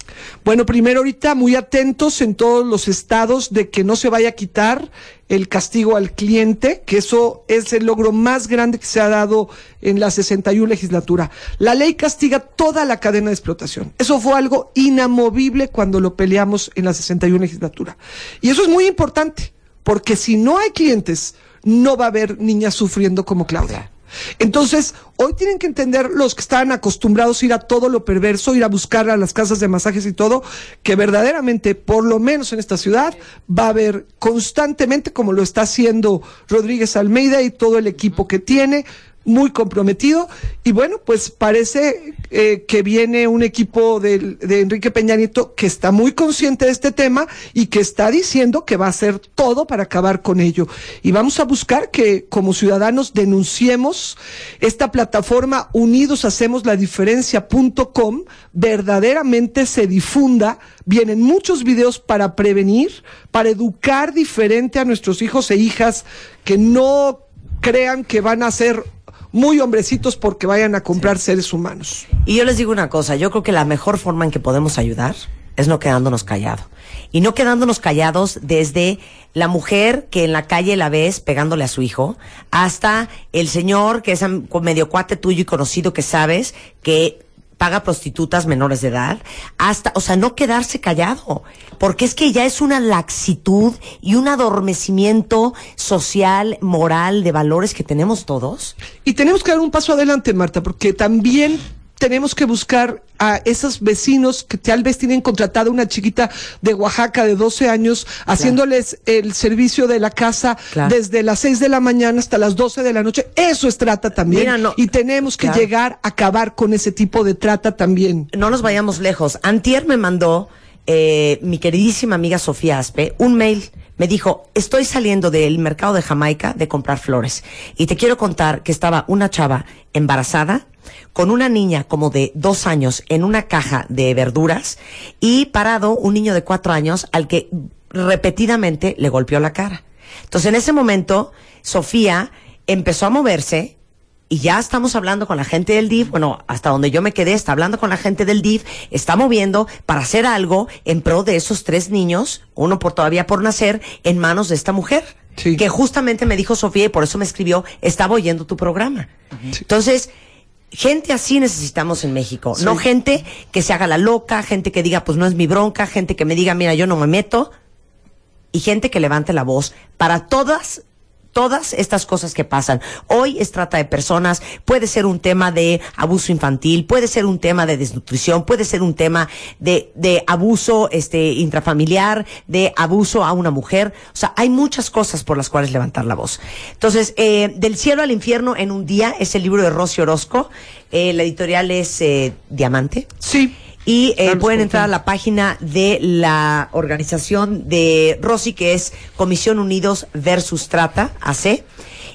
Bueno, 0.45 0.67
primero 0.67 1.01
ahorita 1.01 1.35
muy 1.35 1.55
atentos 1.55 2.21
en 2.21 2.35
todos 2.35 2.67
los 2.67 2.89
estados 2.89 3.53
de 3.53 3.71
que 3.71 3.85
no 3.85 3.97
se 3.97 4.09
vaya 4.09 4.31
a 4.31 4.33
quitar 4.33 4.91
el 5.29 5.49
castigo 5.49 5.97
al 5.97 6.13
cliente, 6.13 6.83
que 6.87 6.99
eso 6.99 7.45
es 7.49 7.73
el 7.73 7.87
logro 7.87 8.13
más 8.13 8.49
grande 8.49 8.79
que 8.79 8.87
se 8.87 9.01
ha 9.01 9.09
dado 9.09 9.49
en 9.81 10.01
la 10.01 10.11
61 10.11 10.67
legislatura. 10.67 11.31
La 11.59 11.75
ley 11.75 11.95
castiga 11.95 12.41
toda 12.41 12.85
la 12.85 13.01
cadena 13.01 13.29
de 13.29 13.35
explotación. 13.35 13.93
Eso 13.99 14.21
fue 14.21 14.35
algo 14.35 14.71
inamovible 14.75 15.69
cuando 15.69 16.01
lo 16.01 16.15
peleamos 16.15 16.71
en 16.75 16.85
la 16.85 16.95
61 16.95 17.41
legislatura. 17.41 17.97
Y 18.41 18.51
eso 18.51 18.63
es 18.63 18.69
muy 18.69 18.87
importante, 18.87 19.53
porque 19.83 20.17
si 20.17 20.37
no 20.37 20.59
hay 20.59 20.71
clientes, 20.71 21.35
no 21.63 21.97
va 21.97 22.07
a 22.07 22.09
haber 22.09 22.41
niñas 22.41 22.75
sufriendo 22.75 23.25
como 23.25 23.47
Claudia. 23.47 23.91
Entonces, 24.39 24.95
hoy 25.17 25.35
tienen 25.35 25.59
que 25.59 25.67
entender 25.67 26.11
los 26.11 26.35
que 26.35 26.41
están 26.41 26.73
acostumbrados 26.73 27.43
a 27.43 27.47
ir 27.47 27.53
a 27.53 27.61
todo 27.61 27.89
lo 27.89 28.05
perverso, 28.05 28.55
ir 28.55 28.65
a 28.65 28.69
buscar 28.69 29.11
a 29.11 29.17
las 29.17 29.33
casas 29.33 29.61
de 29.61 29.69
masajes 29.69 30.07
y 30.07 30.13
todo, 30.13 30.43
que 30.83 30.97
verdaderamente, 30.97 31.75
por 31.75 32.05
lo 32.05 32.19
menos 32.19 32.53
en 32.53 32.59
esta 32.59 32.77
ciudad, 32.77 33.17
va 33.49 33.67
a 33.67 33.71
haber 33.71 34.07
constantemente, 34.19 35.13
como 35.13 35.33
lo 35.33 35.43
está 35.43 35.63
haciendo 35.63 36.23
Rodríguez 36.49 36.97
Almeida 36.97 37.43
y 37.43 37.51
todo 37.51 37.79
el 37.79 37.87
equipo 37.87 38.29
que 38.29 38.39
tiene, 38.39 38.85
muy 39.27 39.51
comprometido 39.51 40.29
y 40.65 40.73
bueno, 40.73 40.97
pues 41.05 41.31
parece 41.31 42.15
eh, 42.31 42.65
que 42.67 42.83
viene 42.83 43.29
un 43.29 43.43
equipo 43.43 44.01
de, 44.01 44.19
de, 44.19 44.61
Enrique 44.61 44.91
Peña 44.91 45.17
Nieto 45.17 45.55
que 45.55 45.67
está 45.67 45.93
muy 45.93 46.13
consciente 46.13 46.65
de 46.65 46.71
este 46.71 46.93
tema 46.93 47.27
y 47.53 47.67
que 47.67 47.81
está 47.81 48.11
diciendo 48.11 48.65
que 48.65 48.77
va 48.77 48.87
a 48.87 48.91
hacer 48.91 49.19
todo 49.19 49.67
para 49.67 49.85
acabar 49.85 50.23
con 50.23 50.41
ello. 50.41 50.67
Y 51.03 51.13
vamos 51.13 51.39
a 51.41 51.45
buscar 51.45 51.91
que 51.91 52.27
como 52.27 52.55
ciudadanos 52.55 53.13
denunciemos 53.13 54.17
esta 54.61 54.91
plataforma 54.91 55.69
Unidos 55.73 56.25
Hacemos 56.25 56.65
la 56.65 56.77
Diferencia.com 56.77 58.25
verdaderamente 58.53 59.67
se 59.67 59.87
difunda. 59.87 60.59
Vienen 60.85 61.21
muchos 61.21 61.65
videos 61.65 61.99
para 61.99 62.37
prevenir, 62.37 63.03
para 63.31 63.51
educar 63.51 64.15
diferente 64.15 64.79
a 64.79 64.85
nuestros 64.85 65.23
hijos 65.23 65.51
e 65.51 65.57
hijas 65.57 66.05
que 66.45 66.59
no 66.59 67.21
crean 67.61 68.05
que 68.05 68.21
van 68.21 68.43
a 68.43 68.51
ser 68.51 68.85
muy 69.37 69.61
hombrecitos 69.61 70.17
porque 70.17 70.47
vayan 70.47 70.75
a 70.75 70.81
comprar 70.81 71.19
seres 71.19 71.53
humanos. 71.53 72.07
Y 72.25 72.37
yo 72.37 72.45
les 72.47 72.57
digo 72.57 72.73
una 72.73 72.89
cosa, 72.89 73.17
yo 73.17 73.31
creo 73.31 73.43
que 73.43 73.53
la 73.53 73.67
mejor 73.67 73.99
forma 73.99 74.25
en 74.25 74.31
que 74.31 74.41
podemos 74.41 74.79
ayudar 74.79 75.15
es 75.57 75.69
no 75.69 75.79
quedándonos 75.79 76.25
callados. 76.25 76.65
Y 77.13 77.21
no 77.21 77.35
quedándonos 77.35 77.79
callados 77.79 78.39
desde 78.41 78.99
la 79.35 79.47
mujer 79.47 80.09
que 80.11 80.25
en 80.25 80.33
la 80.33 80.47
calle 80.47 80.75
la 80.77 80.89
ves 80.89 81.21
pegándole 81.21 81.65
a 81.65 81.69
su 81.69 81.83
hijo, 81.83 82.17
hasta 82.51 83.11
el 83.33 83.49
señor 83.49 84.01
que 84.01 84.13
es 84.13 84.25
medio 84.63 84.89
cuate 84.89 85.17
tuyo 85.17 85.43
y 85.43 85.45
conocido 85.45 85.93
que 85.93 86.01
sabes 86.01 86.55
que 86.83 87.26
paga 87.59 87.83
prostitutas 87.83 88.47
menores 88.47 88.81
de 88.81 88.89
edad, 88.89 89.19
hasta, 89.59 89.93
o 89.95 90.01
sea, 90.01 90.17
no 90.17 90.35
quedarse 90.35 90.81
callado, 90.81 91.43
porque 91.79 92.05
es 92.05 92.15
que 92.15 92.33
ya 92.33 92.45
es 92.45 92.61
una 92.61 92.81
laxitud 92.81 93.75
y 94.01 94.15
un 94.15 94.29
adormecimiento 94.29 95.55
social, 95.75 96.59
moral, 96.61 97.25
de 97.25 97.33
valores 97.33 97.75
que 97.75 97.85
tenemos 97.85 98.27
todos. 98.27 98.77
Y 99.05 99.15
tenemos 99.15 99.43
que 99.43 99.53
dar 99.53 99.61
un 99.61 99.71
paso 99.71 99.93
adelante, 99.93 100.35
Marta, 100.35 100.63
porque 100.63 100.93
también 100.93 101.59
tenemos 101.99 102.35
que 102.35 102.45
buscar 102.45 103.03
a 103.19 103.41
esos 103.45 103.81
vecinos 103.81 104.45
que 104.45 104.59
tal 104.59 104.83
vez 104.83 104.99
tienen 104.99 105.21
contratada 105.21 105.71
una 105.71 105.89
chiquita 105.89 106.31
de 106.61 106.75
Oaxaca 106.75 107.25
de 107.25 107.35
12 107.35 107.69
años, 107.69 108.07
haciéndoles 108.27 108.99
el 109.07 109.33
servicio 109.33 109.87
de 109.87 109.99
la 109.99 110.11
casa 110.11 110.59
desde 110.89 111.23
las 111.23 111.41
6 111.41 111.61
de 111.61 111.69
la 111.69 111.81
mañana 111.81 112.19
hasta 112.19 112.39
las 112.39 112.57
12 112.57 112.83
de 112.83 112.93
la 112.93 113.03
noche. 113.03 113.29
Eso 113.37 113.69
es 113.69 113.79
trata 113.79 114.11
también. 114.11 114.67
y 114.77 114.89
tenemos 114.89 115.37
que 115.37 115.49
llegar 115.49 115.99
a 116.03 116.09
acabar 116.09 116.55
con 116.55 116.75
ese 116.75 116.93
tipo 116.93 117.25
de 117.25 117.35
trata 117.35 117.77
también. 117.77 118.29
No 118.37 118.51
nos 118.51 118.63
vayamos 118.63 118.99
lejos. 118.99 119.39
Antier 119.43 119.87
me 119.87 119.97
mandó 119.97 120.49
eh, 120.87 121.39
mi 121.43 121.59
queridísima 121.59 122.15
amiga 122.15 122.39
Sofía 122.39 122.79
Aspe 122.79 123.15
un 123.19 123.35
mail. 123.35 123.71
Me 123.97 124.07
dijo, 124.07 124.51
estoy 124.55 124.85
saliendo 124.85 125.31
del 125.31 125.59
mercado 125.59 125.95
de 125.95 126.03
Jamaica 126.03 126.53
de 126.53 126.69
comprar 126.69 126.99
flores. 126.99 127.45
Y 127.77 127.87
te 127.87 127.97
quiero 127.97 128.19
contar 128.19 128.63
que 128.63 128.71
estaba 128.71 129.07
una 129.09 129.31
chava 129.31 129.65
embarazada 129.95 130.67
con 131.13 131.31
una 131.31 131.49
niña 131.49 131.85
como 131.85 132.11
de 132.11 132.33
dos 132.35 132.67
años 132.67 133.03
en 133.09 133.25
una 133.25 133.43
caja 133.43 133.87
de 133.89 134.15
verduras 134.15 134.79
y 135.21 135.47
parado 135.47 135.97
un 135.97 136.15
niño 136.15 136.35
de 136.35 136.45
cuatro 136.45 136.73
años 136.73 137.09
al 137.13 137.29
que 137.29 137.49
repetidamente 137.91 138.95
le 138.99 139.09
golpeó 139.09 139.41
la 139.41 139.53
cara. 139.53 139.83
Entonces 140.25 140.49
en 140.49 140.55
ese 140.55 140.73
momento 140.73 141.33
Sofía 141.63 142.31
empezó 142.67 143.07
a 143.07 143.11
moverse 143.11 143.77
y 144.29 144.39
ya 144.39 144.59
estamos 144.59 144.97
hablando 144.97 145.27
con 145.27 145.37
la 145.37 145.45
gente 145.45 145.75
del 145.75 145.89
DIF, 145.89 146.11
bueno, 146.11 146.45
hasta 146.49 146.71
donde 146.71 146.91
yo 146.91 147.01
me 147.01 147.13
quedé, 147.13 147.33
está 147.33 147.53
hablando 147.53 147.79
con 147.79 147.91
la 147.91 147.97
gente 147.97 148.25
del 148.25 148.43
DIF, 148.43 148.65
está 148.91 149.15
moviendo 149.15 149.69
para 149.87 150.01
hacer 150.01 150.27
algo 150.27 150.67
en 150.85 151.01
pro 151.01 151.23
de 151.23 151.37
esos 151.37 151.63
tres 151.63 151.91
niños, 151.91 152.43
uno 152.55 152.81
por 152.81 152.93
todavía 152.93 153.27
por 153.27 153.43
nacer, 153.43 153.81
en 154.03 154.19
manos 154.19 154.49
de 154.49 154.57
esta 154.57 154.73
mujer. 154.73 155.05
Que 155.37 155.69
justamente 155.69 156.27
me 156.27 156.37
dijo 156.37 156.57
Sofía 156.57 156.87
y 156.87 156.89
por 156.89 157.05
eso 157.05 157.19
me 157.19 157.25
escribió, 157.25 157.65
estaba 157.83 158.15
oyendo 158.15 158.47
tu 158.47 158.57
programa. 158.57 159.09
Entonces, 159.45 160.11
gente 160.71 161.13
así 161.13 161.41
necesitamos 161.41 162.05
en 162.05 162.13
México, 162.13 162.55
no 162.63 162.77
gente 162.77 163.25
que 163.53 163.63
se 163.63 163.73
haga 163.73 163.87
la 163.87 163.99
loca, 163.99 164.43
gente 164.43 164.73
que 164.73 164.83
diga, 164.83 165.05
pues 165.05 165.17
no 165.19 165.27
es 165.27 165.35
mi 165.35 165.47
bronca, 165.47 165.87
gente 165.87 166.17
que 166.17 166.25
me 166.25 166.35
diga, 166.35 166.55
mira, 166.55 166.75
yo 166.75 166.87
no 166.87 166.97
me 166.97 167.07
meto, 167.07 167.51
y 168.53 168.61
gente 168.61 168.91
que 168.91 169.01
levante 169.01 169.33
la 169.33 169.43
voz 169.43 169.75
para 169.97 170.27
todas 170.27 170.83
todas 171.37 171.75
estas 171.75 172.07
cosas 172.07 172.33
que 172.33 172.45
pasan. 172.45 172.81
Hoy 173.09 173.37
es 173.39 173.53
trata 173.53 173.77
de 173.77 173.85
personas, 173.85 174.41
puede 174.65 174.87
ser 174.87 175.05
un 175.05 175.21
tema 175.21 175.53
de 175.53 175.83
abuso 175.95 176.33
infantil, 176.33 176.87
puede 176.87 177.09
ser 177.09 177.27
un 177.27 177.39
tema 177.39 177.67
de 177.67 177.77
desnutrición, 177.77 178.47
puede 178.47 178.65
ser 178.65 178.81
un 178.81 178.95
tema 178.95 179.29
de, 179.59 179.93
de 179.95 180.25
abuso 180.27 180.89
este, 180.91 181.33
intrafamiliar, 181.33 182.25
de 182.47 182.73
abuso 182.75 183.23
a 183.23 183.33
una 183.33 183.51
mujer. 183.51 183.93
O 184.15 184.17
sea, 184.17 184.33
hay 184.35 184.49
muchas 184.49 184.89
cosas 184.89 185.25
por 185.25 185.37
las 185.37 185.51
cuales 185.51 185.73
levantar 185.73 186.07
la 186.07 186.15
voz. 186.15 186.41
Entonces, 186.73 187.13
eh, 187.19 187.53
Del 187.55 187.77
cielo 187.77 188.03
al 188.03 188.13
infierno 188.13 188.57
en 188.57 188.71
un 188.71 188.87
día 188.87 189.15
es 189.21 189.35
el 189.35 189.43
libro 189.43 189.61
de 189.61 189.69
Rosy 189.69 190.01
Orozco. 190.01 190.49
Eh, 190.91 191.13
la 191.13 191.23
editorial 191.23 191.71
es 191.71 192.01
eh, 192.01 192.33
Diamante. 192.49 193.09
Sí. 193.19 193.55
Y 193.87 194.15
eh, 194.19 194.35
pueden 194.37 194.61
entrar 194.61 194.83
a 194.83 194.89
la 194.89 195.05
página 195.05 195.57
de 195.61 195.99
la 196.03 196.69
organización 196.73 197.69
de 197.69 198.19
Rosy, 198.21 198.53
que 198.53 198.75
es 198.75 198.93
Comisión 199.17 199.61
Unidos 199.61 200.09
versus 200.13 200.69
Trata, 200.69 201.13
AC. 201.21 201.63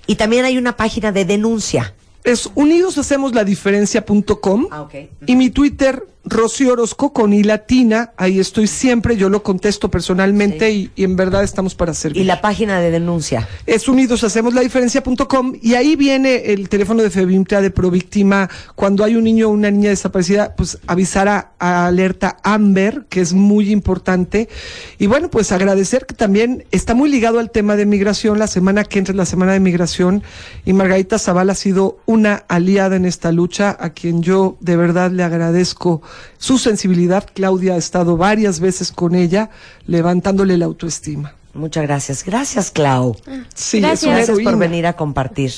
Y 0.06 0.16
también 0.16 0.44
hay 0.44 0.58
una 0.58 0.76
página 0.76 1.14
de 1.14 1.24
denuncia. 1.24 1.96
Es 2.24 2.50
unidoshacemosladifferencia.com. 2.56 4.68
Ah, 4.72 4.82
okay. 4.82 5.10
Y 5.26 5.36
mi 5.36 5.50
Twitter, 5.50 6.06
Rocío 6.24 6.74
Orozco 6.74 7.14
con 7.14 7.34
I 7.34 7.44
latina, 7.44 8.12
ahí 8.16 8.40
estoy 8.40 8.68
siempre, 8.68 9.18
yo 9.18 9.28
lo 9.28 9.42
contesto 9.42 9.90
personalmente 9.90 10.72
y, 10.72 10.92
en 10.98 11.16
verdad 11.16 11.44
estamos 11.44 11.74
para 11.74 11.96
servir. 11.96 12.22
¿Y 12.22 12.26
la 12.26 12.42
página 12.42 12.80
de 12.80 12.92
denuncia? 12.92 13.50
Es 13.66 13.88
unidoshacemosladifferencia.com 13.88 15.54
y 15.62 15.74
ahí 15.74 15.96
viene 15.96 16.54
el 16.54 16.70
teléfono 16.70 17.02
de 17.02 17.10
Febimtra 17.10 17.62
de 17.62 17.72
Províctima. 17.72 18.50
Cuando 18.76 19.04
hay 19.04 19.16
un 19.16 19.24
niño 19.24 19.48
o 19.48 19.52
una 19.52 19.72
niña 19.72 19.90
desaparecida, 19.90 20.56
pues 20.56 20.78
avisar 20.86 21.28
a, 21.28 21.88
alerta 21.88 22.38
Amber, 22.44 23.06
que 23.10 23.22
es 23.22 23.34
muy 23.34 23.72
importante. 23.72 24.48
Y 25.00 25.08
bueno, 25.08 25.30
pues 25.30 25.52
agradecer 25.52 26.06
que 26.06 26.14
también 26.14 26.66
está 26.72 26.94
muy 26.94 27.10
ligado 27.10 27.40
al 27.40 27.50
tema 27.50 27.76
de 27.76 27.88
migración. 27.88 28.38
La 28.38 28.48
semana 28.48 28.84
que 28.84 29.00
entra 29.00 29.14
es 29.14 29.18
la 29.18 29.26
semana 29.26 29.54
de 29.54 29.60
migración 29.60 30.22
y 30.66 30.74
Margarita 30.74 31.18
Zavala 31.18 31.54
ha 31.54 31.56
sido 31.56 31.98
una 32.12 32.44
aliada 32.48 32.96
en 32.96 33.06
esta 33.06 33.32
lucha, 33.32 33.76
a 33.80 33.92
quien 33.92 34.22
yo 34.22 34.58
de 34.60 34.76
verdad 34.76 35.12
le 35.12 35.24
agradezco 35.24 36.02
su 36.38 36.58
sensibilidad. 36.58 37.26
Claudia 37.34 37.76
ha 37.76 37.78
estado 37.78 38.18
varias 38.18 38.60
veces 38.60 38.92
con 38.92 39.16
ella 39.16 39.50
levantándole 39.88 40.58
la 40.58 40.66
autoestima. 40.66 41.36
Muchas 41.54 41.84
gracias. 41.84 42.24
Gracias, 42.24 42.72
Clau. 42.72 43.16
Sí, 43.56 43.82
gracias. 43.82 44.30
por 44.44 44.58
venir 44.58 44.86
a 44.88 44.94
compartir. 44.94 45.52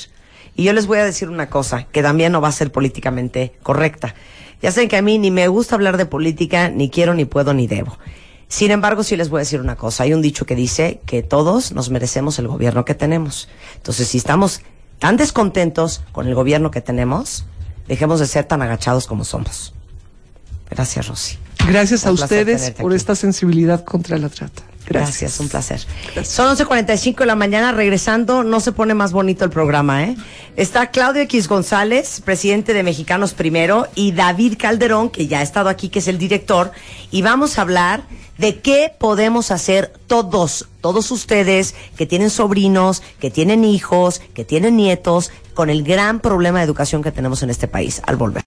Y 0.56 0.64
yo 0.64 0.72
les 0.72 0.86
voy 0.86 0.98
a 0.98 1.04
decir 1.04 1.28
una 1.28 1.50
cosa, 1.50 1.86
que 1.90 2.02
también 2.02 2.32
no 2.32 2.40
va 2.40 2.48
a 2.48 2.52
ser 2.52 2.70
políticamente 2.70 3.54
correcta. 3.62 4.14
Ya 4.62 4.70
saben 4.70 4.88
que 4.88 4.96
a 4.96 5.02
mí 5.02 5.18
ni 5.18 5.30
me 5.30 5.48
gusta 5.48 5.74
hablar 5.74 5.96
de 5.96 6.06
política, 6.06 6.68
ni 6.68 6.88
quiero, 6.88 7.14
ni 7.14 7.24
puedo, 7.24 7.52
ni 7.54 7.66
debo. 7.66 7.98
Sin 8.48 8.70
embargo, 8.70 9.02
sí 9.02 9.16
les 9.16 9.30
voy 9.30 9.38
a 9.38 9.40
decir 9.40 9.60
una 9.60 9.76
cosa. 9.76 10.04
Hay 10.04 10.14
un 10.14 10.22
dicho 10.22 10.46
que 10.46 10.54
dice 10.54 11.00
que 11.06 11.22
todos 11.22 11.72
nos 11.72 11.90
merecemos 11.90 12.38
el 12.38 12.46
gobierno 12.46 12.84
que 12.84 12.94
tenemos. 12.94 13.48
Entonces, 13.76 14.08
si 14.08 14.18
estamos 14.18 14.60
tan 15.04 15.18
descontentos 15.18 16.00
con 16.12 16.26
el 16.28 16.34
gobierno 16.34 16.70
que 16.70 16.80
tenemos, 16.80 17.44
dejemos 17.86 18.20
de 18.20 18.26
ser 18.26 18.46
tan 18.46 18.62
agachados 18.62 19.06
como 19.06 19.22
somos. 19.26 19.74
Gracias, 20.70 21.08
Rosy. 21.08 21.36
Gracias 21.68 22.06
a 22.06 22.10
ustedes 22.10 22.70
por 22.70 22.94
esta 22.94 23.14
sensibilidad 23.14 23.84
contra 23.84 24.16
la 24.16 24.30
trata. 24.30 24.62
Gracias, 24.86 25.40
un 25.40 25.48
placer. 25.48 25.80
Son 26.24 26.56
11.45 26.56 27.18
de 27.18 27.26
la 27.26 27.36
mañana, 27.36 27.72
regresando, 27.72 28.44
no 28.44 28.60
se 28.60 28.72
pone 28.72 28.94
más 28.94 29.12
bonito 29.12 29.44
el 29.44 29.50
programa, 29.50 30.04
¿eh? 30.04 30.16
Está 30.56 30.90
Claudio 30.90 31.22
X 31.22 31.48
González, 31.48 32.20
presidente 32.24 32.74
de 32.74 32.82
Mexicanos 32.82 33.34
Primero, 33.34 33.88
y 33.94 34.12
David 34.12 34.56
Calderón, 34.58 35.10
que 35.10 35.26
ya 35.26 35.38
ha 35.38 35.42
estado 35.42 35.68
aquí, 35.68 35.88
que 35.88 36.00
es 36.00 36.08
el 36.08 36.18
director, 36.18 36.72
y 37.10 37.22
vamos 37.22 37.58
a 37.58 37.62
hablar 37.62 38.02
de 38.38 38.60
qué 38.60 38.92
podemos 38.98 39.50
hacer 39.50 39.92
todos, 40.06 40.68
todos 40.80 41.10
ustedes 41.12 41.74
que 41.96 42.06
tienen 42.06 42.30
sobrinos, 42.30 43.02
que 43.20 43.30
tienen 43.30 43.64
hijos, 43.64 44.20
que 44.34 44.44
tienen 44.44 44.76
nietos, 44.76 45.30
con 45.54 45.70
el 45.70 45.84
gran 45.84 46.18
problema 46.18 46.58
de 46.58 46.64
educación 46.64 47.02
que 47.02 47.12
tenemos 47.12 47.42
en 47.44 47.50
este 47.50 47.68
país, 47.68 48.02
al 48.06 48.16
volver. 48.16 48.42